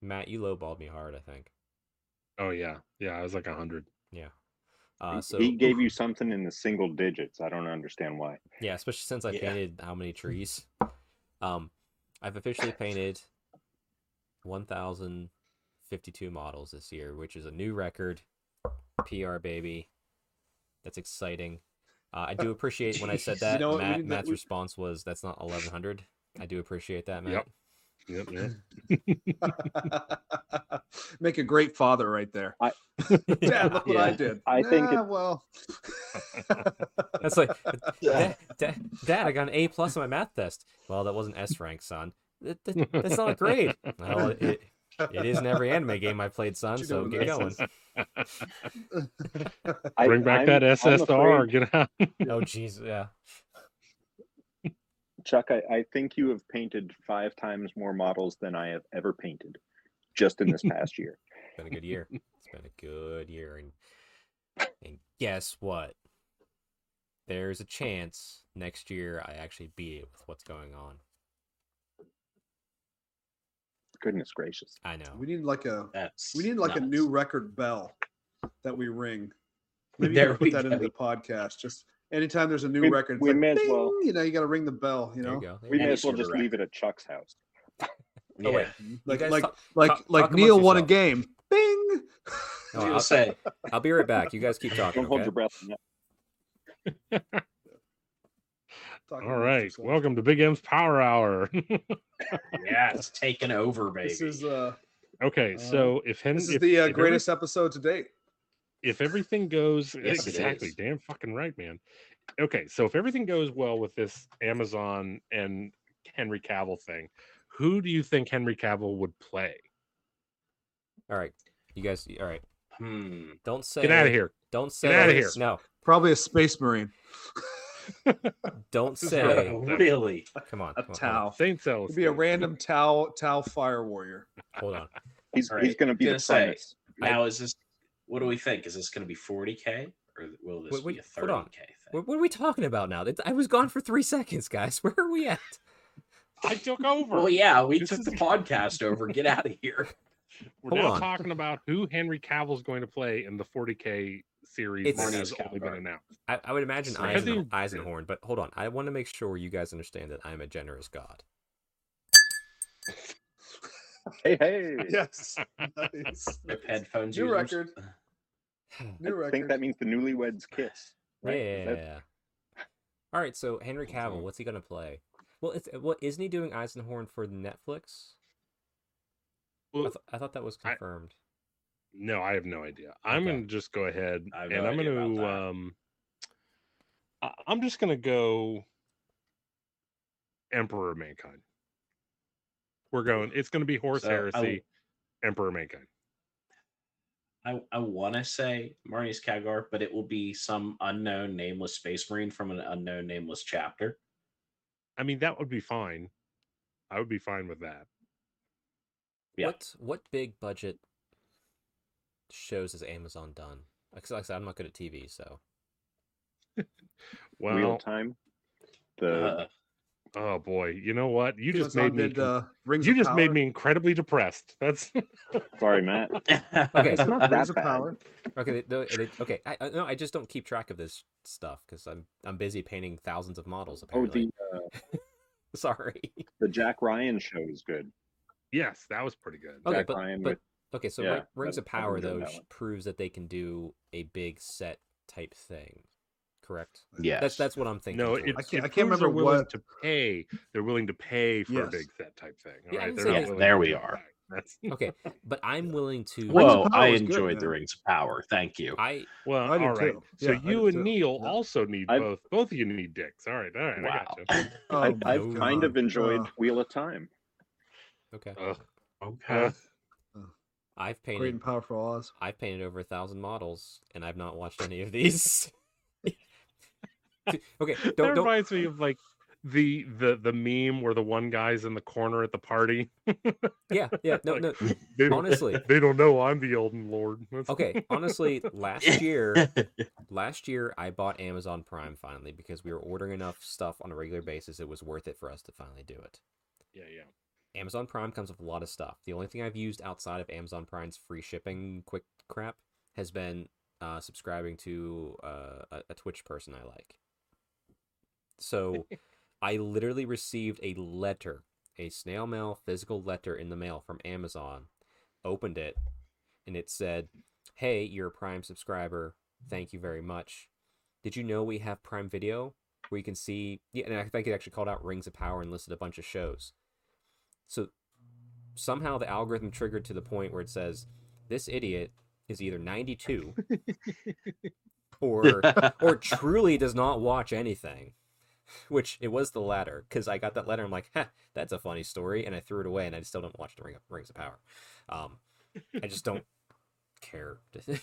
Matt, 0.00 0.28
you 0.28 0.40
lowballed 0.40 0.78
me 0.78 0.86
hard, 0.86 1.14
I 1.14 1.18
think. 1.18 1.48
Oh 2.38 2.50
yeah, 2.50 2.76
yeah. 2.98 3.10
I 3.10 3.22
was 3.22 3.34
like 3.34 3.46
a 3.48 3.54
hundred. 3.54 3.84
Yeah. 4.12 4.28
Uh, 5.00 5.16
He- 5.16 5.22
so 5.22 5.38
he 5.38 5.52
gave 5.52 5.80
you 5.80 5.88
something 5.88 6.30
in 6.30 6.44
the 6.44 6.50
single 6.50 6.88
digits. 6.92 7.40
I 7.40 7.48
don't 7.48 7.66
understand 7.66 8.18
why. 8.18 8.38
Yeah, 8.60 8.74
especially 8.74 8.98
since 9.06 9.24
I 9.24 9.30
Yeah. 9.32 9.40
painted 9.40 9.80
how 9.82 9.94
many 9.94 10.12
trees. 10.12 10.66
Um, 11.40 11.70
I've 12.20 12.36
officially 12.36 12.72
painted 12.72 13.20
1,052 14.42 16.30
models 16.30 16.70
this 16.72 16.92
year, 16.92 17.14
which 17.14 17.36
is 17.36 17.46
a 17.46 17.50
new 17.50 17.72
record. 17.74 18.22
PR 19.06 19.38
baby. 19.38 19.88
That's 20.84 20.98
exciting. 20.98 21.60
Uh, 22.12 22.26
I 22.28 22.34
do 22.34 22.50
appreciate 22.50 23.00
when 23.00 23.08
I 23.10 23.16
said 23.16 23.38
that. 23.40 23.54
You 23.54 23.58
know 23.66 23.78
Matt, 23.78 24.04
Matt's 24.04 24.26
we- 24.28 24.32
response 24.32 24.76
was, 24.76 25.02
"That's 25.04 25.22
not 25.22 25.40
1,100." 25.40 26.04
I 26.38 26.44
do 26.46 26.58
appreciate 26.58 27.06
that, 27.06 27.24
Matt. 27.24 27.32
Yep. 27.32 27.48
Yep, 28.08 28.28
yep. 28.32 28.50
Make 31.20 31.38
a 31.38 31.42
great 31.42 31.76
father 31.76 32.10
right 32.10 32.32
there. 32.32 32.56
I- 32.60 32.72
Dad, 33.40 33.72
look 33.74 33.86
what 33.86 33.96
I 33.98 34.10
did. 34.12 34.40
I 34.46 34.62
think 34.62 34.92
it- 34.92 35.06
well. 35.06 35.42
That's 37.22 37.36
like, 37.36 37.50
uh, 37.64 37.72
Dad, 38.02 38.36
Dad, 38.58 38.76
Dad, 39.06 39.26
I 39.26 39.32
got 39.32 39.48
an 39.48 39.54
A 39.54 39.68
plus 39.68 39.96
on 39.96 40.02
my 40.02 40.06
math 40.06 40.34
test. 40.34 40.64
Well, 40.88 41.04
that 41.04 41.14
wasn't 41.14 41.38
S 41.38 41.60
rank, 41.60 41.82
son. 41.82 42.12
That, 42.42 42.58
that- 42.64 42.92
that's 42.92 43.16
not 43.16 43.30
a 43.30 43.34
grade. 43.34 43.74
Well, 43.98 44.30
it, 44.30 44.60
it 45.12 45.26
is 45.26 45.38
in 45.38 45.46
every 45.46 45.70
anime 45.70 45.98
game 46.00 46.20
I 46.20 46.28
played, 46.28 46.56
son. 46.56 46.78
So 46.78 47.04
get 47.06 47.26
this 47.26 47.36
going. 47.38 47.54
I- 49.96 50.06
Bring 50.06 50.22
back 50.22 50.38
I'm- 50.40 50.46
that 50.46 50.64
I'm 50.64 50.70
SSR. 50.76 51.44
afraid- 51.44 51.50
Get 51.52 51.74
out. 51.74 51.88
Oh, 52.00 52.40
jeez, 52.40 52.84
yeah. 52.84 53.06
Chuck, 55.24 55.50
I, 55.50 55.62
I 55.72 55.84
think 55.92 56.16
you 56.16 56.28
have 56.30 56.46
painted 56.48 56.92
five 57.06 57.34
times 57.36 57.72
more 57.76 57.92
models 57.92 58.36
than 58.40 58.54
I 58.54 58.68
have 58.68 58.82
ever 58.92 59.12
painted 59.12 59.58
just 60.16 60.40
in 60.40 60.50
this 60.50 60.62
past 60.62 60.98
year. 60.98 61.18
It's 61.52 61.56
been 61.56 61.66
a 61.66 61.74
good 61.74 61.84
year. 61.84 62.06
It's 62.12 62.48
been 62.52 62.64
a 62.64 62.80
good 62.80 63.28
year, 63.28 63.56
and 63.56 64.68
and 64.84 64.98
guess 65.18 65.56
what? 65.60 65.94
There's 67.26 67.60
a 67.60 67.64
chance 67.64 68.42
next 68.54 68.88
year 68.88 69.22
I 69.26 69.32
actually 69.34 69.70
beat 69.76 69.98
it 69.98 70.08
with 70.10 70.22
what's 70.26 70.44
going 70.44 70.74
on. 70.74 70.96
Goodness 74.00 74.30
gracious. 74.32 74.78
I 74.84 74.96
know. 74.96 75.12
We 75.18 75.26
need 75.26 75.42
like 75.42 75.66
a 75.66 75.88
That's 75.92 76.34
we 76.34 76.44
need 76.44 76.56
like 76.56 76.76
a 76.76 76.80
new 76.80 77.08
record 77.08 77.54
bell 77.54 77.92
that 78.64 78.76
we 78.76 78.88
ring. 78.88 79.30
Maybe 79.98 80.14
There 80.14 80.30
you 80.30 80.36
can 80.36 80.44
we 80.44 80.50
put 80.50 80.62
that 80.62 80.72
into 80.72 80.78
the 80.78 80.90
podcast. 80.90 81.58
Just 81.58 81.84
anytime 82.12 82.48
there's 82.48 82.64
a 82.64 82.68
new 82.68 82.82
We- 82.82 82.90
record, 82.90 83.14
it's 83.14 83.22
we 83.22 83.30
like, 83.30 83.38
may 83.38 83.50
as 83.50 83.58
"Ding," 83.58 83.70
well- 83.70 83.92
you 84.04 84.12
know, 84.12 84.22
you 84.22 84.30
got 84.32 84.40
to 84.40 84.46
ring 84.46 84.64
the 84.64 84.72
bell. 84.72 85.12
You 85.14 85.22
know, 85.22 85.40
you 85.40 85.58
We 85.68 85.78
you 85.78 85.84
may 85.86 85.92
as 85.92 86.04
well 86.04 86.12
just 86.14 86.30
leave 86.30 86.54
it 86.54 86.60
at 86.60 86.72
Chuck's 86.72 87.04
house. 87.06 87.36
Yeah. 88.38 88.48
Oh, 88.48 88.52
wait. 88.52 88.66
like 89.04 89.20
like 89.28 89.42
talk- 89.42 89.58
like 89.74 89.88
talk- 89.90 90.04
like 90.08 90.24
talk 90.26 90.32
Neil 90.32 90.58
won 90.58 90.78
a 90.78 90.82
game. 90.82 91.26
Bing. 91.50 91.86
No, 92.72 92.80
I 92.80 92.84
was 92.84 92.92
I'll, 92.94 93.00
say, 93.00 93.34
I'll 93.70 93.80
be 93.80 93.92
right 93.92 94.06
back. 94.06 94.32
You 94.32 94.40
guys 94.40 94.56
keep 94.56 94.72
talking. 94.76 95.02
Don't 95.02 95.08
hold 95.10 95.20
your 95.24 95.32
breath. 95.32 95.54
on 95.62 95.76
that. 97.10 97.22
Talk 97.22 97.44
All 99.12 99.18
amongst 99.18 99.40
right. 99.40 99.62
yourselves. 99.64 99.78
Welcome 99.86 100.16
to 100.16 100.22
Big 100.22 100.40
M's 100.40 100.60
Power 100.62 101.02
Hour. 101.02 101.50
yeah, 102.64 102.92
it's 102.94 103.10
taken 103.10 103.50
over, 103.52 103.90
baby. 103.90 104.08
This 104.08 104.22
is 104.22 104.42
uh 104.44 104.72
okay, 105.22 105.56
Uh, 105.56 105.58
so 105.58 106.00
if 106.06 106.22
Hen- 106.22 106.36
this 106.36 106.48
is 106.48 106.54
if, 106.54 106.62
the 106.62 106.78
uh, 106.78 106.84
if 106.84 106.90
every- 106.90 106.92
greatest 106.94 107.28
episode 107.28 107.72
to 107.72 107.78
date. 107.78 108.06
If 108.82 109.00
everything 109.00 109.48
goes 109.48 109.94
Yes, 109.94 110.26
exactly, 110.26 110.72
damn 110.76 110.98
fucking 110.98 111.34
right, 111.34 111.56
man. 111.58 111.78
Okay, 112.40 112.66
so 112.68 112.84
if 112.84 112.94
everything 112.94 113.26
goes 113.26 113.50
well 113.50 113.78
with 113.78 113.94
this 113.94 114.28
Amazon 114.42 115.20
and 115.32 115.72
Henry 116.14 116.40
Cavill 116.40 116.80
thing, 116.80 117.08
who 117.48 117.80
do 117.82 117.90
you 117.90 118.02
think 118.02 118.28
Henry 118.28 118.56
Cavill 118.56 118.96
would 118.98 119.18
play? 119.18 119.54
All 121.10 121.18
right. 121.18 121.32
You 121.74 121.82
guys. 121.82 122.06
All 122.20 122.26
right. 122.26 122.42
Hmm. 122.78 123.32
Don't 123.44 123.64
say. 123.64 123.82
Get 123.82 123.90
out 123.90 124.06
of 124.06 124.12
here. 124.12 124.32
Don't 124.52 124.72
say. 124.72 124.88
Get 124.88 125.00
out 125.00 125.08
of 125.08 125.14
here. 125.14 125.30
No. 125.36 125.58
Probably 125.82 126.12
a 126.12 126.16
space 126.16 126.60
marine. 126.60 126.90
Don't 128.70 128.96
say. 128.98 129.50
really? 129.52 130.26
Come 130.48 130.62
on. 130.62 130.74
A 130.76 130.82
come 130.82 130.94
on, 130.94 130.98
hold 131.00 131.26
on. 131.26 131.32
Saint 131.32 131.66
It'd 131.66 131.96
be 131.96 132.04
a 132.04 132.12
random 132.12 132.56
Tau 132.56 133.12
Tau 133.18 133.42
fire 133.42 133.84
warrior. 133.86 134.26
Hold 134.56 134.76
on. 134.76 134.88
He's 135.34 135.50
All 135.50 135.58
he's 135.58 135.74
going 135.76 135.88
to 135.88 135.94
be 135.94 136.06
gonna 136.06 136.16
the 136.16 136.20
say, 136.20 136.44
premise. 136.44 136.74
Now 136.98 137.24
is 137.24 137.38
this? 137.38 137.54
What 138.10 138.18
do 138.20 138.26
we 138.26 138.36
think? 138.36 138.66
Is 138.66 138.74
this 138.74 138.90
going 138.90 139.02
to 139.02 139.08
be 139.08 139.14
40k 139.14 139.92
or 140.18 140.26
will 140.42 140.62
this 140.64 140.72
Wait, 140.72 140.84
wait, 140.84 140.92
be 140.96 140.98
a 140.98 141.02
30k 141.22 141.32
on. 141.32 141.44
thing? 141.44 141.66
What, 141.92 142.08
what 142.08 142.18
are 142.18 142.20
we 142.20 142.28
talking 142.28 142.64
about 142.64 142.88
now? 142.88 143.04
I 143.24 143.32
was 143.32 143.46
gone 143.46 143.68
for 143.68 143.80
three 143.80 144.02
seconds, 144.02 144.48
guys. 144.48 144.78
Where 144.82 144.94
are 144.98 145.10
we 145.10 145.28
at? 145.28 145.38
I 146.44 146.56
took 146.56 146.82
over. 146.84 147.16
Well, 147.16 147.28
yeah, 147.28 147.62
we 147.64 147.78
This 147.78 147.90
took 147.90 148.00
is- 148.00 148.04
the 148.06 148.12
podcast 148.12 148.82
over. 148.82 149.06
Get 149.06 149.26
out 149.26 149.46
of 149.46 149.54
here. 149.62 149.88
We're 150.62 150.70
hold 150.70 150.82
now 150.82 150.92
on. 150.92 151.00
talking 151.00 151.30
about 151.30 151.60
who 151.66 151.86
Henry 151.92 152.18
Cavill's 152.18 152.62
going 152.62 152.80
to 152.80 152.86
play 152.86 153.24
in 153.26 153.36
the 153.36 153.44
40k 153.44 154.22
series 154.44 154.86
It's- 154.88 155.04
that 155.10 155.16
has 155.16 155.32
only 155.46 155.60
been 155.60 155.74
announced. 155.74 156.04
I, 156.28 156.40
I 156.44 156.52
would 156.52 156.62
imagine 156.64 156.94
So- 156.94 157.02
Eisen, 157.04 157.44
Because 157.44 157.72
Eisenhorn, 157.74 158.06
but 158.08 158.18
hold 158.24 158.38
on. 158.40 158.50
I 158.54 158.68
want 158.68 158.86
to 158.86 158.92
make 158.92 159.06
sure 159.06 159.36
you 159.36 159.50
guys 159.50 159.72
understand 159.72 160.10
that 160.10 160.20
I'm 160.24 160.40
a 160.40 160.46
generous 160.48 160.88
god. 160.88 161.22
Hey, 164.24 164.36
hey. 164.40 164.76
Yes. 164.90 165.36
Nice. 165.76 166.38
Rip 166.44 166.66
headphones. 166.66 167.16
New 167.18 167.24
users. 167.26 167.36
record. 167.52 167.70
New 169.00 169.08
I 169.08 169.12
record. 169.12 169.32
think 169.32 169.48
that 169.48 169.60
means 169.60 169.76
the 169.78 169.84
newlyweds 169.86 170.48
kiss. 170.48 170.92
Right? 171.22 171.36
Is 171.36 171.66
Yeah. 171.78 172.00
that- 172.56 172.66
All 173.12 173.20
right. 173.20 173.36
So 173.36 173.58
Henry 173.58 173.86
Cavill, 173.86 174.20
what's 174.22 174.38
he 174.38 174.44
gonna 174.44 174.60
play? 174.60 175.00
Well, 175.40 175.52
it's 175.52 175.68
what 175.80 175.98
isn't 176.00 176.20
he 176.22 176.28
doing 176.28 176.50
Eisenhorn 176.52 177.08
for 177.10 177.26
Netflix? 177.26 178.14
I, 179.74 179.78
Well, 179.78 179.82
th- 179.84 179.96
I 180.12 180.18
thought 180.18 180.32
that 180.34 180.44
was 180.44 180.58
I- 180.64 180.70
confirmed. 180.70 181.14
No, 181.92 182.22
I 182.22 182.34
have 182.34 182.44
no 182.44 182.62
idea. 182.62 182.94
I'm 183.02 183.24
Okay. 183.24 183.32
gonna 183.32 183.46
just 183.46 183.72
go 183.72 183.86
ahead 183.86 184.24
I 184.32 184.42
have 184.42 184.52
and 184.52 184.66
I'm 184.66 184.76
gonna 184.76 185.26
um 185.26 185.76
I- 187.22 187.34
I'm 187.48 187.60
just 187.62 187.78
gonna 187.80 187.96
go 187.96 188.64
Emperor 190.52 190.94
Mankind. 190.94 191.42
We're 192.92 193.02
going 193.02 193.32
it's 193.34 193.48
gonna 193.50 193.64
be 193.64 193.76
Horus 193.76 194.02
So, 194.04 194.08
I 194.08 194.12
w- 194.12 194.32
Heresy, 194.32 194.64
Emperor 195.24 195.50
Mankind. 195.50 195.86
I, 197.44 197.60
I 197.72 197.78
want 197.78 198.14
to 198.14 198.24
say 198.24 198.74
Marneus 198.90 199.24
Calgar, 199.24 199.64
but 199.70 199.82
it 199.82 199.92
will 199.92 200.06
be 200.06 200.34
some 200.34 200.76
unknown 200.80 201.36
nameless 201.36 201.76
space 201.76 202.10
marine 202.10 202.30
from 202.30 202.50
an 202.50 202.60
unknown 202.60 203.06
nameless 203.06 203.44
chapter. 203.44 203.98
I 204.98 205.02
mean 205.02 205.20
that 205.20 205.38
would 205.38 205.48
be 205.48 205.60
fine. 205.60 206.10
I 206.90 206.98
would 206.98 207.08
be 207.08 207.18
fine 207.18 207.48
with 207.48 207.60
that. 207.60 207.86
Yeah. 209.36 209.46
What 209.46 209.74
what 209.78 210.00
big 210.12 210.38
budget 210.38 210.78
shows 212.30 212.72
has 212.72 212.82
Amazon 212.82 213.32
done? 213.34 213.60
Like 213.94 214.10
like 214.10 214.20
I 214.20 214.22
said, 214.22 214.36
I'm 214.36 214.44
not 214.44 214.56
good 214.56 214.66
at 214.66 214.74
TV, 214.74 215.10
so 215.10 215.40
Real 216.56 216.66
Well, 217.38 217.78
time. 217.78 218.16
The 218.98 219.24
Uh, 219.24 219.46
oh 220.16 220.38
boy, 220.38 220.68
you 220.68 220.94
know 220.94 221.08
what? 221.08 221.38
You 221.38 221.52
just 221.52 221.74
made 221.76 221.94
me 221.94 222.04
did, 222.04 222.18
uh, 222.18 222.42
Rings 222.66 222.86
you 222.86 222.92
of 222.92 222.98
just 222.98 223.12
made 223.14 223.32
me 223.32 223.42
incredibly 223.42 223.94
depressed. 223.94 224.56
That's 224.60 224.90
sorry, 225.60 225.82
Matt. 225.82 226.10
Okay, 226.74 226.90
It's 226.92 227.06
not 227.06 227.30
Rings 227.30 227.30
that 227.30 227.48
of 227.50 227.54
bad. 227.54 227.64
Power. 227.64 227.98
okay. 228.38 228.52
they- 228.52 228.62
they- 228.86 228.96
they- 228.96 229.10
okay, 229.20 229.40
I, 229.46 229.56
I 229.60 229.68
no, 229.70 229.84
I 229.86 229.94
just 229.94 230.12
don't 230.12 230.28
keep 230.28 230.44
track 230.46 230.70
of 230.70 230.76
this 230.76 231.04
stuff 231.24 231.62
because 231.66 231.86
I'm 231.86 232.04
I'm 232.24 232.36
busy 232.36 232.62
painting 232.62 232.98
thousands 233.04 233.38
of 233.38 233.46
models. 233.46 233.82
Oh, 233.82 233.86
Apparently, 234.04 234.30
the 234.52 234.58
uh, 234.98 234.98
sorry. 235.56 236.00
the 236.40 236.48
Jack 236.48 236.82
Ryan 236.82 237.18
show 237.18 237.40
is 237.48 237.62
good. 237.62 237.90
yes, 238.52 238.86
that 238.90 239.04
was 239.04 239.14
pretty 239.14 239.38
good. 239.38 239.56
Okay, 239.66 239.78
Jack 239.78 239.86
but- 239.86 239.96
Ryan 239.96 240.22
but- 240.22 240.30
with 240.30 240.38
Okay, 240.72 240.88
so 240.88 241.02
Yeah, 241.02 241.22
Rings 241.34 241.58
of 241.58 241.64
Power 241.64 242.00
though 242.00 242.20
that 242.20 242.30
proves 242.48 242.84
that 242.84 242.96
they 242.96 243.08
can 243.08 243.26
do 243.26 243.74
a 243.92 244.04
big 244.04 244.40
set 244.40 244.78
type 245.08 245.34
thing, 245.34 245.80
Correct. 246.50 246.80
Yes. 247.00 247.20
That's 247.20 247.36
that's 247.36 247.56
what 247.56 247.68
I'm 247.68 247.78
thinking. 247.78 248.04
No, 248.04 248.16
I 248.16 248.20
can't- 248.20 248.36
I 248.36 248.42
can't 248.42 248.50
proves 248.60 248.74
they're 248.74 248.84
remember 248.86 249.08
willing 249.10 249.38
what- 249.38 249.50
to 249.50 249.62
pay. 249.82 250.26
They're 250.52 250.64
willing 250.64 250.88
to 250.88 250.94
pay 250.94 251.44
for 251.44 251.62
a 251.62 251.70
big 251.70 251.86
set 251.96 252.16
type 252.16 252.36
thing. 252.42 252.54
All 252.66 252.72
Yeah, 252.74 252.78
right, 252.80 252.86
didn't 252.96 253.04
they're 253.12 253.20
not 253.22 253.28
that. 253.30 253.38
There 253.38 253.58
we 253.58 253.72
are. 253.72 254.02
That's 254.30 254.58
okay, 254.72 254.90
but 255.24 255.38
I'm 255.44 255.68
willing 255.68 256.02
to. 256.16 256.22
Rings 256.22 256.32
Whoa, 256.34 256.62
of 256.64 256.72
I 256.72 256.90
was 256.90 257.02
good, 257.02 257.10
enjoyed 257.10 257.38
the 257.38 257.46
man. 257.46 257.50
Rings 257.52 257.74
of 257.74 257.84
Power. 257.84 258.24
Thank 258.30 258.58
you. 258.58 258.74
I 258.78 259.04
well, 259.26 259.52
I 259.52 259.58
did 259.58 259.66
all 259.68 259.74
right. 259.74 259.92
too. 259.92 260.02
So 260.16 260.32
Yeah, 260.32 260.40
I 260.44 260.50
you 260.50 260.66
and 260.66 260.74
too. 260.78 260.82
Neil 260.82 261.18
Yeah. 261.22 261.28
also 261.28 261.64
need 261.66 261.86
I've- 261.88 262.04
both. 262.04 262.20
Both 262.32 262.50
of 262.50 262.58
you 262.58 262.66
need 262.66 262.94
dicks. 262.94 263.28
All 263.28 263.34
right, 263.34 263.52
all 263.54 263.62
right. 263.62 263.78
I 263.78 263.82
wow. 263.82 264.14
gotcha. 264.28 264.50
Oh 264.70 264.80
I've, 264.82 265.02
I've 265.06 265.34
kind 265.36 265.62
of 265.62 265.76
enjoyed 265.76 266.26
Wheel 266.36 266.58
of 266.58 266.68
Time. 266.68 267.08
okay. 268.12 268.34
Ugh. 268.40 268.58
okay. 269.04 269.52
I've 270.76 271.00
Great 271.04 271.16
painted. 271.18 271.34
and 271.34 271.42
powerful 271.42 271.76
Oz. 271.78 272.10
I've 272.20 272.38
painted 272.38 272.62
over 272.62 272.80
a 272.80 272.84
thousand 272.84 273.20
models, 273.20 273.80
and 273.94 274.04
I've 274.04 274.16
not 274.16 274.36
watched 274.36 274.62
any 274.62 274.80
of 274.82 274.90
these. 274.90 275.52
okay, 277.60 277.76
that 277.96 277.96
don't 277.96 278.14
don't. 278.14 278.24
reminds 278.24 278.50
me 278.50 278.64
of 278.64 278.80
like 278.80 278.98
the 279.42 279.84
the 279.98 280.18
the 280.22 280.32
meme 280.32 280.82
where 280.82 280.92
the 280.92 281.02
one 281.02 281.30
guy's 281.30 281.64
in 281.64 281.72
the 281.74 281.80
corner 281.80 282.22
at 282.22 282.30
the 282.32 282.38
party. 282.38 282.90
Yeah, 283.70 283.88
yeah. 284.02 284.18
No, 284.24 284.36
no. 284.38 284.52
They 284.98 285.08
Honestly. 285.08 285.56
they 285.66 285.80
don't 285.80 285.96
know 285.96 286.20
I'm 286.20 286.40
the 286.40 286.52
Elden 286.54 286.90
Lord. 286.90 287.26
Okay, 287.48 287.84
honestly, 287.88 288.42
last 288.52 289.00
year, 289.00 289.34
last 290.10 290.46
year 290.48 290.74
I 290.76 290.90
bought 290.90 291.20
Amazon 291.20 291.62
Prime 291.62 291.96
finally 291.96 292.32
because 292.32 292.64
we 292.64 292.72
were 292.72 292.78
ordering 292.78 293.12
enough 293.12 293.38
stuff 293.42 293.76
on 293.82 293.90
a 293.92 293.94
regular 293.94 294.20
basis. 294.22 294.60
It 294.60 294.68
was 294.68 294.82
worth 294.82 295.08
it 295.08 295.16
for 295.18 295.30
us 295.32 295.40
to 295.42 295.52
finally 295.52 295.84
do 295.86 295.94
it. 295.94 296.20
yeah, 296.74 296.84
yeah. 296.94 297.02
Amazon 297.60 297.86
Prime 297.86 298.12
comes 298.12 298.28
with 298.28 298.40
a 298.40 298.44
lot 298.44 298.62
of 298.62 298.68
stuff. 298.68 298.98
The 299.04 299.12
only 299.12 299.26
thing 299.26 299.42
I've 299.42 299.56
used 299.56 299.82
outside 299.82 300.20
of 300.20 300.30
Amazon 300.30 300.66
Prime's 300.66 300.96
free 300.96 301.22
shipping 301.22 301.82
quick 301.86 302.04
crap 302.28 302.56
has 302.96 303.10
been 303.10 303.48
uh, 303.80 304.00
subscribing 304.00 304.56
to 304.58 305.16
uh, 305.24 305.62
a, 305.72 305.82
a 305.90 305.94
Twitch 305.94 306.24
person 306.24 306.54
I 306.54 306.64
like. 306.64 306.94
So 308.40 308.86
I 309.42 309.56
literally 309.56 310.04
received 310.04 310.60
a 310.62 310.74
letter, 310.74 311.44
a 311.78 311.88
snail 311.90 312.26
mail 312.26 312.58
physical 312.66 313.02
letter 313.02 313.34
in 313.34 313.48
the 313.48 313.56
mail 313.56 313.82
from 313.86 314.00
Amazon, 314.04 314.66
opened 315.24 315.58
it, 315.58 315.76
and 316.46 316.56
it 316.56 316.68
said, 316.70 317.08
Hey, 317.54 317.84
you're 317.84 318.08
a 318.08 318.12
Prime 318.12 318.42
subscriber. 318.42 319.14
Thank 319.48 319.72
you 319.72 319.80
very 319.80 320.02
much. 320.02 320.48
Did 321.02 321.16
you 321.16 321.22
know 321.24 321.42
we 321.42 321.58
have 321.58 321.82
Prime 321.82 322.08
Video 322.08 322.54
where 322.88 322.98
you 322.98 323.04
can 323.04 323.14
see? 323.14 323.60
Yeah, 323.72 323.86
and 323.86 323.96
I 323.96 324.04
think 324.04 324.26
it 324.26 324.32
actually 324.32 324.52
called 324.52 324.68
out 324.68 324.84
Rings 324.84 325.06
of 325.06 325.12
Power 325.12 325.42
and 325.42 325.50
listed 325.50 325.72
a 325.72 325.76
bunch 325.76 325.98
of 325.98 326.04
shows. 326.04 326.52
So 327.46 327.68
somehow 328.54 328.98
the 328.98 329.08
algorithm 329.08 329.50
triggered 329.50 329.84
to 329.86 329.92
the 329.92 330.02
point 330.02 330.32
where 330.32 330.42
it 330.42 330.50
says 330.50 330.86
this 331.28 331.48
idiot 331.48 331.92
is 332.28 332.42
either 332.42 332.58
92 332.58 333.34
or 335.00 335.42
or 335.80 335.96
truly 336.00 336.58
does 336.58 336.74
not 336.74 337.00
watch 337.00 337.32
anything. 337.32 337.92
Which 338.68 338.98
it 339.00 339.08
was 339.08 339.30
the 339.30 339.40
latter 339.40 339.84
because 339.88 340.08
I 340.08 340.18
got 340.18 340.34
that 340.34 340.48
letter. 340.48 340.64
I'm 340.64 340.70
like, 340.70 340.90
ha, 340.94 341.08
that's 341.34 341.52
a 341.52 341.58
funny 341.58 341.82
story, 341.82 342.26
and 342.26 342.34
I 342.34 342.40
threw 342.40 342.60
it 342.60 342.66
away, 342.66 342.86
and 342.86 342.96
I 342.96 343.00
still 343.02 343.20
don't 343.22 343.38
watch 343.38 343.56
the 343.56 343.62
Ring 343.64 343.76
of, 343.76 343.82
Rings 343.88 344.10
of 344.10 344.16
Power. 344.16 344.38
Um, 344.88 345.18
I 345.82 345.86
just 345.86 346.04
don't 346.04 346.24
care. 347.00 347.38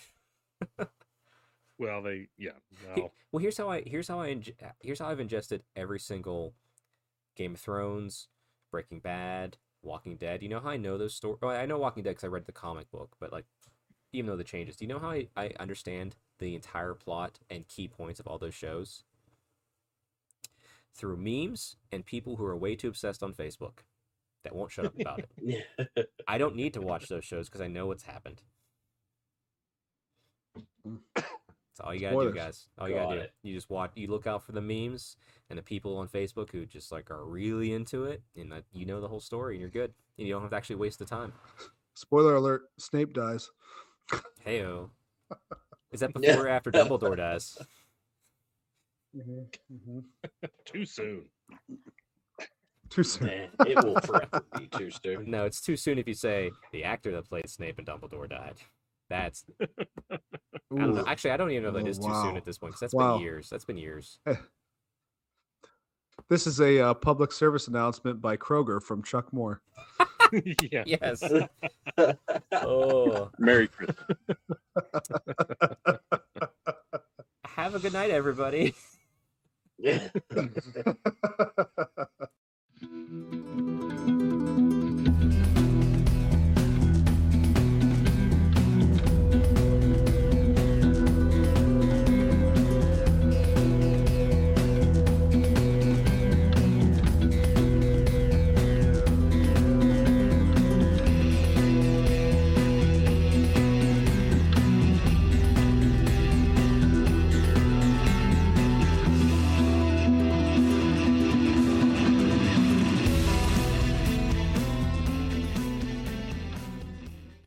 Well, 1.78 2.02
they 2.02 2.28
yeah. 2.36 2.52
Well, 2.96 3.12
well, 3.30 3.40
here's 3.40 3.56
how 3.56 3.70
I 3.70 3.82
here's 3.86 4.08
how 4.08 4.20
I 4.20 4.28
ing- 4.28 4.44
here's 4.80 4.98
how 4.98 5.08
I've 5.08 5.20
ingested 5.20 5.62
every 5.76 6.00
single 6.00 6.54
Game 7.36 7.54
of 7.54 7.60
Thrones, 7.60 8.28
Breaking 8.70 9.00
Bad, 9.00 9.58
Walking 9.82 10.16
Dead. 10.16 10.42
You 10.42 10.48
know 10.48 10.60
how 10.60 10.70
I 10.70 10.76
know 10.76 10.98
those 10.98 11.14
stories? 11.14 11.38
Oh, 11.42 11.48
I 11.48 11.66
know 11.66 11.78
Walking 11.78 12.02
Dead 12.02 12.10
because 12.10 12.24
I 12.24 12.28
read 12.28 12.46
the 12.46 12.52
comic 12.52 12.90
book, 12.90 13.16
but 13.20 13.32
like, 13.32 13.46
even 14.12 14.28
though 14.30 14.36
the 14.36 14.44
changes, 14.44 14.76
do 14.76 14.84
you 14.84 14.88
know 14.88 14.98
how 14.98 15.10
I, 15.10 15.28
I 15.36 15.52
understand 15.60 16.16
the 16.38 16.54
entire 16.54 16.94
plot 16.94 17.40
and 17.50 17.68
key 17.68 17.88
points 17.88 18.20
of 18.20 18.26
all 18.26 18.38
those 18.38 18.54
shows? 18.54 19.04
Through 20.94 21.16
memes 21.18 21.76
and 21.92 22.04
people 22.04 22.36
who 22.36 22.44
are 22.44 22.56
way 22.56 22.74
too 22.74 22.88
obsessed 22.88 23.22
on 23.22 23.32
Facebook 23.32 23.78
that 24.44 24.54
won't 24.54 24.72
shut 24.72 24.86
up 24.86 24.94
about 25.00 25.20
it. 25.38 26.10
I 26.28 26.38
don't 26.38 26.56
need 26.56 26.74
to 26.74 26.80
watch 26.80 27.08
those 27.08 27.24
shows 27.24 27.48
because 27.48 27.60
I 27.60 27.68
know 27.68 27.86
what's 27.86 28.02
happened. 28.04 28.42
That's 31.14 31.80
all 31.80 31.94
you 31.94 32.00
gotta 32.00 32.14
Spoilers. 32.14 32.32
do, 32.32 32.38
guys. 32.38 32.68
All 32.78 32.88
you 32.88 32.94
gotta 32.96 33.16
Got 33.16 33.22
do. 33.22 33.28
You 33.48 33.54
just 33.54 33.70
watch. 33.70 33.92
You 33.94 34.08
look 34.08 34.26
out 34.26 34.42
for 34.44 34.52
the 34.52 34.60
memes 34.60 35.16
and 35.50 35.58
the 35.58 35.62
people 35.62 35.96
on 35.96 36.08
Facebook 36.08 36.50
who 36.50 36.66
just 36.66 36.90
like 36.90 37.10
are 37.10 37.24
really 37.24 37.72
into 37.72 38.04
it, 38.04 38.22
and 38.36 38.50
that 38.50 38.64
you 38.72 38.86
know 38.86 39.00
the 39.00 39.08
whole 39.08 39.20
story, 39.20 39.54
and 39.54 39.60
you're 39.60 39.70
good. 39.70 39.92
And 40.18 40.26
you 40.26 40.32
don't 40.32 40.42
have 40.42 40.50
to 40.50 40.56
actually 40.56 40.76
waste 40.76 40.98
the 40.98 41.04
time. 41.04 41.32
Spoiler 41.94 42.34
alert: 42.34 42.62
Snape 42.78 43.12
dies. 43.12 43.50
Heyo. 44.44 44.90
Is 45.92 46.00
that 46.00 46.10
Yeah. 46.20 46.32
before 46.32 46.46
or 46.46 46.48
after 46.48 46.72
Dumbledore 46.72 47.16
dies? 47.16 47.56
Mm-hmm, 49.16 49.74
mm-hmm. 49.74 50.46
too 50.64 50.84
soon. 50.84 51.24
Too 52.90 53.02
soon. 53.02 53.26
Man, 53.26 53.48
it 53.66 53.84
will 53.84 54.00
forever 54.04 54.44
be 54.58 54.66
too 54.66 54.90
soon. 54.90 55.30
No, 55.30 55.44
it's 55.44 55.60
too 55.60 55.76
soon 55.76 55.98
if 55.98 56.08
you 56.08 56.14
say 56.14 56.50
the 56.72 56.84
actor 56.84 57.12
that 57.12 57.28
played 57.28 57.48
Snape 57.48 57.78
and 57.78 57.86
Dumbledore 57.86 58.28
died. 58.28 58.54
That's 59.10 59.44
I 60.10 60.18
don't 60.70 60.94
know. 60.94 61.04
Actually, 61.06 61.30
I 61.30 61.36
don't 61.38 61.50
even 61.50 61.62
know 61.64 61.70
that 61.72 61.84
Oh, 61.84 61.88
is 61.88 61.98
too 61.98 62.14
soon 62.22 62.36
at 62.36 62.44
this 62.44 62.58
point 62.58 62.72
because 62.72 62.80
that's 62.80 62.94
Wow. 62.94 63.14
been 63.14 63.22
years. 63.22 63.48
That's 63.48 63.64
been 63.64 63.78
years. 63.78 64.18
Eh. 64.26 64.34
This 66.28 66.46
is 66.46 66.60
a 66.60 66.78
uh, 66.80 66.94
public 66.94 67.32
service 67.32 67.68
announcement 67.68 68.20
by 68.20 68.36
Kroger 68.36 68.82
from 68.82 69.02
Chuck 69.02 69.32
Moore. 69.32 69.62
yeah. 70.70 70.82
Yes. 70.84 71.22
oh. 72.52 73.30
Merry 73.38 73.68
Christmas. 73.68 73.96
Have 77.46 77.74
a 77.74 77.78
good 77.78 77.92
night, 77.94 78.10
everybody. 78.10 78.74
Yeah. 79.78 80.08